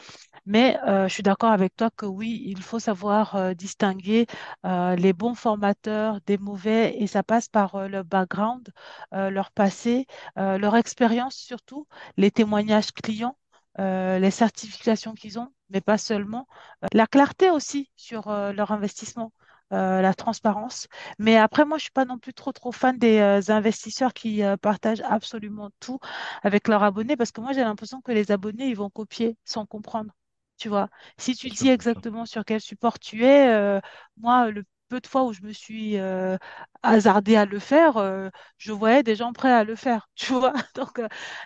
Mais 0.47 0.79
euh, 0.89 1.09
je 1.09 1.15
suis 1.15 1.23
d'accord 1.23 1.53
avec 1.53 1.77
toi 1.77 1.91
que 1.91 2.07
oui, 2.07 2.43
il 2.47 2.63
faut 2.63 2.79
savoir 2.81 3.37
euh, 3.37 3.55
distinguer 3.55 4.27
euh, 4.67 4.97
les 4.97 5.13
bons 5.13 5.35
formateurs 5.37 6.21
des 6.27 6.39
mauvais 6.39 6.97
et 6.99 7.07
ça 7.07 7.23
passe 7.23 7.49
par 7.49 7.89
leur 7.89 8.05
background, 8.05 8.71
leur 9.13 9.51
passé, 9.53 10.07
leur 10.37 10.77
expérience 10.77 11.37
surtout, 11.37 11.87
les 12.17 12.31
témoignages 12.31 12.93
clients, 12.93 13.37
les 13.79 14.31
certifications 14.31 15.15
qu'ils 15.15 15.39
ont, 15.39 15.53
mais 15.71 15.81
pas 15.81 15.99
seulement, 15.99 16.47
la 16.93 17.07
clarté 17.07 17.51
aussi 17.51 17.91
sur 17.97 18.29
leur 18.31 18.73
investissement. 18.73 19.33
La 19.71 20.15
transparence. 20.15 20.89
Mais 21.19 21.37
après, 21.37 21.65
moi, 21.65 21.79
je 21.79 21.85
suis 21.85 21.93
pas 21.93 22.05
non 22.05 22.19
plus 22.19 22.35
trop, 22.35 22.53
trop 22.53 22.73
fan 22.73 22.99
des 22.99 23.51
investisseurs 23.51 24.13
qui 24.13 24.43
partagent 24.63 25.03
absolument 25.03 25.71
tout 25.81 25.99
avec 26.43 26.69
leurs 26.69 26.83
abonnés 26.83 27.17
parce 27.17 27.33
que 27.33 27.41
moi, 27.41 27.53
j'ai 27.53 27.63
l'impression 27.63 28.01
que 28.01 28.13
les 28.13 28.31
abonnés, 28.33 28.67
ils 28.69 28.77
vont 28.77 28.91
copier 28.91 29.37
sans 29.45 29.67
comprendre. 29.67 30.13
Tu 30.59 30.69
vois, 30.69 30.91
si 31.19 31.35
tu 31.35 31.49
dis 31.51 31.69
exactement 31.71 32.27
sur 32.27 32.45
quel 32.45 32.61
support 32.61 32.99
tu 32.99 33.25
es, 33.25 33.49
euh, 33.49 33.81
moi, 34.19 34.51
le 34.51 34.65
peu 34.91 35.01
de 35.01 35.07
fois 35.09 35.25
où 35.25 35.33
je 35.33 35.43
me 35.43 35.53
suis 35.53 35.99
euh, 35.99 36.37
hasardée 36.83 37.37
à 37.37 37.47
le 37.47 37.59
faire, 37.61 37.97
euh, 37.99 38.29
je 38.59 38.73
voyais 38.73 39.03
des 39.05 39.17
gens 39.17 39.33
prêts 39.33 39.53
à 39.53 39.65
le 39.65 39.77
faire, 39.77 40.09
tu 40.17 40.33
vois? 40.35 40.53
Donc, 40.77 41.01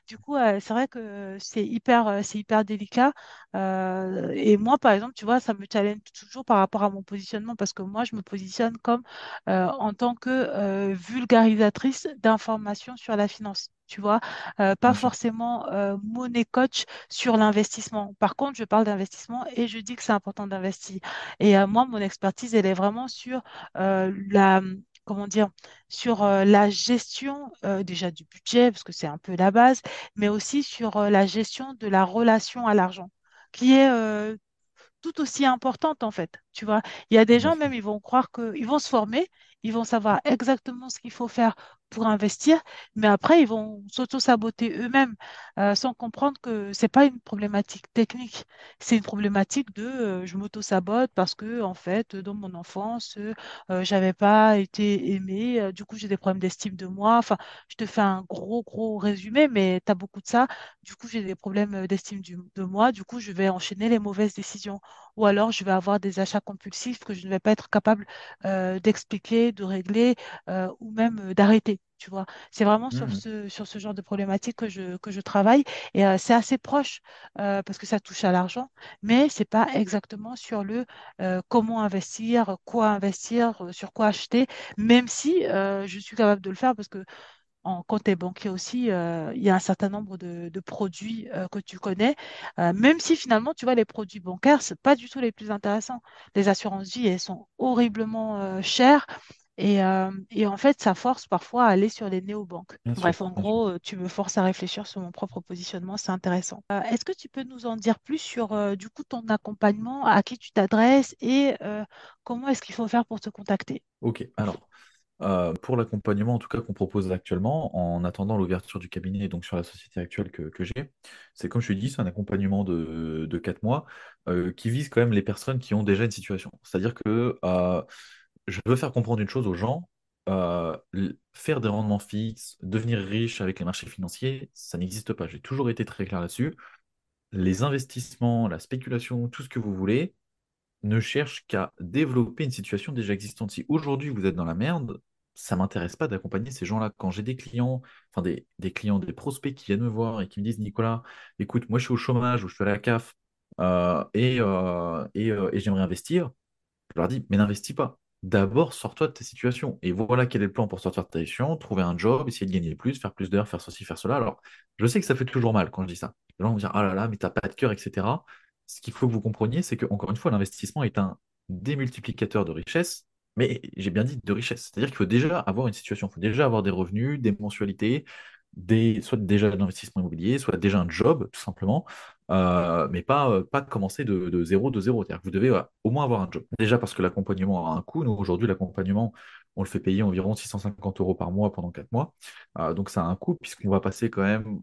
du 0.08 0.18
coup, 0.18 0.36
c'est 0.38 0.68
vrai 0.70 0.88
que 0.88 1.36
c'est 1.40 1.64
hyper, 1.66 2.20
hyper 2.34 2.64
délicat. 2.64 3.12
et 3.54 4.56
moi, 4.58 4.78
par 4.78 4.92
exemple, 4.92 5.14
tu 5.14 5.24
vois, 5.24 5.40
ça 5.40 5.54
me 5.54 5.66
challenge 5.72 5.98
toujours 6.18 6.44
par 6.44 6.58
rapport 6.58 6.82
à 6.82 6.90
mon 6.90 7.02
positionnement 7.02 7.56
parce 7.56 7.72
que 7.72 7.82
moi, 7.82 8.04
je 8.04 8.16
me 8.16 8.22
positionne 8.22 8.76
comme 8.78 9.02
en 9.46 9.92
tant 9.94 10.14
que 10.14 10.92
vulgarisatrice 10.94 12.08
d'informations 12.18 12.96
sur 12.96 13.16
la 13.16 13.28
finance. 13.28 13.70
Tu 13.94 14.00
vois, 14.00 14.18
euh, 14.60 14.74
pas 14.74 14.92
forcément 14.92 15.68
euh, 15.68 15.96
money 16.02 16.44
coach 16.44 16.84
sur 17.08 17.36
l'investissement. 17.36 18.14
Par 18.18 18.34
contre, 18.34 18.56
je 18.58 18.64
parle 18.64 18.84
d'investissement 18.84 19.44
et 19.54 19.68
je 19.68 19.78
dis 19.78 19.94
que 19.94 20.02
c'est 20.02 20.12
important 20.12 20.48
d'investir. 20.48 20.98
Et 21.38 21.56
euh, 21.56 21.66
moi, 21.68 21.86
mon 21.86 21.98
expertise, 21.98 22.54
elle 22.56 22.66
est 22.66 22.74
vraiment 22.74 23.06
sur 23.06 23.42
euh, 23.76 24.12
la, 24.30 24.60
comment 25.04 25.28
dire, 25.28 25.48
sur 25.88 26.24
euh, 26.24 26.44
la 26.44 26.70
gestion 26.70 27.52
euh, 27.64 27.84
déjà 27.84 28.10
du 28.10 28.24
budget, 28.24 28.72
parce 28.72 28.82
que 28.82 28.92
c'est 28.92 29.06
un 29.06 29.18
peu 29.18 29.36
la 29.36 29.52
base, 29.52 29.80
mais 30.16 30.28
aussi 30.28 30.64
sur 30.64 30.96
euh, 30.96 31.08
la 31.10 31.24
gestion 31.26 31.74
de 31.74 31.86
la 31.86 32.04
relation 32.04 32.66
à 32.66 32.74
l'argent, 32.74 33.10
qui 33.52 33.74
est 33.74 33.88
tout 35.02 35.20
aussi 35.20 35.44
importante 35.46 36.02
en 36.02 36.10
fait. 36.10 36.38
Tu 36.52 36.64
vois, 36.64 36.80
il 37.10 37.14
y 37.14 37.18
a 37.18 37.24
des 37.24 37.40
gens 37.40 37.56
même, 37.56 37.74
ils 37.74 37.82
vont 37.82 38.00
croire 38.00 38.30
qu'ils 38.30 38.66
vont 38.66 38.78
se 38.78 38.88
former, 38.88 39.28
ils 39.62 39.72
vont 39.72 39.84
savoir 39.84 40.20
exactement 40.24 40.88
ce 40.88 40.98
qu'il 40.98 41.10
faut 41.10 41.28
faire 41.28 41.54
pour 41.94 42.06
investir, 42.06 42.60
mais 42.96 43.06
après, 43.08 43.40
ils 43.42 43.46
vont 43.48 43.82
s'auto-saboter 43.90 44.76
eux-mêmes 44.78 45.14
euh, 45.58 45.74
sans 45.74 45.94
comprendre 45.94 46.40
que 46.40 46.72
c'est 46.72 46.88
pas 46.88 47.04
une 47.04 47.20
problématique 47.20 47.92
technique, 47.92 48.44
c'est 48.80 48.96
une 48.96 49.02
problématique 49.02 49.74
de 49.74 49.84
euh, 49.86 50.26
je 50.26 50.36
m'auto-sabote 50.36 51.10
parce 51.14 51.34
que 51.34 51.62
en 51.62 51.74
fait, 51.74 52.16
dans 52.16 52.34
mon 52.34 52.54
enfance, 52.54 53.16
euh, 53.70 53.84
j'avais 53.84 54.12
pas 54.12 54.58
été 54.58 55.12
aimée, 55.12 55.72
du 55.72 55.84
coup, 55.84 55.96
j'ai 55.96 56.08
des 56.08 56.16
problèmes 56.16 56.40
d'estime 56.40 56.76
de 56.76 56.86
moi. 56.86 57.18
Enfin, 57.18 57.36
je 57.68 57.76
te 57.76 57.86
fais 57.86 58.00
un 58.00 58.22
gros, 58.28 58.62
gros 58.62 58.98
résumé, 58.98 59.48
mais 59.48 59.80
tu 59.84 59.92
as 59.92 59.94
beaucoup 59.94 60.20
de 60.20 60.26
ça. 60.26 60.46
Du 60.82 60.94
coup, 60.96 61.08
j'ai 61.08 61.22
des 61.22 61.34
problèmes 61.34 61.86
d'estime 61.86 62.20
de 62.54 62.62
moi, 62.64 62.92
du 62.92 63.04
coup, 63.04 63.20
je 63.20 63.32
vais 63.32 63.48
enchaîner 63.48 63.88
les 63.88 63.98
mauvaises 63.98 64.34
décisions 64.34 64.80
ou 65.16 65.26
alors 65.26 65.52
je 65.52 65.64
vais 65.64 65.70
avoir 65.72 66.00
des 66.00 66.18
achats 66.20 66.40
compulsifs 66.40 66.98
que 67.00 67.14
je 67.14 67.24
ne 67.26 67.30
vais 67.30 67.38
pas 67.40 67.52
être 67.52 67.68
capable 67.70 68.06
d'expliquer, 68.82 69.52
de 69.52 69.64
régler 69.64 70.14
ou 70.80 70.90
même 70.92 71.34
d'arrêter. 71.34 71.80
Tu 71.98 72.10
vois, 72.10 72.26
c'est 72.50 72.64
vraiment 72.64 72.90
sur 72.90 73.10
Mhm. 73.10 73.14
ce, 73.14 73.48
sur 73.48 73.66
ce 73.66 73.78
genre 73.78 73.94
de 73.94 74.02
problématique 74.02 74.56
que 74.56 74.68
je, 74.68 74.96
que 74.98 75.10
je 75.10 75.20
travaille 75.20 75.64
et 75.94 76.04
euh, 76.04 76.18
c'est 76.18 76.34
assez 76.34 76.58
proche 76.58 77.00
euh, 77.38 77.62
parce 77.62 77.78
que 77.78 77.86
ça 77.86 78.00
touche 78.00 78.24
à 78.24 78.32
l'argent, 78.32 78.68
mais 79.02 79.28
c'est 79.30 79.44
pas 79.48 79.68
exactement 79.74 80.36
sur 80.36 80.64
le 80.64 80.84
euh, 81.22 81.40
comment 81.48 81.82
investir, 81.82 82.56
quoi 82.64 82.88
investir, 82.90 83.62
sur 83.72 83.92
quoi 83.92 84.08
acheter, 84.08 84.46
même 84.76 85.08
si 85.08 85.44
je 85.44 85.98
suis 86.00 86.16
capable 86.16 86.42
de 86.42 86.50
le 86.50 86.56
faire 86.56 86.74
parce 86.74 86.88
que 86.88 87.04
en 87.64 87.82
compte 87.82 88.08
banquier 88.10 88.50
aussi, 88.50 88.90
euh, 88.90 89.32
il 89.34 89.42
y 89.42 89.48
a 89.50 89.54
un 89.54 89.58
certain 89.58 89.88
nombre 89.88 90.18
de, 90.18 90.50
de 90.50 90.60
produits 90.60 91.28
euh, 91.32 91.48
que 91.48 91.58
tu 91.60 91.78
connais, 91.78 92.14
euh, 92.58 92.72
même 92.74 93.00
si 93.00 93.16
finalement, 93.16 93.54
tu 93.54 93.64
vois, 93.64 93.74
les 93.74 93.86
produits 93.86 94.20
bancaires, 94.20 94.60
c'est 94.62 94.78
pas 94.80 94.94
du 94.96 95.08
tout 95.08 95.18
les 95.20 95.32
plus 95.32 95.50
intéressants. 95.50 96.02
Les 96.34 96.48
assurances 96.48 96.90
vie, 96.94 97.06
elles 97.08 97.20
sont 97.20 97.48
horriblement 97.58 98.60
chères 98.62 99.06
et, 99.56 99.82
euh, 99.82 100.10
et 100.30 100.46
en 100.46 100.56
fait, 100.56 100.80
ça 100.82 100.94
force 100.94 101.26
parfois 101.26 101.66
à 101.66 101.68
aller 101.68 101.88
sur 101.88 102.08
les 102.08 102.20
néobanques. 102.20 102.76
Bien 102.84 102.94
sûr. 102.94 103.02
Bref, 103.02 103.20
en 103.20 103.30
gros, 103.30 103.68
euh, 103.68 103.78
tu 103.82 103.96
me 103.96 104.08
forces 104.08 104.38
à 104.38 104.42
réfléchir 104.42 104.86
sur 104.86 105.00
mon 105.00 105.12
propre 105.12 105.40
positionnement, 105.40 105.96
c'est 105.96 106.10
intéressant. 106.12 106.62
Euh, 106.72 106.80
est-ce 106.82 107.04
que 107.04 107.12
tu 107.12 107.28
peux 107.28 107.44
nous 107.44 107.66
en 107.66 107.76
dire 107.76 107.98
plus 107.98 108.18
sur, 108.18 108.52
euh, 108.52 108.74
du 108.76 108.88
coup, 108.88 109.04
ton 109.04 109.22
accompagnement, 109.28 110.04
à 110.06 110.22
qui 110.22 110.38
tu 110.38 110.52
t'adresses 110.52 111.14
et 111.20 111.54
comment 112.24 112.48
est-ce 112.48 112.62
qu'il 112.62 112.74
faut 112.74 112.88
faire 112.88 113.04
pour 113.06 113.20
te 113.20 113.30
contacter? 113.30 113.82
Ok, 114.00 114.28
alors, 114.36 114.68
euh, 115.22 115.52
pour 115.54 115.76
l'accompagnement 115.76 116.34
en 116.34 116.38
tout 116.38 116.48
cas 116.48 116.60
qu'on 116.60 116.74
propose 116.74 117.12
actuellement, 117.12 117.76
en 117.76 118.04
attendant 118.04 118.36
l'ouverture 118.36 118.80
du 118.80 118.88
cabinet 118.88 119.28
donc 119.28 119.44
sur 119.44 119.56
la 119.56 119.62
société 119.62 120.00
actuelle 120.00 120.30
que, 120.30 120.42
que 120.42 120.64
j'ai, 120.64 120.92
c'est 121.34 121.48
comme 121.48 121.62
je 121.62 121.68
te 121.68 121.72
dis, 121.72 121.90
c'est 121.90 122.00
un 122.02 122.06
accompagnement 122.06 122.64
de, 122.64 123.26
de 123.30 123.38
4 123.38 123.62
mois 123.62 123.86
euh, 124.28 124.52
qui 124.52 124.70
vise 124.70 124.88
quand 124.88 125.00
même 125.00 125.12
les 125.12 125.22
personnes 125.22 125.58
qui 125.58 125.74
ont 125.74 125.82
déjà 125.82 126.04
une 126.04 126.10
situation. 126.10 126.50
C'est-à-dire 126.62 126.94
que 126.94 127.38
euh, 127.44 127.82
je 128.46 128.60
veux 128.66 128.76
faire 128.76 128.92
comprendre 128.92 129.20
une 129.20 129.28
chose 129.28 129.46
aux 129.46 129.54
gens, 129.54 129.88
euh, 130.28 130.76
faire 131.32 131.60
des 131.60 131.68
rendements 131.68 131.98
fixes, 131.98 132.56
devenir 132.62 132.98
riche 132.98 133.40
avec 133.40 133.58
les 133.58 133.64
marchés 133.64 133.86
financiers, 133.86 134.50
ça 134.54 134.78
n'existe 134.78 135.12
pas. 135.12 135.26
J'ai 135.26 135.40
toujours 135.40 135.70
été 135.70 135.84
très 135.84 136.04
clair 136.06 136.20
là-dessus. 136.20 136.54
Les 137.32 137.62
investissements, 137.62 138.48
la 138.48 138.58
spéculation, 138.58 139.28
tout 139.28 139.42
ce 139.42 139.48
que 139.48 139.58
vous 139.58 139.74
voulez, 139.74 140.14
ne 140.82 141.00
cherche 141.00 141.46
qu'à 141.46 141.72
développer 141.80 142.44
une 142.44 142.50
situation 142.50 142.92
déjà 142.92 143.14
existante. 143.14 143.50
Si 143.50 143.64
aujourd'hui 143.68 144.10
vous 144.10 144.26
êtes 144.26 144.36
dans 144.36 144.44
la 144.44 144.54
merde, 144.54 145.00
ça 145.34 145.56
m'intéresse 145.56 145.96
pas 145.96 146.08
d'accompagner 146.08 146.50
ces 146.50 146.66
gens-là. 146.66 146.92
Quand 146.96 147.10
j'ai 147.10 147.22
des 147.22 147.36
clients, 147.36 147.82
enfin 148.12 148.22
des, 148.22 148.72
clients, 148.72 148.98
des 148.98 149.12
prospects 149.12 149.54
qui 149.54 149.66
viennent 149.66 149.80
me 149.82 149.88
voir 149.88 150.20
et 150.22 150.28
qui 150.28 150.40
me 150.40 150.44
disent, 150.44 150.58
Nicolas, 150.60 151.02
écoute, 151.38 151.68
moi 151.70 151.78
je 151.78 151.86
suis 151.86 151.94
au 151.94 151.96
chômage 151.96 152.44
ou 152.44 152.48
je 152.48 152.54
suis 152.54 152.64
à 152.64 152.66
la 152.66 152.78
CAF 152.78 153.14
et, 153.58 154.40
euh, 154.40 155.08
et, 155.14 155.30
euh, 155.30 155.50
et 155.52 155.60
j'aimerais 155.60 155.82
investir, 155.82 156.30
je 156.94 157.00
leur 157.00 157.08
dis, 157.08 157.26
mais 157.30 157.36
n'investis 157.36 157.74
pas. 157.74 157.98
D'abord, 158.24 158.72
sors-toi 158.72 159.08
de 159.08 159.12
ta 159.12 159.22
situation. 159.22 159.78
Et 159.82 159.92
voilà 159.92 160.24
quel 160.24 160.40
est 160.40 160.46
le 160.46 160.52
plan 160.52 160.66
pour 160.66 160.80
sortir 160.80 161.04
de 161.04 161.08
ta 161.10 161.18
situation, 161.18 161.56
trouver 161.58 161.82
un 161.82 161.96
job, 161.98 162.26
essayer 162.26 162.46
de 162.46 162.52
gagner 162.52 162.74
plus, 162.74 162.98
faire 162.98 163.12
plus 163.12 163.28
d'heures, 163.28 163.46
faire 163.46 163.60
ceci, 163.60 163.84
faire 163.84 163.98
cela. 163.98 164.16
Alors, 164.16 164.40
je 164.78 164.86
sais 164.86 164.98
que 164.98 165.04
ça 165.04 165.14
fait 165.14 165.26
toujours 165.26 165.52
mal 165.52 165.70
quand 165.70 165.82
je 165.82 165.88
dis 165.88 165.96
ça. 165.96 166.14
Les 166.38 166.44
gens 166.44 166.52
vont 166.52 166.56
dire, 166.56 166.70
ah 166.72 166.82
là 166.82 166.94
là, 166.94 167.06
mais 167.06 167.18
t'as 167.18 167.28
pas 167.28 167.46
de 167.46 167.54
cœur, 167.54 167.70
etc. 167.70 168.24
Ce 168.66 168.80
qu'il 168.80 168.94
faut 168.94 169.06
que 169.08 169.12
vous 169.12 169.20
compreniez, 169.20 169.60
c'est 169.60 169.76
que, 169.76 169.84
encore 169.90 170.08
une 170.10 170.16
fois, 170.16 170.30
l'investissement 170.30 170.84
est 170.84 170.96
un 170.96 171.18
démultiplicateur 171.50 172.46
de 172.46 172.52
richesse, 172.52 173.06
mais 173.36 173.60
j'ai 173.76 173.90
bien 173.90 174.04
dit 174.04 174.18
de 174.24 174.32
richesse. 174.32 174.70
C'est-à-dire 174.72 174.88
qu'il 174.88 174.96
faut 174.96 175.04
déjà 175.04 175.40
avoir 175.40 175.66
une 175.66 175.74
situation, 175.74 176.08
il 176.08 176.14
faut 176.14 176.20
déjà 176.20 176.46
avoir 176.46 176.62
des 176.62 176.70
revenus, 176.70 177.20
des 177.20 177.32
mensualités, 177.32 178.06
soit 179.02 179.18
déjà 179.18 179.50
de 179.50 179.56
l'investissement 179.56 180.00
immobilier, 180.00 180.38
soit 180.38 180.56
déjà 180.56 180.80
un 180.80 180.88
job, 180.88 181.28
tout 181.30 181.40
simplement, 181.40 181.84
euh, 182.30 182.88
mais 182.90 183.02
pas, 183.02 183.30
euh, 183.30 183.44
pas 183.44 183.60
commencer 183.62 184.04
de, 184.04 184.30
de 184.30 184.44
zéro, 184.44 184.70
de 184.70 184.80
zéro. 184.80 185.04
C'est-à-dire 185.04 185.20
que 185.20 185.24
vous 185.24 185.30
devez 185.30 185.62
au 185.84 185.90
moins 185.90 186.04
avoir 186.04 186.22
un 186.22 186.28
job. 186.30 186.44
Déjà 186.58 186.78
parce 186.78 186.94
que 186.94 187.02
l'accompagnement 187.02 187.72
a 187.72 187.76
un 187.76 187.82
coût. 187.82 188.04
Nous, 188.04 188.12
aujourd'hui, 188.12 188.48
l'accompagnement, 188.48 189.12
on 189.56 189.62
le 189.62 189.68
fait 189.68 189.80
payer 189.80 190.02
environ 190.02 190.34
650 190.34 191.00
euros 191.00 191.14
par 191.14 191.30
mois 191.30 191.52
pendant 191.52 191.70
4 191.70 191.90
mois. 191.92 192.14
Euh, 192.58 192.72
donc, 192.74 192.90
ça 192.90 193.02
a 193.02 193.06
un 193.06 193.16
coût 193.16 193.34
puisqu'on 193.34 193.68
va 193.70 193.80
passer 193.80 194.10
quand 194.10 194.22
même 194.22 194.60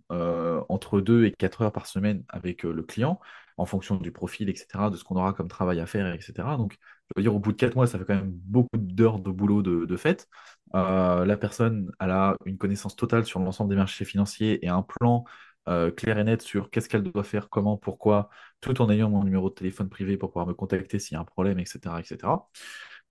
entre 0.70 1.02
2 1.02 1.26
et 1.26 1.32
4 1.32 1.62
heures 1.64 1.72
par 1.72 1.86
semaine 1.88 2.24
avec 2.30 2.64
le 2.64 2.82
client 2.84 3.20
en 3.58 3.66
fonction 3.66 3.98
du 3.98 4.12
profil, 4.12 4.50
etc., 4.50 4.90
de 4.90 4.98
ce 4.98 5.04
qu'on 5.04 5.16
aura 5.18 5.34
comme 5.34 5.48
travail 5.48 5.80
à 5.80 5.86
faire, 5.86 6.12
etc. 6.14 6.58
Donc, 6.58 6.78
je 7.10 7.14
veux 7.18 7.22
dire, 7.24 7.36
au 7.36 7.40
bout 7.40 7.52
de 7.52 7.58
4 7.58 7.76
mois, 7.76 7.86
ça 7.86 8.00
fait 8.00 8.06
quand 8.06 8.16
même 8.16 8.32
beaucoup 8.32 8.70
d'heures 8.78 9.20
de 9.20 9.30
boulot 9.30 9.62
de, 9.62 9.86
de 9.86 9.98
fait. 9.98 10.28
La 10.74 11.38
personne, 11.38 11.92
elle 12.00 12.12
a 12.12 12.36
une 12.46 12.58
connaissance 12.58 12.96
totale 12.96 13.26
sur 13.26 13.40
l'ensemble 13.40 13.70
des 13.70 13.76
marchés 13.76 14.06
financiers 14.06 14.66
et 14.66 14.70
un 14.70 14.82
plan 14.82 15.26
euh, 15.70 15.92
clair 15.92 16.18
et 16.18 16.24
net 16.24 16.42
sur 16.42 16.70
qu'est-ce 16.70 16.90
qu'elle 16.90 17.04
doit 17.04 17.24
faire, 17.24 17.50
comment, 17.50 17.78
pourquoi, 17.78 18.30
tout 18.62 18.82
en 18.82 18.90
ayant 18.90 19.10
mon 19.10 19.24
numéro 19.24 19.50
de 19.50 19.56
téléphone 19.56 19.90
privé 19.90 20.18
pour 20.18 20.30
pouvoir 20.32 20.48
me 20.48 20.54
contacter 20.54 21.00
s'il 21.00 21.16
y 21.16 21.18
a 21.18 21.22
un 21.22 21.26
problème, 21.26 21.60
etc., 21.60 22.00
etc. 22.00 22.50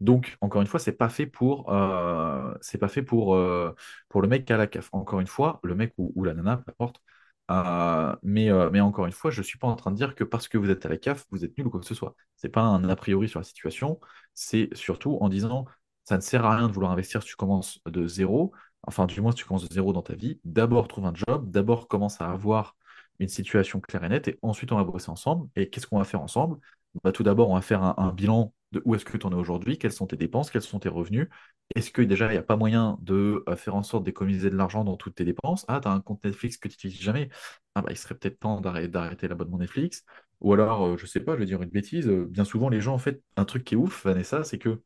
Donc, 0.01 0.37
encore 0.41 0.63
une 0.63 0.67
fois, 0.67 0.81
c'est 0.81 0.93
pas 0.93 1.09
fait 1.11 1.27
pour, 1.27 1.73
euh, 1.73 2.55
c'est 2.63 2.79
pas 2.79 2.89
fait 2.89 3.03
pour, 3.03 3.35
euh, 3.35 3.75
pour 4.09 4.23
le 4.23 4.29
mec 4.29 4.51
a 4.51 4.57
la 4.57 4.67
CAF. 4.67 4.89
Encore 4.93 5.21
une 5.21 5.27
fois, 5.27 5.61
le 5.63 5.75
mec 5.75 5.93
ou, 5.99 6.25
la 6.25 6.35
nana, 6.35 6.57
peu 6.59 6.71
importe. 6.71 7.03
Euh, 7.51 8.15
mais, 8.23 8.49
mais 8.71 8.81
encore 8.81 9.07
une 9.07 9.13
fois, 9.13 9.31
je 9.31 9.43
suis 9.43 9.59
pas 9.59 9.67
en 9.67 9.77
train 9.77 9.91
de 9.91 9.97
dire 9.97 10.15
que 10.15 10.25
parce 10.25 10.49
que 10.49 10.57
vous 10.57 10.71
êtes 10.71 10.87
à 10.87 10.89
la 10.89 10.97
CAF, 10.97 11.27
vous 11.31 11.45
êtes 11.45 11.57
nul 11.59 11.67
ou 11.67 11.71
quoi 11.71 11.81
que 11.81 11.87
ce 11.87 11.95
soit. 11.95 12.15
C'est 12.37 12.49
pas 12.49 12.63
un 12.63 12.89
a 12.89 12.97
priori 12.97 13.29
sur 13.29 13.41
la 13.41 13.45
situation. 13.45 14.01
C'est 14.35 14.71
surtout 14.75 15.19
en 15.21 15.29
disant, 15.29 15.67
ça 16.05 16.17
ne 16.17 16.21
sert 16.23 16.45
à 16.45 16.57
rien 16.57 16.69
de 16.69 16.73
vouloir 16.73 16.93
investir 16.93 17.23
si 17.23 17.29
tu 17.29 17.37
commences 17.37 17.81
de 17.87 18.07
zéro. 18.07 18.53
Enfin, 18.87 19.07
du 19.07 19.21
moins, 19.21 19.33
si 19.33 19.39
tu 19.39 19.45
commences 19.45 19.69
de 19.69 19.75
zéro 19.75 19.93
dans 19.93 20.03
ta 20.03 20.15
vie. 20.15 20.41
D'abord, 20.45 20.89
trouve 20.89 21.07
un 21.07 21.15
job. 21.15 21.51
D'abord, 21.51 21.89
commence 21.89 22.21
à 22.21 22.31
avoir 22.31 22.77
une 23.19 23.29
situation 23.29 23.81
claire 23.81 24.05
et 24.05 24.09
nette. 24.09 24.29
Et 24.29 24.39
ensuite, 24.43 24.73
on 24.73 24.77
va 24.77 24.85
bosser 24.85 25.11
ensemble. 25.11 25.49
Et 25.57 25.69
qu'est-ce 25.71 25.87
qu'on 25.87 25.99
va 25.99 26.05
faire 26.05 26.23
ensemble? 26.23 26.59
Bah, 27.05 27.13
tout 27.13 27.23
d'abord, 27.23 27.51
on 27.51 27.55
va 27.55 27.61
faire 27.61 27.83
un, 27.83 28.13
bilan 28.13 28.53
de 28.73 28.83
où 28.85 28.95
est-ce 28.95 29.05
que 29.05 29.17
tu 29.17 29.27
en 29.27 29.31
es 29.31 29.35
aujourd'hui, 29.35 29.79
quelles 29.79 29.93
sont 29.93 30.07
tes 30.07 30.17
dépenses, 30.17 30.51
quels 30.51 30.63
sont 30.63 30.79
tes 30.79 30.89
revenus. 30.89 31.29
Est-ce 31.77 31.91
que 31.93 32.03
déjà, 32.03 32.27
il 32.27 32.33
n'y 32.33 32.39
a 32.39 32.43
pas 32.43 32.57
moyen 32.57 32.99
de 33.01 33.45
euh, 33.49 33.57
faire 33.57 33.77
en 33.77 33.83
sorte 33.83 34.05
d'économiser 34.05 34.51
de 34.51 34.57
l'argent 34.57 34.85
dans 34.85 34.97
toutes 34.97 35.15
tes 35.17 35.25
dépenses? 35.25 35.65
Ah, 35.69 35.81
tu 35.81 35.89
as 35.89 35.93
un 35.93 36.01
compte 36.01 36.25
Netflix 36.25 36.57
que 36.57 36.69
tu 36.69 36.75
n'utilises 36.75 37.01
jamais. 37.01 37.29
Ah, 37.75 37.83
bah, 37.83 37.89
il 37.91 37.97
serait 37.97 38.17
peut-être 38.17 38.41
temps 38.41 38.61
d'arrêter 38.61 39.29
l'abonnement 39.29 39.59
Netflix. 39.59 40.05
Ou 40.41 40.53
alors, 40.53 40.85
euh, 40.87 40.97
je 40.97 41.07
sais 41.07 41.21
pas, 41.21 41.35
je 41.35 41.41
vais 41.41 41.47
dire 41.47 41.63
une 41.63 41.71
bêtise. 41.71 42.09
euh, 42.09 42.27
bien 42.29 42.45
souvent, 42.45 42.69
les 42.69 42.81
gens, 42.81 42.95
en 42.95 42.99
fait, 42.99 43.23
un 43.37 43.45
truc 43.45 43.65
qui 43.65 43.75
est 43.75 43.77
ouf, 43.77 44.05
Vanessa, 44.05 44.43
c'est 44.43 44.59
que 44.59 44.83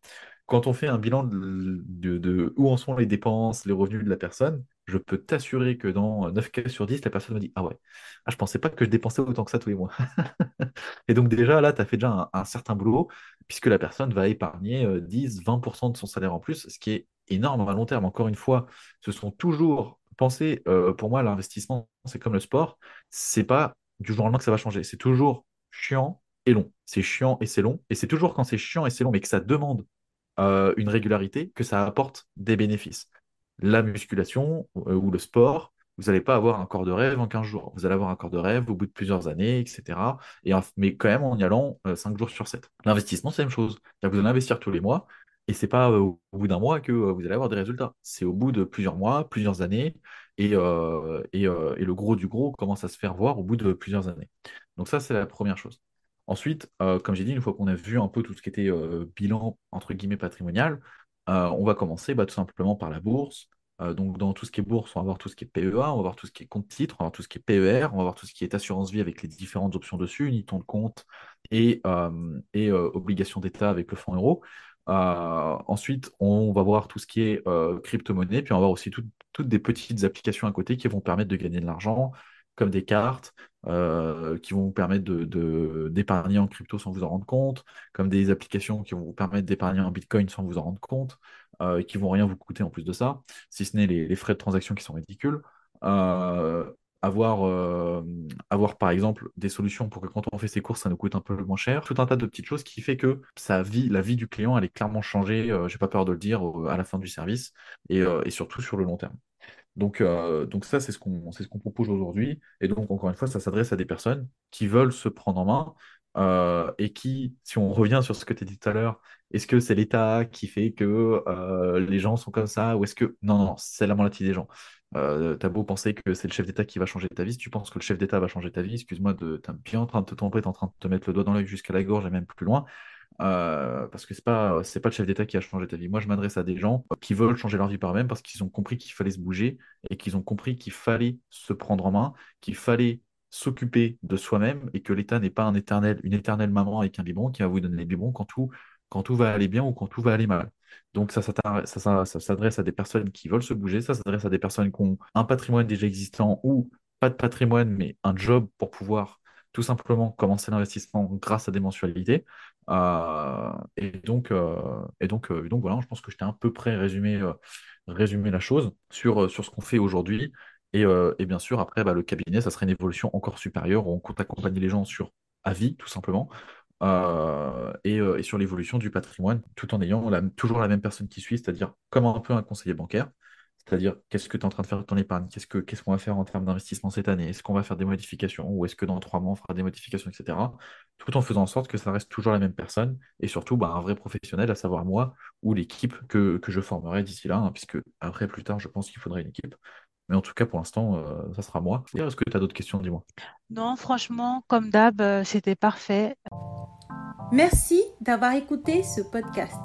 quand 0.46 0.66
on 0.66 0.72
fait 0.74 0.88
un 0.88 0.98
bilan 0.98 1.24
de, 1.24 2.52
où 2.56 2.70
en 2.70 2.76
sont 2.76 2.94
les 2.96 3.06
dépenses, 3.06 3.64
les 3.64 3.72
revenus 3.72 4.04
de 4.04 4.10
la 4.10 4.16
personne, 4.16 4.64
je 4.86 4.98
peux 4.98 5.16
t'assurer 5.16 5.78
que 5.78 5.88
dans 5.88 6.30
9 6.30 6.50
cas 6.50 6.68
sur 6.68 6.86
10, 6.86 7.02
la 7.04 7.10
personne 7.10 7.36
me 7.36 7.40
dit, 7.40 7.52
Ah 7.54 7.64
ouais, 7.64 7.78
ah, 8.26 8.30
je 8.30 8.36
pensais 8.36 8.58
pas 8.58 8.68
que 8.68 8.84
je 8.84 8.90
dépensais 8.90 9.22
autant 9.22 9.44
que 9.44 9.50
ça 9.50 9.58
tous 9.58 9.70
les 9.70 9.74
mois. 9.74 9.90
Et 11.08 11.14
donc 11.14 11.28
déjà, 11.28 11.60
là, 11.60 11.72
tu 11.72 11.80
as 11.80 11.86
fait 11.86 11.96
déjà 11.96 12.28
un, 12.32 12.44
certain 12.44 12.74
boulot, 12.74 13.08
puisque 13.48 13.66
la 13.66 13.78
personne 13.78 14.12
va 14.12 14.28
épargner 14.28 14.84
euh, 14.84 15.00
10-20% 15.00 15.92
de 15.92 15.96
son 15.96 16.06
salaire 16.06 16.34
en 16.34 16.40
plus, 16.40 16.68
ce 16.68 16.78
qui 16.78 16.90
est 16.92 17.06
énorme 17.28 17.66
à 17.66 17.72
long 17.72 17.86
terme. 17.86 18.04
Encore 18.04 18.28
une 18.28 18.34
fois, 18.34 18.66
ce 19.00 19.12
sont 19.12 19.30
toujours, 19.30 20.00
pensez, 20.18 20.62
euh, 20.68 20.92
pour 20.92 21.08
moi, 21.08 21.22
l'investissement, 21.22 21.88
c'est 22.04 22.18
comme 22.18 22.34
le 22.34 22.40
sport, 22.40 22.78
c'est 23.08 23.44
pas 23.44 23.74
du 24.00 24.12
jour 24.12 24.24
au 24.24 24.26
lendemain 24.26 24.38
que 24.38 24.44
ça 24.44 24.50
va 24.50 24.56
changer, 24.58 24.84
c'est 24.84 24.98
toujours 24.98 25.46
chiant 25.70 26.20
et 26.44 26.52
long. 26.52 26.70
C'est 26.84 27.02
chiant 27.02 27.38
et 27.40 27.46
c'est 27.46 27.62
long, 27.62 27.80
et 27.88 27.94
c'est 27.94 28.06
toujours 28.06 28.34
quand 28.34 28.44
c'est 28.44 28.58
chiant 28.58 28.84
et 28.84 28.90
c'est 28.90 29.04
long, 29.04 29.10
mais 29.10 29.20
que 29.20 29.28
ça 29.28 29.40
demande 29.40 29.86
euh, 30.40 30.74
une 30.76 30.88
régularité, 30.88 31.50
que 31.54 31.64
ça 31.64 31.84
apporte 31.86 32.26
des 32.36 32.56
bénéfices. 32.56 33.08
La 33.60 33.82
musculation 33.82 34.68
euh, 34.76 34.94
ou 34.94 35.10
le 35.10 35.18
sport, 35.18 35.72
vous 35.96 36.04
n'allez 36.06 36.20
pas 36.20 36.34
avoir 36.34 36.60
un 36.60 36.66
corps 36.66 36.84
de 36.84 36.90
rêve 36.92 37.20
en 37.20 37.28
15 37.28 37.46
jours. 37.46 37.72
Vous 37.76 37.86
allez 37.86 37.94
avoir 37.94 38.10
un 38.10 38.16
corps 38.16 38.30
de 38.30 38.38
rêve 38.38 38.68
au 38.68 38.74
bout 38.74 38.86
de 38.86 38.90
plusieurs 38.90 39.28
années, 39.28 39.60
etc. 39.60 40.18
Et, 40.44 40.52
mais 40.76 40.96
quand 40.96 41.08
même 41.08 41.22
en 41.22 41.36
y 41.38 41.44
allant 41.44 41.80
euh, 41.86 41.94
5 41.96 42.18
jours 42.18 42.30
sur 42.30 42.48
7. 42.48 42.70
L'investissement, 42.84 43.30
c'est 43.30 43.42
la 43.42 43.46
même 43.46 43.54
chose. 43.54 43.78
Vous 44.02 44.18
allez 44.18 44.28
investir 44.28 44.58
tous 44.58 44.70
les 44.72 44.80
mois. 44.80 45.06
Et 45.46 45.52
c'est 45.52 45.68
pas 45.68 45.90
euh, 45.90 45.98
au 45.98 46.20
bout 46.32 46.48
d'un 46.48 46.58
mois 46.58 46.80
que 46.80 46.92
euh, 46.92 47.12
vous 47.12 47.20
allez 47.20 47.34
avoir 47.34 47.48
des 47.48 47.56
résultats. 47.56 47.94
C'est 48.02 48.24
au 48.24 48.32
bout 48.32 48.50
de 48.52 48.64
plusieurs 48.64 48.96
mois, 48.96 49.28
plusieurs 49.28 49.60
années, 49.62 49.94
et, 50.38 50.54
euh, 50.54 51.22
euh, 51.34 51.74
et 51.76 51.84
le 51.84 51.94
gros 51.94 52.16
du 52.16 52.28
gros 52.28 52.52
commence 52.52 52.84
à 52.84 52.88
se 52.88 52.98
faire 52.98 53.14
voir 53.14 53.38
au 53.38 53.42
bout 53.44 53.56
de 53.56 53.72
plusieurs 53.72 54.08
années. 54.08 54.28
Donc 54.76 54.88
ça, 54.88 55.00
c'est 55.00 55.14
la 55.14 55.26
première 55.26 55.58
chose. 55.58 55.80
Ensuite, 56.26 56.70
euh, 56.80 56.98
comme 56.98 57.14
j'ai 57.14 57.24
dit, 57.24 57.32
une 57.32 57.40
fois 57.40 57.54
qu'on 57.54 57.66
a 57.66 57.74
vu 57.74 58.00
un 58.00 58.08
peu 58.08 58.22
tout 58.22 58.32
ce 58.34 58.42
qui 58.42 58.48
était 58.48 58.70
euh, 58.70 59.06
bilan 59.16 59.58
entre 59.72 59.92
guillemets 59.92 60.16
patrimonial, 60.16 60.80
euh, 61.28 61.48
on 61.48 61.64
va 61.64 61.74
commencer 61.74 62.14
bah, 62.14 62.26
tout 62.26 62.34
simplement 62.34 62.76
par 62.76 62.90
la 62.90 63.00
bourse. 63.00 63.48
Donc 63.80 64.18
dans 64.18 64.32
tout 64.34 64.46
ce 64.46 64.52
qui 64.52 64.60
est 64.60 64.64
bourse, 64.64 64.94
on 64.94 65.00
va 65.00 65.04
voir 65.04 65.18
tout 65.18 65.28
ce 65.28 65.34
qui 65.34 65.42
est 65.44 65.48
PEA, 65.48 65.92
on 65.92 65.96
va 65.96 66.02
voir 66.02 66.14
tout 66.14 66.28
ce 66.28 66.32
qui 66.32 66.44
est 66.44 66.46
compte 66.46 66.68
titre, 66.68 66.94
on 67.00 67.02
va 67.02 67.06
voir 67.08 67.12
tout 67.12 67.22
ce 67.22 67.28
qui 67.28 67.38
est 67.38 67.40
PER, 67.40 67.92
on 67.92 67.96
va 67.96 68.02
voir 68.04 68.14
tout 68.14 68.24
ce 68.24 68.32
qui 68.32 68.44
est 68.44 68.54
assurance 68.54 68.92
vie 68.92 69.00
avec 69.00 69.20
les 69.20 69.28
différentes 69.28 69.74
options 69.74 69.96
dessus, 69.96 70.28
uniton 70.28 70.58
de 70.60 70.62
compte 70.62 71.04
et, 71.50 71.82
et 72.52 72.70
obligations 72.70 73.40
d'État 73.40 73.70
avec 73.70 73.90
le 73.90 73.96
fonds 73.96 74.14
euro. 74.14 74.44
Ensuite, 74.86 76.12
on 76.20 76.52
va 76.52 76.62
voir 76.62 76.86
tout 76.86 77.00
ce 77.00 77.06
qui 77.06 77.22
est 77.22 77.42
crypto-monnaie, 77.82 78.42
puis 78.42 78.52
on 78.52 78.56
va 78.56 78.60
voir 78.60 78.70
aussi 78.70 78.90
tout- 78.90 79.04
toutes 79.32 79.48
des 79.48 79.58
petites 79.58 80.04
applications 80.04 80.46
à 80.46 80.52
côté 80.52 80.76
qui 80.76 80.86
vont 80.86 81.00
permettre 81.00 81.30
de 81.30 81.36
gagner 81.36 81.60
de 81.60 81.66
l'argent, 81.66 82.12
comme 82.56 82.70
des 82.70 82.84
cartes, 82.84 83.34
euh, 83.66 84.38
qui 84.38 84.52
vont 84.52 84.64
vous 84.64 84.72
permettre 84.72 85.04
d'épargner 85.88 86.38
en 86.38 86.46
crypto 86.46 86.78
sans 86.78 86.90
vous 86.90 87.02
en 87.02 87.08
rendre 87.08 87.26
compte, 87.26 87.64
comme 87.92 88.08
des 88.08 88.30
applications 88.30 88.82
qui 88.82 88.94
vont 88.94 89.00
vous 89.00 89.12
permettre 89.12 89.46
d'épargner 89.46 89.80
en 89.80 89.90
Bitcoin 89.90 90.28
sans 90.28 90.42
vous 90.42 90.58
en 90.58 90.62
rendre 90.62 90.80
compte, 90.80 91.18
euh, 91.62 91.82
qui 91.82 91.98
vont 91.98 92.10
rien 92.10 92.26
vous 92.26 92.36
coûter 92.36 92.62
en 92.62 92.70
plus 92.70 92.84
de 92.84 92.92
ça, 92.92 93.22
si 93.50 93.64
ce 93.64 93.76
n'est 93.76 93.86
les, 93.86 94.16
frais 94.16 94.34
de 94.34 94.38
transaction 94.38 94.74
qui 94.74 94.84
sont 94.84 94.94
ridicules. 94.94 95.40
Euh, 95.82 96.70
avoir, 97.02 98.78
par 98.78 98.90
exemple 98.90 99.28
des 99.36 99.50
solutions 99.50 99.88
pour 99.90 100.00
que 100.00 100.08
quand 100.08 100.24
on 100.32 100.38
fait 100.38 100.48
ses 100.48 100.62
courses, 100.62 100.80
ça 100.80 100.88
nous 100.88 100.96
coûte 100.96 101.14
un 101.14 101.20
peu 101.20 101.36
moins 101.44 101.56
cher. 101.56 101.84
Tout 101.84 101.94
un 101.98 102.06
tas 102.06 102.16
de 102.16 102.26
petites 102.26 102.46
choses 102.46 102.64
qui 102.64 102.80
fait 102.80 102.96
que 102.96 103.20
la 103.48 103.62
vie 103.62 104.16
du 104.16 104.28
client, 104.28 104.56
elle 104.56 104.64
est 104.64 104.68
clairement 104.68 105.02
changée, 105.02 105.50
euh, 105.50 105.68
j'ai 105.68 105.78
pas 105.78 105.88
peur 105.88 106.04
de 106.04 106.12
le 106.12 106.18
dire, 106.18 106.42
à 106.68 106.76
la 106.76 106.84
fin 106.84 106.98
du 106.98 107.08
service 107.08 107.52
et 107.88 108.02
surtout 108.30 108.62
sur 108.62 108.76
le 108.76 108.84
long 108.84 108.96
terme. 108.96 109.16
Donc, 109.76 110.00
euh, 110.00 110.46
donc 110.46 110.64
ça, 110.64 110.80
c'est 110.80 110.92
ce 110.92 110.98
qu'on 110.98 111.32
ce 111.32 111.42
propose 111.44 111.88
aujourd'hui. 111.90 112.40
Et 112.60 112.68
donc, 112.68 112.90
encore 112.90 113.08
une 113.10 113.16
fois, 113.16 113.28
ça 113.28 113.40
s'adresse 113.40 113.72
à 113.72 113.76
des 113.76 113.84
personnes 113.84 114.28
qui 114.50 114.66
veulent 114.68 114.92
se 114.92 115.08
prendre 115.08 115.40
en 115.40 115.44
main 115.44 115.74
euh, 116.16 116.72
et 116.78 116.92
qui, 116.92 117.36
si 117.42 117.58
on 117.58 117.72
revient 117.72 118.00
sur 118.02 118.14
ce 118.14 118.24
que 118.24 118.34
tu 118.34 118.44
as 118.44 118.46
dit 118.46 118.58
tout 118.58 118.68
à 118.68 118.72
l'heure, 118.72 119.00
est-ce 119.32 119.46
que 119.48 119.58
c'est 119.58 119.74
l'État 119.74 120.24
qui 120.26 120.46
fait 120.46 120.72
que 120.72 121.22
euh, 121.26 121.80
les 121.80 121.98
gens 121.98 122.16
sont 122.16 122.30
comme 122.30 122.46
ça 122.46 122.76
ou 122.76 122.84
est-ce 122.84 122.94
que... 122.94 123.16
Non, 123.22 123.38
non, 123.38 123.56
c'est 123.58 123.86
la 123.86 123.94
moitié 123.96 124.26
des 124.26 124.32
gens. 124.32 124.46
Euh, 124.96 125.34
t'as 125.36 125.48
beau 125.48 125.64
penser 125.64 125.92
que 125.94 126.14
c'est 126.14 126.28
le 126.28 126.32
chef 126.32 126.46
d'État 126.46 126.64
qui 126.64 126.78
va 126.78 126.86
changer 126.86 127.08
ta 127.08 127.24
vie, 127.24 127.32
si 127.32 127.38
tu 127.38 127.50
penses 127.50 127.70
que 127.70 127.78
le 127.80 127.82
chef 127.82 127.98
d'État 127.98 128.20
va 128.20 128.28
changer 128.28 128.52
ta 128.52 128.62
vie, 128.62 128.74
excuse-moi, 128.74 129.14
t'es 129.14 129.52
bien 129.64 129.80
en 129.80 129.86
train 129.86 130.00
de 130.02 130.06
te 130.06 130.14
tromper, 130.14 130.40
t'es 130.40 130.46
en 130.46 130.52
train 130.52 130.68
de 130.68 130.72
te 130.78 130.86
mettre 130.86 131.08
le 131.08 131.14
doigt 131.14 131.24
dans 131.24 131.32
l'œil 131.32 131.46
jusqu'à 131.46 131.72
la 131.72 131.82
gorge 131.82 132.06
et 132.06 132.10
même 132.10 132.26
plus 132.26 132.46
loin. 132.46 132.64
Euh, 133.20 133.86
parce 133.88 134.06
que 134.06 134.14
c'est 134.14 134.24
pas 134.24 134.64
c'est 134.64 134.80
pas 134.80 134.88
le 134.88 134.94
chef 134.94 135.06
d'État 135.06 135.24
qui 135.24 135.36
a 135.36 135.40
changé 135.40 135.66
ta 135.68 135.76
vie. 135.76 135.88
Moi, 135.88 136.00
je 136.00 136.08
m'adresse 136.08 136.36
à 136.36 136.42
des 136.42 136.56
gens 136.56 136.84
qui 137.00 137.14
veulent 137.14 137.36
changer 137.36 137.56
leur 137.58 137.68
vie 137.68 137.78
par 137.78 137.92
eux-mêmes 137.92 138.08
parce 138.08 138.22
qu'ils 138.22 138.42
ont 138.42 138.48
compris 138.48 138.76
qu'il 138.76 138.92
fallait 138.92 139.10
se 139.12 139.18
bouger 139.20 139.58
et 139.90 139.96
qu'ils 139.96 140.16
ont 140.16 140.22
compris 140.22 140.56
qu'il 140.56 140.72
fallait 140.72 141.18
se 141.30 141.52
prendre 141.52 141.86
en 141.86 141.92
main, 141.92 142.12
qu'il 142.40 142.56
fallait 142.56 143.00
s'occuper 143.30 143.98
de 144.02 144.16
soi-même 144.16 144.70
et 144.74 144.82
que 144.82 144.92
l'État 144.92 145.18
n'est 145.20 145.30
pas 145.30 145.44
un 145.44 145.54
éternel, 145.54 146.00
une 146.04 146.12
éternelle 146.12 146.50
maman 146.50 146.80
avec 146.80 146.98
un 146.98 147.02
biberon 147.02 147.30
qui 147.30 147.42
va 147.42 147.48
vous 147.48 147.60
donner 147.60 147.76
les 147.78 147.84
biberons 147.84 148.12
quand 148.12 148.24
tout, 148.24 148.50
quand 148.88 149.02
tout 149.02 149.16
va 149.16 149.32
aller 149.32 149.48
bien 149.48 149.64
ou 149.64 149.72
quand 149.72 149.86
tout 149.88 150.02
va 150.02 150.12
aller 150.14 150.26
mal. 150.26 150.50
Donc 150.92 151.12
ça, 151.12 151.22
ça, 151.22 151.32
ça 151.66 152.20
s'adresse 152.20 152.58
à 152.58 152.62
des 152.62 152.72
personnes 152.72 153.10
qui 153.10 153.28
veulent 153.28 153.42
se 153.42 153.54
bouger, 153.54 153.80
ça 153.80 153.94
s'adresse 153.94 154.24
à 154.24 154.30
des 154.30 154.38
personnes 154.38 154.70
qui 154.72 154.80
ont 154.82 154.98
un 155.14 155.24
patrimoine 155.24 155.66
déjà 155.66 155.86
existant 155.86 156.40
ou 156.42 156.70
pas 157.00 157.10
de 157.10 157.14
patrimoine, 157.14 157.70
mais 157.70 157.96
un 158.04 158.16
job 158.16 158.48
pour 158.58 158.70
pouvoir 158.70 159.20
tout 159.54 159.62
simplement 159.62 160.10
commencer 160.10 160.50
l'investissement 160.50 161.04
grâce 161.04 161.48
à 161.48 161.52
des 161.52 161.60
mensualités. 161.60 162.26
Euh, 162.68 163.52
et 163.76 163.92
donc, 163.92 164.30
euh, 164.32 164.56
et 165.00 165.06
donc, 165.06 165.30
euh, 165.30 165.48
donc 165.48 165.62
voilà, 165.62 165.78
je 165.80 165.86
pense 165.86 166.00
que 166.00 166.10
je 166.10 166.16
t'ai 166.18 166.24
à 166.24 166.36
peu 166.38 166.52
près 166.52 166.76
résumé, 166.76 167.22
résumé 167.86 168.30
la 168.30 168.40
chose 168.40 168.72
sur, 168.90 169.30
sur 169.30 169.44
ce 169.44 169.50
qu'on 169.50 169.62
fait 169.62 169.78
aujourd'hui. 169.78 170.32
Et, 170.74 170.82
et 171.18 171.26
bien 171.26 171.38
sûr, 171.38 171.60
après, 171.60 171.84
bah, 171.84 171.92
le 171.92 172.02
cabinet, 172.02 172.40
ça 172.40 172.50
serait 172.50 172.66
une 172.66 172.70
évolution 172.70 173.08
encore 173.16 173.38
supérieure 173.38 173.86
où 173.86 173.92
on 173.92 174.00
compte 174.00 174.20
accompagner 174.20 174.58
les 174.60 174.68
gens 174.68 174.84
sur 174.84 175.12
à 175.44 175.52
vie, 175.52 175.76
tout 175.76 175.88
simplement, 175.88 176.28
et, 177.84 177.96
et 177.98 178.22
sur 178.24 178.38
l'évolution 178.38 178.78
du 178.78 178.90
patrimoine, 178.90 179.40
tout 179.54 179.72
en 179.72 179.80
ayant 179.80 180.10
toujours 180.30 180.58
la 180.58 180.66
même 180.66 180.80
personne 180.80 181.06
qui 181.06 181.20
suit, 181.20 181.38
c'est-à-dire 181.38 181.74
comme 181.90 182.06
un 182.06 182.18
peu 182.18 182.32
un 182.32 182.42
conseiller 182.42 182.74
bancaire. 182.74 183.08
C'est-à-dire, 183.66 183.96
qu'est-ce 184.10 184.28
que 184.28 184.36
tu 184.36 184.42
es 184.42 184.44
en 184.44 184.50
train 184.50 184.62
de 184.62 184.66
faire 184.66 184.78
de 184.78 184.84
ton 184.84 184.96
épargne? 184.96 185.26
Qu'est-ce 185.28 185.46
que, 185.46 185.58
qu'est-ce 185.58 185.82
qu'on 185.82 185.92
va 185.92 185.98
faire 185.98 186.18
en 186.18 186.24
termes 186.24 186.44
d'investissement 186.44 186.90
cette 186.90 187.08
année? 187.08 187.30
Est-ce 187.30 187.42
qu'on 187.42 187.54
va 187.54 187.62
faire 187.62 187.76
des 187.76 187.86
modifications? 187.86 188.46
Ou 188.48 188.66
est-ce 188.66 188.76
que 188.76 188.84
dans 188.84 189.00
trois 189.00 189.20
mois, 189.20 189.32
on 189.32 189.36
fera 189.36 189.54
des 189.54 189.62
modifications, 189.62 190.10
etc. 190.10 190.36
Tout 190.98 191.16
en 191.16 191.22
faisant 191.22 191.42
en 191.42 191.46
sorte 191.46 191.68
que 191.68 191.78
ça 191.78 191.90
reste 191.90 192.10
toujours 192.10 192.32
la 192.32 192.38
même 192.38 192.52
personne 192.52 192.98
et 193.20 193.28
surtout 193.28 193.56
bah, 193.56 193.68
un 193.74 193.80
vrai 193.80 193.94
professionnel, 193.94 194.50
à 194.50 194.54
savoir 194.54 194.84
moi 194.84 195.14
ou 195.42 195.54
l'équipe 195.54 195.94
que, 196.08 196.36
que 196.38 196.52
je 196.52 196.60
formerai 196.60 197.02
d'ici 197.02 197.26
là, 197.26 197.38
hein, 197.38 197.52
puisque 197.52 197.78
après, 198.00 198.26
plus 198.26 198.44
tard, 198.44 198.60
je 198.60 198.68
pense 198.68 198.90
qu'il 198.90 199.00
faudrait 199.00 199.22
une 199.22 199.28
équipe. 199.28 199.54
Mais 200.08 200.16
en 200.16 200.20
tout 200.20 200.34
cas, 200.34 200.44
pour 200.44 200.58
l'instant, 200.58 200.98
euh, 200.98 201.32
ça 201.34 201.42
sera 201.42 201.60
moi. 201.60 201.84
Est-ce 201.94 202.16
que 202.16 202.28
tu 202.28 202.36
as 202.36 202.40
d'autres 202.40 202.54
questions? 202.54 202.78
Dis-moi. 202.78 203.02
Non, 203.48 203.76
franchement, 203.76 204.44
comme 204.48 204.68
d'hab, 204.68 205.00
euh, 205.00 205.24
c'était 205.24 205.56
parfait. 205.56 206.16
Merci 207.32 207.82
d'avoir 208.02 208.34
écouté 208.34 208.82
ce 208.82 209.00
podcast. 209.00 209.64